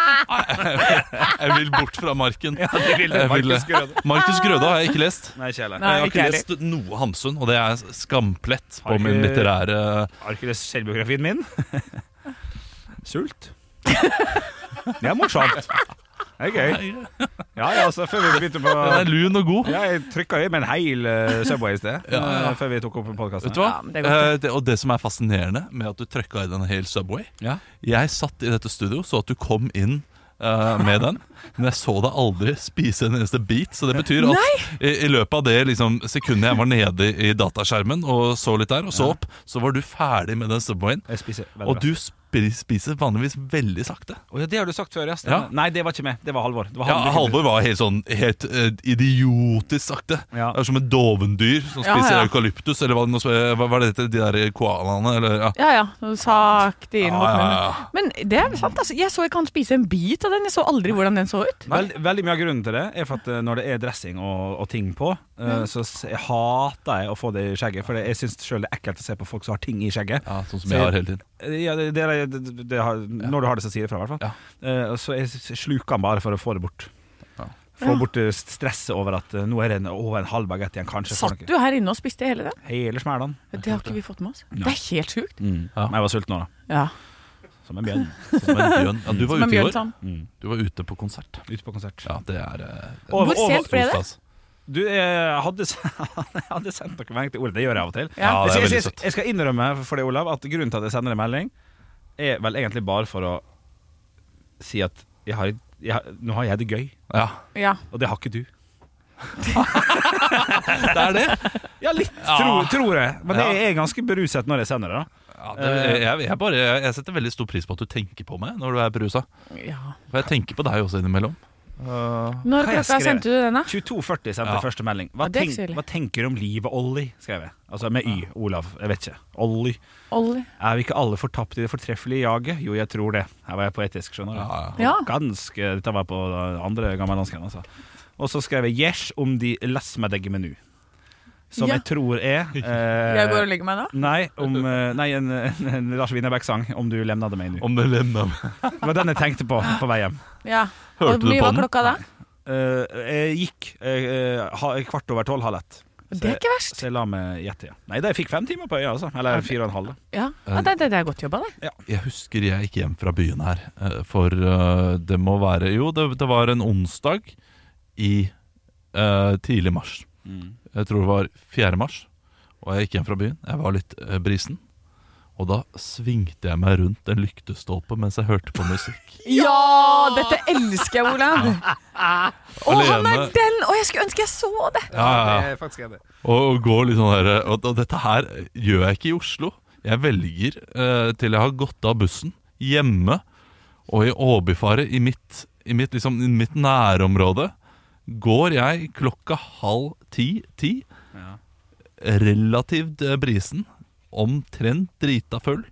Jeg 1.41 1.57
vil 1.57 1.71
bort 1.73 1.97
fra 1.97 2.13
marken. 2.17 2.59
Ja, 2.61 2.69
det 2.73 3.27
Markus 3.31 3.65
Grøde. 3.69 4.05
Markus 4.07 4.41
Grøde 4.45 4.61
har 4.63 4.81
jeg 4.81 4.91
ikke 4.91 5.01
lest. 5.01 5.31
Nei, 5.39 5.51
ikke 5.53 5.65
heller. 5.65 5.81
Nei. 5.81 5.93
Jeg 5.93 5.99
har 6.03 6.11
ikke 6.11 6.13
ikke 6.13 6.27
heller. 6.27 6.57
lest 6.57 6.65
noe 6.67 7.01
Hamsun, 7.01 7.37
og 7.41 7.49
det 7.49 7.59
er 7.59 7.85
skamplett 7.97 8.81
på 8.85 8.97
min 9.01 9.21
litterære 9.25 9.79
Har 10.21 10.37
ikke 10.37 10.51
lest 10.51 10.69
selvbiografien 10.69 11.23
min? 11.23 11.41
Sult. 13.11 13.51
Det 13.87 15.07
er 15.07 15.15
morsomt. 15.17 15.71
Det 16.37 16.47
er 16.47 16.51
gøy. 16.53 17.05
Ja, 17.57 17.69
ja, 17.73 17.85
altså, 17.87 18.05
før 18.09 18.21
vi 18.21 18.31
begynte 18.39 18.59
på 18.61 18.73
Den 18.73 18.93
er 18.99 19.09
lun 19.09 19.35
og 19.39 19.45
god. 19.47 19.69
ja, 19.73 19.81
Jeg 19.91 20.03
trykka 20.13 20.41
i 20.45 20.49
med 20.53 20.61
en 20.63 20.67
hel 20.69 21.07
uh, 21.09 21.43
Subway 21.49 21.73
i 21.73 21.79
sted, 21.81 22.01
Ja, 22.13 22.19
ja. 22.21 22.51
eh, 22.51 22.57
før 22.59 22.69
vi 22.75 22.79
tok 22.83 22.99
opp 23.01 23.07
podkasten. 23.17 23.49
Vet 23.49 23.55
du 23.57 23.61
hva? 23.63 23.71
Ja, 23.71 23.81
men 23.83 23.93
det 23.95 24.03
er 24.03 24.05
godt, 24.09 24.27
Eh, 24.33 24.37
det, 24.45 24.51
og 24.53 24.65
det 24.67 24.77
som 24.81 24.93
er 24.93 25.01
fascinerende 25.01 25.63
med 25.71 25.87
at 25.89 25.97
du 25.97 26.05
trykka 26.05 26.43
i 26.45 26.51
den 26.51 26.67
hel 26.69 26.85
Subway 26.85 27.25
Ja. 27.41 27.57
Jeg 27.81 28.09
satt 28.13 28.45
i 28.45 28.51
dette 28.53 28.69
studio, 28.69 29.01
så 29.03 29.23
at 29.23 29.27
du 29.31 29.35
kom 29.35 29.71
inn 29.73 30.03
eh, 30.39 30.77
med 30.85 31.01
den, 31.01 31.17
men 31.57 31.65
jeg 31.71 31.77
så 31.79 31.95
deg 32.05 32.13
aldri 32.21 32.53
spise 32.61 33.07
en 33.09 33.15
eneste 33.17 33.39
bit. 33.41 33.73
Så 33.73 33.89
det 33.89 33.95
betyr 33.97 34.27
at 34.29 34.77
i, 34.81 34.91
i 35.07 35.09
løpet 35.09 35.33
av 35.39 35.43
det 35.47 35.57
liksom, 35.71 35.97
sekundet 36.05 36.51
jeg 36.51 36.57
var 36.61 36.69
nede 36.69 37.09
i 37.17 37.33
dataskjermen 37.33 38.03
og 38.05 38.35
så 38.37 38.53
litt 38.61 38.69
der, 38.69 38.85
og 38.85 38.93
så 38.93 39.09
opp, 39.15 39.25
så 39.49 39.61
var 39.63 39.73
du 39.73 39.81
ferdig 39.81 40.37
med 40.37 40.53
den 40.53 40.61
Subwayen. 40.61 41.01
Jeg 41.09 41.23
spiser 41.25 41.49
veldig 41.57 41.73
Og 41.73 41.81
du 41.81 41.89
spi- 41.97 42.13
spiser 42.53 42.97
vanligvis 42.99 43.37
veldig 43.51 43.85
sakte. 43.87 44.17
Oh, 44.31 44.39
ja, 44.41 44.47
det 44.49 44.59
har 44.59 44.67
du 44.67 44.73
sagt 44.75 44.93
før, 44.93 45.07
ja. 45.07 45.15
Ja. 45.27 45.39
Nei, 45.51 45.69
det 45.73 45.83
var 45.85 45.95
ikke 45.95 46.05
meg. 46.05 46.19
Det 46.25 46.33
var 46.35 46.45
Halvor. 46.47 46.67
Det 46.71 46.79
var 46.79 46.89
Ja, 46.91 46.97
Halvor 47.15 47.45
var 47.45 47.61
helt 47.65 47.79
sånn 47.79 48.01
helt 48.07 48.45
uh, 48.45 48.69
idiotisk 48.83 49.85
sakte. 49.87 50.19
Ja. 50.35 50.51
Det 50.53 50.63
er 50.63 50.67
som 50.69 50.79
et 50.79 50.89
dovendyr 50.91 51.63
som 51.71 51.85
Ja, 51.85 51.95
spiser 51.95 52.17
ja. 52.17 52.25
eukalyptus, 52.27 52.81
eller 52.85 52.97
hva, 52.97 53.05
hva, 53.07 53.67
hva 53.67 53.79
er 53.79 53.85
det 53.85 53.91
heter, 53.93 54.09
de 54.11 54.23
der 54.23 54.51
koalaene, 54.57 55.15
eller 55.19 55.37
ja. 55.47 55.51
Ja 55.57 55.71
ja, 55.77 55.85
sakte 56.19 57.01
inn 57.01 57.13
Ja, 57.13 57.17
mot 57.17 57.27
ja, 57.27 57.37
munnen. 57.37 57.87
Men 57.97 58.11
det 58.33 58.41
er 58.43 58.57
sant, 58.59 58.77
altså. 58.77 58.95
Jeg 58.97 59.13
så 59.13 59.27
ikke 59.27 59.41
han 59.41 59.49
spise 59.49 59.77
en 59.77 59.87
bit 59.89 60.25
av 60.27 60.35
den. 60.35 60.47
Jeg 60.47 60.55
så 60.57 60.65
aldri 60.67 60.95
hvordan 60.95 61.19
den 61.19 61.29
så 61.29 61.43
ut. 61.47 61.67
Veld, 61.71 61.95
veldig 62.03 62.27
mye 62.27 62.35
av 62.35 62.41
grunnen 62.43 62.63
til 62.65 62.77
det 62.77 62.85
er 62.97 63.07
for 63.09 63.21
at 63.21 63.31
eh, 63.31 63.41
når 63.45 63.61
det 63.61 63.65
er 63.73 63.81
dressing 63.81 64.19
og, 64.19 64.57
og 64.63 64.69
ting 64.71 64.91
på, 64.97 65.13
eh, 65.39 65.63
så 65.69 65.83
jeg 66.09 66.17
hater 66.27 67.01
jeg 67.03 67.09
å 67.13 67.15
få 67.17 67.31
det 67.35 67.43
i 67.51 67.55
skjegget. 67.59 67.85
For 67.85 67.93
jeg 67.99 68.15
syns 68.19 68.37
sjøl 68.41 68.61
det 68.65 68.69
er 68.71 68.77
ekkelt 68.79 68.99
å 69.01 69.05
se 69.07 69.15
på 69.15 69.27
folk 69.29 69.43
som 69.47 69.53
har 69.57 69.63
ting 69.63 69.81
i 69.85 69.89
skjegget. 69.93 70.25
Ja, 70.25 70.41
sånn 70.49 70.59
som 70.61 70.69
Så 70.69 70.73
jeg 70.73 70.77
jeg- 70.79 70.85
har 70.85 70.91
hele 70.97 71.05
tiden. 71.05 71.21
Eh, 71.39 71.57
Ja, 71.63 71.75
det, 71.75 71.93
det, 71.93 72.05
det, 72.31 72.67
det 72.69 72.81
har, 72.81 72.95
Når 72.97 73.41
du 73.41 73.47
har 73.47 73.55
det, 73.55 73.63
så 73.63 73.71
sier 73.71 73.87
det 73.87 73.89
fra, 73.89 73.97
i 74.01 74.05
hvert 74.05 74.13
fall. 74.15 74.21
Ja. 74.21 74.31
Eh, 74.67 74.95
så 74.97 75.17
jeg 75.17 75.27
sluker 75.57 75.95
den 75.97 76.01
bare 76.01 76.19
for 76.21 76.31
å 76.31 76.37
få 76.41 76.53
det 76.53 76.61
bort. 76.61 76.89
Få 77.77 77.91
Ja. 77.93 77.95
bort 77.99 78.15
stresset 78.33 78.89
over 78.95 79.13
at 79.19 79.29
nå 79.45 79.59
er 79.63 79.67
det 79.69 79.75
en, 79.77 79.85
over 79.85 80.17
en 80.17 80.25
halv 80.25 80.47
bagett 80.49 80.73
igjen, 80.73 80.87
kanskje. 80.89 81.13
Satt 81.13 81.43
du 81.45 81.53
her 81.59 81.73
inne 81.77 81.89
og 81.93 81.95
spiste 81.99 82.25
hele 82.25 82.47
den? 82.49 82.51
Hele 82.65 82.97
smælan. 82.97 83.35
Det 83.53 83.69
har 83.69 83.77
ikke 83.83 83.93
vi 83.93 84.01
fått 84.01 84.19
med 84.19 84.31
oss. 84.31 84.43
Det 84.49 84.65
er 84.65 84.97
helt 84.97 85.13
sjukt. 85.13 85.37
Mm. 85.39 85.69
Ja. 85.75 85.83
Men 85.85 85.93
jeg 85.93 86.01
var 86.01 86.09
sulten 86.09 86.33
nå, 86.33 86.39
da. 86.39 86.73
Ja. 86.73 86.87
Som 87.67 87.77
en 87.77 87.85
bjørn. 87.85 88.07
Som 88.47 88.57
en 88.57 88.71
bjørn. 88.81 89.01
Ja, 89.05 89.13
du 89.13 89.27
var 89.27 89.37
ute 89.37 89.53
i 89.53 89.61
går. 89.61 89.93
Mm. 90.01 90.27
Du 90.41 90.47
var 90.49 90.57
ute 90.57 90.83
på 90.89 90.97
konsert. 90.97 91.39
Ute 91.51 91.61
på 91.67 91.71
konsert. 91.75 92.01
Ja, 92.09 92.17
det 92.25 92.39
er 92.41 92.57
det 92.63 92.71
er 92.71 93.11
Hvor 93.11 93.35
sent 93.35 93.69
ble 93.69 93.83
det? 93.93 94.01
Du, 94.67 94.81
jeg 94.83 95.41
hadde, 95.45 95.63
jeg 96.35 96.43
hadde 96.49 96.71
sendt 96.75 96.97
noen 96.99 97.15
melding 97.15 97.31
til 97.31 97.39
Olav. 97.45 97.53
Det 97.55 97.63
gjør 97.63 97.77
jeg 97.77 97.83
av 97.85 97.87
og 97.87 97.95
til. 97.95 98.09
Ja. 98.19 98.31
Ja, 98.31 98.41
det 98.43 98.55
er 98.57 98.65
jeg, 98.67 98.83
jeg, 98.83 98.93
jeg 99.07 99.13
skal 99.15 99.29
innrømme 99.31 99.67
for 99.87 99.95
deg, 100.01 100.09
Olav, 100.09 100.27
at 100.33 100.43
grunnen 100.51 100.73
til 100.73 100.81
at 100.81 100.89
jeg 100.89 100.95
sender 100.97 101.15
en 101.15 101.21
melding, 101.21 101.51
er 102.19 102.41
vel 102.43 102.59
egentlig 102.59 102.83
bare 102.87 103.07
for 103.07 103.23
å 103.23 103.33
si 104.59 104.81
at 104.83 105.05
jeg 105.29 105.35
har, 105.39 105.53
jeg, 105.79 105.93
har- 105.95 106.13
nå 106.19 106.35
har 106.35 106.49
jeg 106.51 106.59
det 106.63 106.67
gøy, 106.73 106.85
Ja, 107.13 107.27
ja. 107.55 107.75
og 107.93 107.99
det 108.03 108.09
har 108.11 108.19
ikke 108.19 108.33
du. 108.33 108.41
det 109.57 111.01
er 111.01 111.13
det. 111.15 111.25
Ja, 111.81 111.93
litt, 111.95 112.11
Ja. 112.21 112.35
Tror, 112.37 112.67
tror 112.71 112.95
jeg. 112.99 113.15
Men 113.23 113.39
Ja. 113.39 113.47
jeg 113.53 113.71
er 113.71 113.77
ganske 113.79 114.03
beruset 114.05 114.47
når 114.49 114.57
jeg 114.63 114.67
sender 114.67 114.87
det. 114.93 115.01
da 115.03 115.05
Ja, 115.37 115.53
det 115.55 116.01
jeg, 116.01 116.19
jeg, 116.27 116.37
bare, 116.37 116.55
jeg 116.83 116.93
setter 116.97 117.13
veldig 117.13 117.31
stor 117.31 117.45
pris 117.49 117.65
på 117.65 117.73
at 117.77 117.79
du 117.79 117.85
tenker 117.85 118.25
på 118.25 118.39
meg 118.41 118.57
når 118.57 118.73
du 118.73 118.79
er 118.83 118.89
berusa. 118.89 119.23
ja. 119.55 119.77
For 120.11 120.19
jeg 120.21 120.25
tenker 120.31 120.55
på 120.57 120.63
deg 120.67 120.83
også 120.83 120.99
innimellom. 121.01 121.35
Eh, 121.79 122.33
Når 122.49 122.65
klokka 122.71 122.99
sendte 123.03 123.29
du 123.29 123.35
den, 123.37 123.53
da? 123.53 123.61
22.40 123.69 124.33
sendte 124.33 124.53
Ja. 124.55 124.61
første 124.63 124.83
melding. 124.83 125.09
Hva, 125.13 125.27
tenk, 125.29 125.53
hva 125.75 125.83
tenker 125.85 126.23
du 126.23 126.27
om 126.31 126.35
livet, 126.35 126.71
Olli? 126.73 127.13
skrev 127.21 127.41
jeg. 127.45 127.51
Altså 127.71 127.91
med 127.91 128.03
Y. 128.07 128.27
Olav. 128.35 128.65
Jeg 128.79 128.89
vet 128.89 129.07
ikke. 129.07 129.17
Olli. 129.37 129.75
Olli. 130.11 130.45
Er 130.59 130.75
vi 130.75 130.83
ikke 130.85 130.95
alle 130.97 131.17
fortapt 131.17 131.57
i 131.57 131.61
det 131.61 131.69
fortreffelige 131.69 132.25
jaget? 132.25 132.61
Jo, 132.61 132.73
jeg 132.73 132.89
tror 132.89 133.11
det. 133.11 133.25
Her 133.47 133.55
var 133.55 133.63
jeg 133.69 133.73
poetisk, 133.73 134.13
skjønner 134.13 134.33
du. 134.77 134.81
ja. 134.83 134.95
Ganske 135.05 135.75
Dette 135.77 135.93
var 135.93 136.03
på 136.09 136.17
andre 136.65 136.97
gammeldansken, 136.97 137.43
altså. 137.43 137.61
Og 138.19 138.27
så 138.29 138.41
skrev 138.41 138.63
jeg 138.65 138.75
'Yes 138.79 139.11
om 139.15 139.37
de 139.37 139.57
les 139.61 139.97
med 139.99 140.09
deg 140.11 140.23
menu'. 140.31 140.55
Som 141.49 141.69
Ja. 141.69 141.77
jeg 141.77 141.85
tror 141.87 142.19
er 142.19 142.49
eh, 142.55 143.15
Jeg 143.21 143.29
går 143.31 143.45
og 143.45 143.47
legger 143.47 143.67
meg 143.67 143.79
nå. 143.79 143.87
Nei, 144.03 144.27
om, 144.35 144.57
eh, 144.59 144.91
nei 144.97 145.07
en, 145.15 145.31
en, 145.31 145.69
en 145.79 145.89
Lars 145.99 146.11
Winnerbäck-sang 146.11 146.67
'Om 146.75 146.91
du 146.91 146.99
lemna 147.03 147.29
meg 147.29 147.55
nå'. 147.55 147.63
Om 147.63 147.75
det 147.77 147.87
lemna 147.87 148.27
Det 148.61 148.83
var 148.83 148.93
den 148.99 149.13
jeg 149.13 149.19
tenkte 149.21 149.47
på 149.47 149.61
på 149.79 149.87
vei 149.87 150.01
hjem. 150.03 150.19
Ja. 150.43 150.67
Hørte 150.99 151.13
og 151.13 151.19
du 151.21 151.27
mye 151.31 151.39
på 151.39 151.45
var 151.45 151.51
den? 151.53 151.61
klokka 151.63 151.83
da? 151.87 151.97
Eh, 152.47 152.83
jeg 153.11 153.37
gikk 153.45 153.75
eh, 153.81 154.43
ha, 154.43 154.73
kvart 154.87 155.11
over 155.15 155.27
tolv, 155.27 155.43
halv 155.43 155.61
ett. 155.61 155.83
Det 156.07 156.23
er 156.23 156.37
ikke 156.37 156.51
verst. 156.53 156.77
Så 156.79 156.87
jeg 156.87 156.93
la 156.95 157.03
meg 157.03 157.41
gjette, 157.43 157.67
ja. 157.67 157.73
Nei, 157.91 157.99
da 157.99 158.11
jeg 158.13 158.15
fikk 158.21 158.29
fem 158.31 158.45
timer 158.47 158.69
på 158.71 158.77
øya, 158.79 158.93
altså. 158.93 159.09
Eller 159.11 159.41
fire 159.43 159.65
og 159.65 159.67
en 159.67 159.75
halv. 159.75 159.89
Ja, 160.15 160.29
ja 160.47 160.61
det, 160.63 160.77
det, 160.79 160.87
det 160.93 160.99
er 161.01 161.03
godt 161.03 161.23
jobba, 161.25 161.41
det. 161.43 161.71
Jeg 161.91 161.99
husker 162.05 162.45
jeg 162.47 162.67
gikk 162.67 162.77
hjem 162.79 162.95
fra 162.95 163.11
byen 163.11 163.43
her, 163.43 163.59
for 164.07 164.31
det 164.31 165.19
må 165.19 165.35
være 165.43 165.73
Jo, 165.75 165.91
det, 165.91 166.13
det 166.15 166.29
var 166.31 166.47
en 166.53 166.63
onsdag 166.63 167.27
i 167.99 168.29
uh, 168.95 169.35
tidlig 169.43 169.73
mars. 169.75 169.97
Jeg 170.73 170.87
tror 170.89 171.03
det 171.03 171.09
var 171.09 171.27
4. 171.55 171.77
mars, 171.79 172.05
og 172.63 172.73
jeg 172.75 172.87
gikk 172.87 172.97
hjem 172.97 173.07
fra 173.09 173.19
byen. 173.19 173.37
Jeg 173.47 173.61
var 173.61 173.75
litt 173.75 173.95
eh, 174.03 174.17
brisen. 174.23 174.57
Og 175.37 175.45
da 175.51 175.59
svingte 175.77 176.49
jeg 176.49 176.57
meg 176.57 176.79
rundt 176.79 177.09
en 177.13 177.19
lyktestolpe 177.21 177.93
mens 178.01 178.15
jeg 178.17 178.25
hørte 178.25 178.53
på 178.57 178.65
musikk. 178.65 179.03
Ja, 179.27 180.07
dette 180.15 180.39
elsker 180.49 181.01
jeg, 181.01 181.11
Olav! 181.13 181.49
Å, 182.67 182.73
han 182.73 182.81
er 182.81 182.93
Alene. 182.95 183.27
den! 183.35 183.57
Å, 183.67 183.75
jeg 183.77 183.87
skulle 183.89 184.05
ønske 184.07 184.23
jeg 184.23 184.31
så 184.31 184.49
det! 184.73 184.81
Ja, 184.95 185.05
ja, 185.05 185.21
ja. 185.27 185.37
Det 185.43 185.51
er 185.53 185.59
faktisk 185.61 185.83
enig. 185.85 185.99
Og, 186.23 186.37
og 186.39 186.59
gå 186.65 186.77
litt 186.87 186.97
sånn 186.97 187.13
der, 187.13 187.29
og, 187.43 187.67
og 187.67 187.77
dette 187.77 188.01
her 188.01 188.29
gjør 188.55 188.85
jeg 188.87 188.97
ikke 188.99 189.09
i 189.11 189.15
Oslo. 189.17 189.51
Jeg 189.87 190.01
velger 190.03 190.57
eh, 190.63 191.11
til 191.21 191.37
jeg 191.37 191.43
har 191.43 191.53
gått 191.59 191.87
av 191.87 191.99
bussen 192.01 192.33
hjemme 192.57 193.19
og 193.93 194.07
i 194.09 194.11
Åbyfaret, 194.11 194.89
i 194.89 194.99
mitt, 195.03 195.43
i 195.67 195.75
mitt, 195.77 195.93
liksom, 195.95 196.17
i 196.23 196.27
mitt 196.31 196.55
nærområde, 196.57 197.51
går 198.07 198.53
jeg 198.57 198.91
klokka 198.95 199.35
halv 199.61 199.93
ti-ti, 200.15 200.83
Ja. 201.17 201.37
relativt 202.21 203.01
eh, 203.01 203.15
brisen, 203.17 203.65
omtrent 204.11 204.89
drita 205.01 205.39
full. 205.43 205.63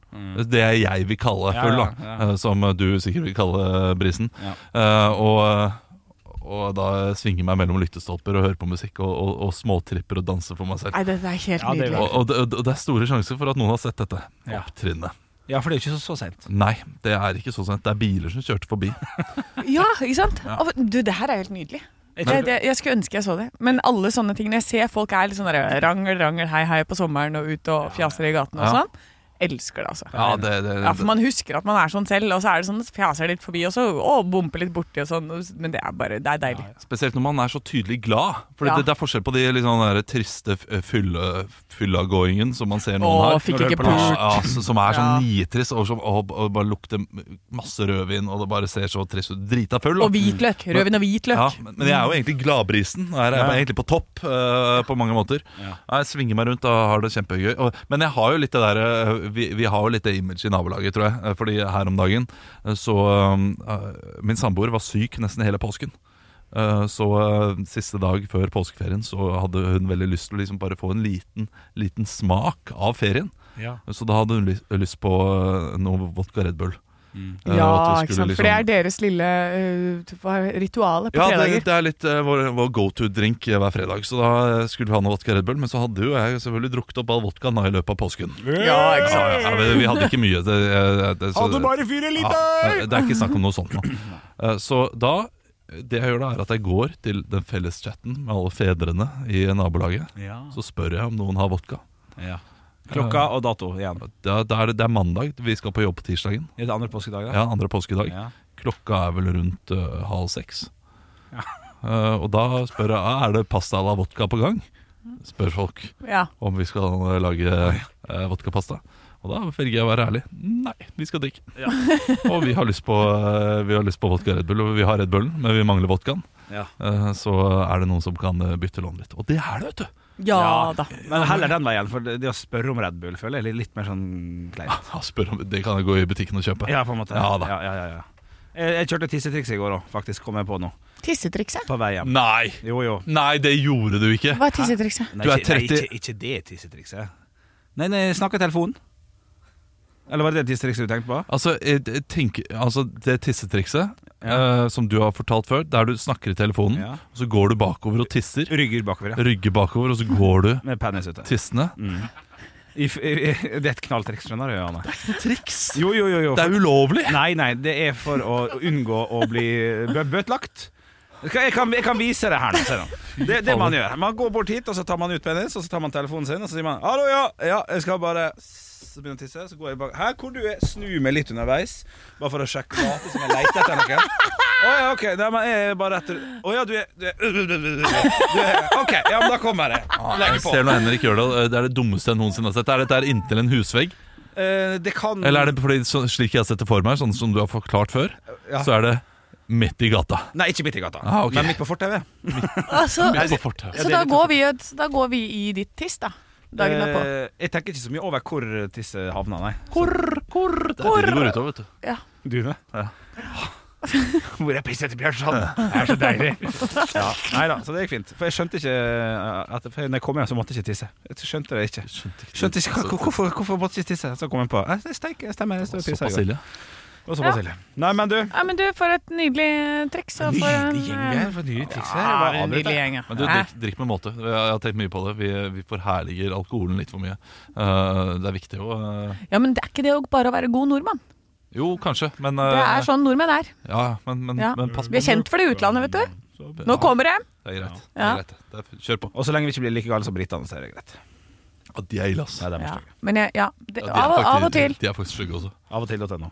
Det 0.49 0.59
er 0.61 0.75
jeg 0.81 1.07
vil 1.07 1.17
kalle 1.17 1.53
Ja, 1.55 1.61
full, 1.63 1.77
da. 1.79 1.85
ja, 1.99 2.15
ja. 2.19 2.29
eh, 2.31 2.35
Som 2.41 2.61
du 2.77 2.85
sikkert 2.99 3.23
vil 3.29 3.33
kalle 3.37 3.95
brisen. 3.99 4.29
Ja. 4.43 4.53
Eh, 4.75 5.11
og, 5.21 6.41
og 6.45 6.75
da 6.77 6.87
svinger 7.17 7.45
meg 7.47 7.57
mellom 7.63 7.79
lyttestolper 7.81 8.35
og 8.37 8.43
hører 8.49 8.57
på 8.59 8.67
musikk 8.69 8.99
og, 8.99 9.09
og, 9.13 9.31
og 9.47 9.53
småtripper 9.55 10.19
og 10.21 10.27
danser 10.27 10.57
for 10.59 10.67
meg 10.69 10.81
selv. 10.83 10.93
Nei, 10.97 11.03
det, 11.07 11.19
det 11.23 11.31
er 11.31 11.39
helt 11.47 11.63
Ja, 11.63 11.71
det 11.73 11.79
nydelig. 11.87 12.01
Og, 12.03 12.09
og, 12.19 12.27
det, 12.29 12.41
og 12.59 12.65
det 12.67 12.73
er 12.75 12.81
store 12.83 13.07
sjanser 13.09 13.39
for 13.39 13.49
at 13.53 13.57
noen 13.61 13.71
har 13.73 13.81
sett 13.81 13.97
dette 14.03 14.21
Ja. 14.51 14.61
opptrinnet. 14.65 15.21
Ja, 15.47 15.59
for 15.61 15.69
det 15.69 15.75
er 15.77 15.83
jo 15.83 15.91
ikke 15.91 15.97
så, 16.01 16.15
så 16.15 16.15
sent. 16.25 16.47
Nei, 16.49 16.71
det 17.05 17.13
er 17.13 17.37
ikke 17.37 17.51
så 17.53 17.61
sent. 17.67 17.83
Det 17.85 17.91
er 17.93 17.99
biler 18.01 18.33
som 18.33 18.41
kjørte 18.41 18.65
forbi. 18.69 18.89
Ja, 19.77 19.85
ikke 20.01 20.15
sant? 20.17 20.41
Du, 20.75 20.99
det 21.05 21.13
her 21.21 21.29
er 21.29 21.43
helt 21.43 21.53
nydelig. 21.53 21.81
Jeg 22.15 22.45
jeg 22.63 22.75
skulle 22.79 22.95
ønske 22.95 23.17
jeg 23.17 23.25
så 23.25 23.35
det. 23.35 23.49
Men 23.59 23.81
alle 23.83 24.11
sånne 24.13 24.35
ting 24.37 24.47
Når 24.47 24.61
jeg 24.61 24.67
ser 24.69 24.91
folk 24.91 25.11
er 25.11 25.27
litt 25.27 25.39
sånn 25.39 25.49
rangel, 25.83 26.17
rangel, 26.21 26.47
hei, 26.47 26.63
hei 26.69 26.83
på 26.87 26.95
sommeren 26.95 27.35
og 27.35 27.49
ut 27.51 27.71
og 27.73 27.91
fjaser 27.97 28.29
i 28.29 28.31
gaten 28.35 28.61
og 28.61 28.71
sånn, 28.71 29.01
elsker 29.43 29.83
det, 29.83 29.89
altså. 29.91 30.05
Ja, 30.13 30.27
det, 30.39 30.51
det, 30.63 30.75
Ja, 30.85 30.93
for 30.95 31.07
man 31.09 31.19
husker 31.23 31.57
at 31.59 31.65
man 31.67 31.77
er 31.81 31.91
sånn 31.91 32.07
selv, 32.07 32.31
og 32.35 32.41
så 32.43 32.53
er 32.53 32.61
det 32.63 32.69
sånn 32.69 32.83
fjaser 32.95 33.27
litt 33.31 33.43
forbi, 33.43 33.65
og 33.67 33.73
så 33.75 33.83
å, 33.99 34.15
bumper 34.23 34.63
litt 34.63 34.73
borti 34.75 35.03
og 35.03 35.09
sånn, 35.09 35.27
men 35.59 35.73
det 35.75 35.81
er 35.83 35.95
bare, 35.97 36.19
det 36.23 36.31
er 36.37 36.41
deilig. 36.43 36.65
Spesielt 36.83 37.17
når 37.17 37.25
man 37.27 37.41
er 37.43 37.51
så 37.51 37.59
tydelig 37.59 37.99
glad. 38.05 38.43
For 38.55 38.69
Ja. 38.69 38.77
det, 38.77 38.85
det 38.87 38.93
er 38.95 38.99
forskjell 38.99 39.23
på 39.25 39.33
de 39.35 39.43
sånn 39.65 39.83
der 39.83 40.01
triste 40.07 40.55
fylle, 40.85 41.45
fyllagåingen 41.75 42.53
som 42.55 42.69
man 42.71 42.79
ser 42.83 42.99
noen 43.01 43.25
har. 43.25 43.39
fikk 43.43 43.65
ikke 43.65 43.79
pult. 43.81 43.91
Ja, 43.91 44.31
ja, 44.37 44.61
som 44.63 44.79
er 44.81 44.97
sånn 44.97 45.11
Ja. 45.11 45.19
nitrist 45.19 45.75
og, 45.75 45.85
som, 45.89 45.99
og, 45.99 46.31
og 46.31 46.51
bare 46.55 46.69
lukter 46.69 47.03
masse 47.51 47.79
rødvin, 47.85 48.29
og 48.31 48.39
det 48.43 48.49
bare 48.51 48.69
ser 48.71 48.87
så 48.91 49.05
trist 49.09 49.31
ut. 49.33 49.43
Drita 49.49 49.79
full. 49.83 50.01
Og 50.05 50.11
hvitløk. 50.15 50.65
Rødvin 50.75 50.95
og 50.99 51.03
hvitløk. 51.03 51.37
Ja, 51.43 51.49
men, 51.61 51.75
men 51.77 51.87
jeg 51.91 51.97
er 51.97 52.05
jo 52.07 52.15
egentlig 52.15 52.37
gladbrisen. 52.41 53.09
og 53.13 53.19
Jeg 53.19 53.33
er 53.39 53.53
egentlig 53.55 53.77
på 53.79 53.87
topp 53.87 54.23
uh, 54.23 54.81
på 54.87 54.97
mange 54.99 55.15
måter. 55.17 55.43
Ja. 55.61 55.75
Jeg 55.99 56.09
svinger 56.13 56.39
meg 56.39 56.49
rundt 56.51 56.65
og 56.69 56.79
har 56.93 57.03
det 57.03 57.11
kjempegøy. 57.15 57.53
Og, 57.59 57.75
men 57.91 58.05
jeg 58.05 58.15
har 58.15 58.35
jo 58.35 58.41
litt 58.41 58.53
det 58.55 58.61
derre 58.63 58.87
eh, 59.03 59.24
vi, 59.33 59.49
vi 59.57 59.65
har 59.69 59.81
jo 59.85 59.91
litt 59.93 60.03
det 60.05 60.15
image 60.19 60.45
i 60.45 60.51
nabolaget, 60.53 60.93
tror 60.95 61.07
jeg. 61.09 61.35
Fordi 61.39 61.55
her 61.61 61.87
om 61.91 61.97
dagen 61.99 62.27
eh, 62.65 62.75
så 62.77 62.95
eh, 63.65 63.85
Min 64.25 64.39
samboer 64.39 64.73
var 64.73 64.83
syk 64.83 65.17
nesten 65.23 65.45
hele 65.45 65.61
påsken. 65.61 65.91
Eh, 66.55 66.85
Så 66.91 67.07
siste 67.67 67.99
dag 68.01 68.27
før 68.31 68.51
påskeferien 68.53 69.03
så 69.03 69.31
hadde 69.41 69.63
hun 69.73 69.89
veldig 69.89 70.11
lyst 70.13 70.29
til 70.29 70.37
å 70.37 70.43
liksom 70.43 70.59
bare 70.61 70.77
få 70.79 70.93
en 70.93 71.03
liten, 71.03 71.49
liten 71.75 72.05
smak 72.05 72.71
av 72.75 72.95
ferien. 72.99 73.31
Ja. 73.59 73.77
Så 73.91 74.05
da 74.07 74.21
hadde 74.21 74.39
hun 74.39 74.49
lyst, 74.79 74.99
på 74.99 75.11
noe 75.79 76.11
vodka 76.15 76.43
Red 76.43 76.57
Bull. 76.59 76.75
Eh, 77.15 77.55
Ja, 77.55 77.67
ikke 78.03 78.13
sant? 78.13 78.29
sant? 78.29 78.35
For 78.35 78.43
det 78.43 78.51
liksom- 78.51 78.59
er 78.59 78.63
deres 78.67 78.97
lille 79.01 79.27
uh, 80.25 80.59
ritual 80.59 81.07
på 81.09 81.15
ja, 81.19 81.27
fredager. 81.29 81.47
Ja, 81.47 81.59
det, 81.59 81.63
det 81.65 81.73
er 81.75 81.85
litt 81.85 82.03
uh, 82.09 82.19
vår, 82.27 82.41
vår 82.57 82.71
go 82.75 82.85
to-drink 82.91 83.47
hver 83.47 83.71
fredag. 83.71 84.03
Så 84.07 84.19
da 84.19 84.31
eh, 84.61 84.67
skulle 84.71 84.89
vi 84.91 84.95
ha 84.97 85.01
noe 85.05 85.15
vodka 85.15 85.35
Red 85.37 85.45
Bull, 85.47 85.59
men 85.61 85.71
så 85.71 85.79
hadde 85.85 86.03
jo 86.03 86.15
jeg 86.17 86.41
selvfølgelig 86.43 86.73
drukket 86.75 86.99
opp 87.03 87.13
all 87.15 87.23
vodkaen 87.23 87.61
i 87.63 87.71
løpet 87.75 87.93
av 87.95 87.99
påsken. 88.01 88.35
Ja, 88.45 88.79
ikke 88.99 89.13
sant? 89.13 89.31
Ja, 89.31 89.39
ja, 89.45 89.53
vi, 89.61 89.69
vi 89.79 89.87
hadde 89.91 90.09
ikke 90.09 90.21
mye. 90.21 90.41
Det, 90.45 90.57
eh, 90.71 91.13
det, 91.21 91.31
så, 91.33 91.45
Hadde 91.45 91.61
bare 91.63 91.87
fire 91.87 92.11
ja, 92.11 92.15
liter! 92.19 92.85
det 92.85 92.99
er 92.99 93.07
ikke 93.07 93.19
snakk 93.23 93.37
om 93.39 93.47
noe 93.47 93.55
sånt 93.55 93.73
nå. 93.77 93.85
Eh, 94.43 94.57
Så 94.61 94.85
da 94.99 95.15
det 95.65 95.97
jeg 95.97 96.11
gjør 96.11 96.19
da 96.21 96.27
er 96.35 96.41
at 96.43 96.51
jeg 96.53 96.61
går 96.61 96.91
til 97.01 97.23
den 97.31 97.41
felleschatten 97.47 98.19
med 98.27 98.35
alle 98.35 98.51
fedrene 98.53 99.07
i 99.31 99.47
nabolaget. 99.49 100.11
Ja. 100.21 100.43
Så 100.53 100.61
spør 100.67 100.93
jeg 100.93 101.07
om 101.09 101.15
noen 101.17 101.39
har 101.41 101.49
vodka. 101.49 101.79
ja. 102.21 102.37
Klokka 102.91 103.25
og 103.33 103.41
dato 103.45 103.71
igjen. 103.79 103.99
Da, 104.25 104.39
da 104.45 104.61
er 104.61 104.71
det, 104.71 104.77
det 104.79 104.85
er 104.85 104.93
mandag, 104.93 105.33
vi 105.41 105.55
skal 105.57 105.73
på 105.73 105.85
jobb 105.85 105.97
på 105.99 106.05
tirsdagen. 106.11 106.45
I 106.57 106.67
det 106.67 106.73
andre 106.73 106.89
påskedag, 106.91 107.27
da? 107.29 107.33
Ja, 107.33 107.45
andre 107.49 107.69
påskedag. 107.71 108.11
Ja. 108.13 108.27
Klokka 108.61 109.07
er 109.07 109.15
vel 109.17 109.31
rundt 109.33 109.73
uh, 109.73 110.03
halv 110.09 110.29
seks. 110.33 110.67
Ja. 111.33 111.45
Uh, 111.81 112.15
og 112.23 112.29
da 112.33 112.45
spør 112.69 112.93
jeg 112.93 113.01
«Ah, 113.01 113.25
er 113.27 113.39
det 113.39 113.47
pasta 113.49 113.81
à 113.81 113.85
la 113.85 113.95
vodka 113.97 114.29
på 114.29 114.39
gang. 114.41 114.61
Spør 115.25 115.51
folk 115.53 115.81
Ja. 116.07 116.27
om 116.41 116.55
vi 116.57 116.65
skal 116.65 116.85
eh, 117.13 117.19
lage 117.21 117.49
uh, 117.49 118.23
vodkapasta. 118.31 118.79
Og 119.25 119.31
da 119.33 119.41
velger 119.57 119.79
jeg 119.79 119.85
å 119.85 119.89
være 119.89 120.05
ærlig. 120.05 120.21
Nei, 120.37 120.73
vi 120.97 121.05
skal 121.09 121.21
drikke. 121.23 121.41
Ja. 121.57 121.69
og 122.31 122.45
vi 122.45 122.53
har, 122.57 122.65
lyst 122.69 122.85
på, 122.85 122.93
vi 123.65 123.73
har 123.73 123.85
lyst 123.85 124.01
på 124.01 124.09
vodka 124.11 124.37
Red 124.37 124.45
Bull, 124.49 124.61
og 124.61 124.75
vi 124.77 124.85
har 124.85 125.01
Red 125.01 125.09
Bullen, 125.13 125.33
men 125.41 125.57
vi 125.57 125.65
mangler 125.65 125.89
vodkaen. 125.89 126.21
Ja. 126.53 126.67
Eh, 126.77 127.11
så 127.17 127.33
er 127.65 127.81
det 127.81 127.89
noen 127.89 128.05
som 128.05 128.17
kan 128.17 128.41
bytte 128.61 128.85
lån 128.85 129.01
litt. 129.01 129.17
Og 129.17 129.25
det 129.29 129.39
er 129.41 129.61
det, 129.65 129.73
vet 129.73 129.85
du! 129.85 130.04
Ja, 130.23 130.71
da. 130.77 130.85
Men 131.11 131.25
heller 131.27 131.51
den 131.51 131.65
veien, 131.67 131.89
for 131.91 132.03
det 132.05 132.29
å 132.29 132.33
spørre 132.35 132.71
om 132.71 132.79
Red 132.79 132.99
Bull 133.01 133.17
føler 133.19 133.41
jeg 133.41 133.51
er 133.51 133.57
litt 133.59 133.73
mer 133.75 133.87
sånn 133.89 134.05
kleint. 134.55 134.71
Ja, 134.93 135.01
spør 135.03 135.33
om, 135.35 135.41
det 135.43 135.63
kan 135.65 135.79
jeg 135.81 135.87
gå 135.89 135.97
i 135.99 136.05
butikken 136.07 136.39
og 136.39 136.45
kjøpe. 136.45 136.69
Ja, 136.71 136.85
på 136.87 136.95
en 136.95 137.01
måte. 137.01 137.17
Ja 137.19 137.33
da. 137.41 137.49
Ja, 137.51 137.57
ja, 137.65 137.73
ja, 137.75 137.87
ja. 137.97 138.03
Jeg, 138.55 138.75
jeg 138.79 138.87
kjørte 138.93 139.09
tissetriks 139.11 139.51
i 139.51 139.59
går 139.59 139.75
òg, 139.75 139.89
faktisk. 139.91 140.23
Kom 140.23 140.37
jeg 140.39 140.47
på 140.47 140.59
nå. 140.63 140.69
Tissetrikset? 141.03 141.67
På 141.67 141.75
vei 141.81 141.91
hjem. 141.97 142.13
Nei! 142.15 142.47
Jo, 142.63 142.79
jo. 142.85 142.95
Nei, 143.11 143.35
det 143.43 143.51
gjorde 143.59 143.99
du 143.99 144.07
ikke! 144.13 144.37
Hva 144.39 144.47
er 144.47 144.55
tissetrikset? 144.55 145.11
Nei, 145.19 145.27
Du 145.27 145.33
ikke, 145.35 145.57
nei, 145.57 145.67
ikke, 145.67 145.99
ikke 145.99 146.15
det 146.23 146.35
tissetrikset. 146.53 147.11
Nei, 147.75 147.89
nei, 147.91 148.05
snakka 148.15 148.39
i 148.39 148.45
telefonen. 148.45 148.77
Eller 150.11 150.23
var 150.23 150.31
det 150.35 150.43
det 150.45 150.51
tissetrikset 150.53 150.85
du 150.85 150.91
tenkte 150.91 151.09
på? 151.09 151.19
Altså, 151.33 151.55
jeg, 151.65 151.81
jeg 151.87 152.45
altså 152.53 152.83
det 153.05 153.21
tissetrikset 153.25 154.03
Ja. 154.25 154.35
uh, 154.65 154.67
som 154.69 154.87
du 154.89 154.99
har 155.01 155.11
fortalt 155.13 155.45
før, 155.49 155.63
der 155.69 155.85
du 155.85 155.95
snakker 155.97 156.31
i 156.31 156.37
telefonen, 156.37 156.79
Ja. 156.81 156.91
og 156.93 157.17
så 157.17 157.25
går 157.29 157.49
du 157.49 157.55
bakover 157.55 158.01
og 158.01 158.09
tisser. 158.09 158.45
Rygger 158.49 158.83
bakover, 158.85 159.13
ja. 159.13 159.23
Rygger 159.23 159.51
bakover, 159.51 159.89
og 159.93 159.97
så 159.97 160.05
går 160.05 160.41
du 160.41 160.59
Med 160.63 160.79
penis 160.79 161.07
ute. 161.07 161.23
tissende. 161.25 161.69
I, 162.75 162.85
i, 162.85 163.33
det 163.61 163.65
er 163.65 163.71
et 163.71 163.81
knalltriks, 163.81 164.25
skjønner 164.27 164.49
du, 164.51 164.55
Janne. 164.57 164.81
Triks! 165.21 165.59
Jo, 165.79 165.93
jo, 165.95 166.07
jo. 166.11 166.19
jo. 166.25 166.33
Det 166.35 166.43
er 166.43 166.55
ulovlig! 166.57 167.05
Nei, 167.13 167.33
nei, 167.39 167.53
det 167.55 167.75
er 167.87 167.93
for 167.95 168.19
å 168.19 168.39
unngå 168.59 169.03
å 169.15 169.21
bli 169.31 169.45
bø 169.93 170.03
bøtelagt. 170.03 170.71
Jeg 171.25 171.53
kan, 171.55 171.71
jeg 171.73 171.81
kan 171.85 171.97
vise 171.97 172.29
det 172.29 172.37
her 172.37 172.53
nå. 172.53 172.83
Det 173.25 173.37
er 173.39 173.45
det 173.47 173.55
man 173.57 173.73
gjør. 173.73 173.95
Man 173.97 174.17
går 174.19 174.29
bort 174.35 174.49
hit, 174.51 174.67
og 174.69 174.75
så 174.77 174.83
tar 174.85 174.99
man 175.01 175.13
ut 175.15 175.23
penis, 175.23 175.55
og 175.55 175.63
så 175.63 175.71
tar 175.71 175.79
man 175.81 175.93
telefonen 175.93 176.27
sin, 176.27 176.41
og 176.43 176.49
så 176.51 176.57
sier 176.59 176.67
man 176.67 176.81
'hallo, 176.83 177.07
ja, 177.09 177.23
ja, 177.47 177.61
jeg 177.71 177.81
skal 177.85 177.97
bare 178.03 178.31
begynner 179.01 179.17
å 179.17 179.21
tisse, 179.21 179.43
så 179.51 179.57
går 179.59 179.69
jeg 179.73 179.77
bak 179.81 179.93
Her 179.99 180.13
hvor 180.19 180.31
du 180.35 180.39
er, 180.47 180.57
snu 180.65 180.87
meg 181.03 181.13
litt 181.17 181.31
underveis, 181.33 181.73
bare 182.19 182.31
for 182.33 182.43
å 182.45 182.47
sjekke 182.49 182.79
late 182.81 183.11
som 183.13 183.21
jeg 183.25 183.31
leter 183.33 183.61
etter 183.61 183.79
noe. 183.81 184.33
Å 184.65 184.69
ja, 184.79 184.85
OK. 184.95 185.03
Nei, 185.19 185.29
men 185.35 185.43
jeg 185.49 185.65
er 185.69 185.75
bare 185.77 185.97
etter 186.01 186.19
Å 186.41 186.53
ja, 186.55 186.61
du 186.65 186.73
er, 186.79 186.85
du 186.97 187.05
er, 187.05 187.15
du 187.19 188.39
er 188.41 188.79
OK, 188.79 188.93
ja, 188.95 189.19
men 189.21 189.29
da 189.35 189.39
kommer 189.41 189.75
jeg. 189.75 189.83
Legger 189.91 190.37
Jeg 190.37 190.43
på. 190.45 190.53
ser 190.55 190.65
når 190.65 190.79
Henrik 190.79 191.03
gjør 191.05 191.19
det, 191.21 191.25
det 191.53 191.59
er 191.59 191.67
det 191.67 191.73
dummeste 191.77 192.13
jeg 192.13 192.19
noensinne 192.21 192.49
har 192.49 192.55
sett. 192.57 192.71
Er 192.73 192.83
dette 192.85 193.01
inntil 193.11 193.41
en 193.43 193.51
husvegg? 193.51 193.93
Eh, 194.35 194.77
det 194.83 194.91
kan 194.97 195.21
Eller 195.23 195.45
er 195.45 195.51
det 195.51 195.61
fordi, 195.63 195.81
så, 195.87 196.01
slik 196.11 196.33
jeg 196.35 196.41
har 196.43 196.47
sett 196.49 196.59
det 196.63 196.67
for 196.67 196.83
meg, 196.87 196.97
sånn 196.99 197.13
som 197.15 197.35
du 197.35 197.39
har 197.43 197.51
forklart 197.51 197.93
før, 197.93 198.15
Ja. 198.51 198.63
så 198.65 198.75
er 198.79 198.81
det 198.87 198.95
midt 199.47 199.81
i 199.85 199.91
gata? 199.93 200.23
Nei, 200.33 200.49
ikke 200.51 200.65
midt 200.65 200.79
i 200.79 200.83
gata, 200.83 200.99
Ah, 201.05 201.23
okay. 201.27 201.37
men 201.43 201.51
midt 201.53 201.59
på 201.61 201.67
fortauet. 201.69 202.03
Altså, 202.81 203.11
Midt 203.13 203.35
så 203.77 203.89
da 203.91 204.01
går, 204.09 204.27
vi, 204.31 204.39
da 204.81 204.87
går 204.91 205.11
vi 205.13 205.21
i 205.37 205.43
ditt 205.55 205.75
tiss, 205.77 205.99
da. 206.01 206.09
Dagen 206.55 206.79
derpå. 206.81 207.01
Eh, 207.03 207.27
jeg 207.45 207.51
tenker 207.53 207.73
ikke 207.75 207.83
så 207.83 207.91
mye 207.93 208.05
over 208.07 208.23
hvor 208.25 208.47
tisse 208.75 209.09
havna, 209.11 209.41
nei. 209.43 209.53
Hvor, 209.73 209.91
hvor 210.31 210.55
Det 210.71 210.87
er 210.87 211.09
det 211.09 211.13
går 211.17 211.29
utover, 211.33 211.51
vet 211.51 211.61
du. 211.61 211.65
Ja. 211.91 211.99
Dune? 212.23 212.55
Ja. 213.85 213.91
Hvor 214.39 214.49
er 214.57 214.63
pissete 214.65 214.97
Bjørnson? 214.97 215.35
Det 215.35 215.65
er 215.77 215.85
så 215.85 215.95
deilig. 216.01 216.31
Ja, 216.97 217.03
nei 217.35 217.43
da, 217.51 217.59
så 217.61 217.75
det 217.75 217.83
gikk 217.83 217.91
fint. 217.91 218.13
For 218.17 218.25
jeg 218.25 218.33
skjønte 218.33 218.57
ikke 218.57 218.71
eh, 218.73 219.57
at 219.59 219.67
Når 219.75 219.99
jeg 219.99 220.05
kom 220.07 220.17
hjem, 220.17 220.29
så 220.31 220.37
måtte 220.39 220.55
jeg 220.55 220.63
ikke 220.63 220.71
tisse. 220.71 220.87
Jeg 221.05 221.19
skjønte 221.21 221.53
det 221.59 221.67
ikke. 221.69 221.83
Skjønte 221.91 222.63
ikke, 222.63 222.85
Hvorfor, 222.95 223.29
hvorfor 223.29 223.59
måtte 223.61 223.77
jeg 223.77 223.85
ikke 223.85 223.93
tisse? 223.93 224.15
Så 224.17 224.29
kom 224.31 224.41
jeg 224.41 224.49
på 224.55 224.63
eh, 224.63 224.89
steik, 224.97 225.27
stemmer. 225.37 225.61
Jeg 225.61 225.69
står 225.69 225.83
og 225.83 225.89
pisser. 225.91 226.33
Og 227.05 227.17
såpass 227.19 227.37
ille. 227.37 227.53
Nei, 227.77 227.91
men 227.93 228.09
du. 228.09 228.15
Ja, 228.17 228.43
men 228.47 228.57
du, 228.57 228.63
for 228.73 228.89
et 228.89 229.11
nydelig 229.13 229.91
triks. 229.93 230.15
Så 230.17 230.31
for 230.33 230.47
en, 230.49 230.71
Nydelig 230.73 230.87
gjeng 230.89 231.09
vi 231.11 231.17
er. 231.21 231.31
For 231.35 231.43
nye 231.45 231.65
triks 231.69 231.91
her. 231.93 232.01
Ja, 232.01 232.13
Bare 232.23 232.45
nydelig 232.49 232.63
jeg. 232.65 232.77
gjeng, 232.79 232.93
ja. 232.97 233.03
Men 233.09 233.17
du, 233.19 233.23
Hæ? 233.29 233.35
drikk, 233.43 233.51
drikk 233.65 233.79
med 233.83 233.87
måte. 233.91 234.13
Jeg 234.17 234.33
har 234.51 234.59
tenkt 234.63 234.79
mye 234.81 234.89
på 234.95 235.03
det. 235.07 235.13
Vi, 235.19 235.29
vi 235.59 235.65
forherliger 235.69 236.33
alkoholen 236.39 236.77
litt 236.81 236.89
for 236.89 237.03
mye. 237.03 237.13
Eh, 237.53 238.13
det 238.23 238.31
er 238.31 238.37
viktig 238.39 238.57
å 238.59 238.71
eh, 238.79 239.21
Ja, 239.29 239.37
men 239.43 239.53
det 239.53 239.61
er 239.63 239.69
ikke 239.69 239.85
det 239.85 239.93
å 239.93 240.01
bare 240.09 240.31
å 240.31 240.35
være 240.35 240.49
god 240.49 240.71
nordmann. 240.73 240.99
Jo, 241.55 241.77
kanskje, 241.79 242.09
men 242.19 242.35
Det 242.41 242.49
eh, 242.57 242.73
er 242.79 242.81
sånn 242.89 243.05
nordmenn 243.05 243.29
er. 243.37 243.51
Ja, 243.69 243.83
men, 244.09 244.25
men, 244.25 244.41
Ja. 244.41 244.55
men 244.57 244.73
pass 244.73 244.89
på. 244.89 244.95
Vi 244.97 245.03
er 245.03 245.05
kjent 245.13 245.29
for 245.29 245.37
det 245.37 245.45
i 245.45 245.53
utlandet, 245.53 245.85
vet 245.85 245.99
du. 246.01 246.21
Nå 246.67 246.75
kommer 246.83 247.05
det. 247.07 247.13
Det 247.45 247.53
er 247.53 247.61
greit. 247.61 247.83
Det 247.93 248.01
Ja. 248.01 248.09
er 248.09 248.23
greit. 248.23 248.33
Det 248.51 248.59
er, 248.65 248.79
kjør 248.89 248.97
på. 249.05 249.11
Og 249.13 249.23
så 249.29 249.31
lenge 249.31 249.45
vi 249.47 249.53
ikke 249.53 249.63
blir 249.67 249.75
like 249.77 249.87
gale 249.93 250.03
som 250.03 250.13
britene, 250.17 250.49
så 250.49 250.57
er 250.57 250.65
det 250.65 250.73
greit. 250.73 250.97
Ja, 251.75 251.81
de 251.91 251.99
er 251.99 252.11
ille, 252.11 252.23
ass. 252.27 252.41
Nei, 252.41 252.49
det 252.49 252.59
er 252.59 252.65
Ja. 252.65 252.75
Men 253.01 253.15
jeg, 253.21 253.31
ja, 253.35 253.49
det, 253.71 253.83
Ja, 253.83 253.85
de 253.85 253.89
er 253.91 254.03
av, 254.03 254.11
og- 254.11 254.25
av 254.25 254.35
og 254.35 254.41
faktisk- 254.49 254.51
til. 254.57 254.75
De 254.81 254.87
er 254.89 254.93
faktisk 254.93 255.15
stygge 255.15 255.33
også. 255.39 255.51
Av 255.71 255.81
og 255.83 255.87
til.no. 255.87 256.31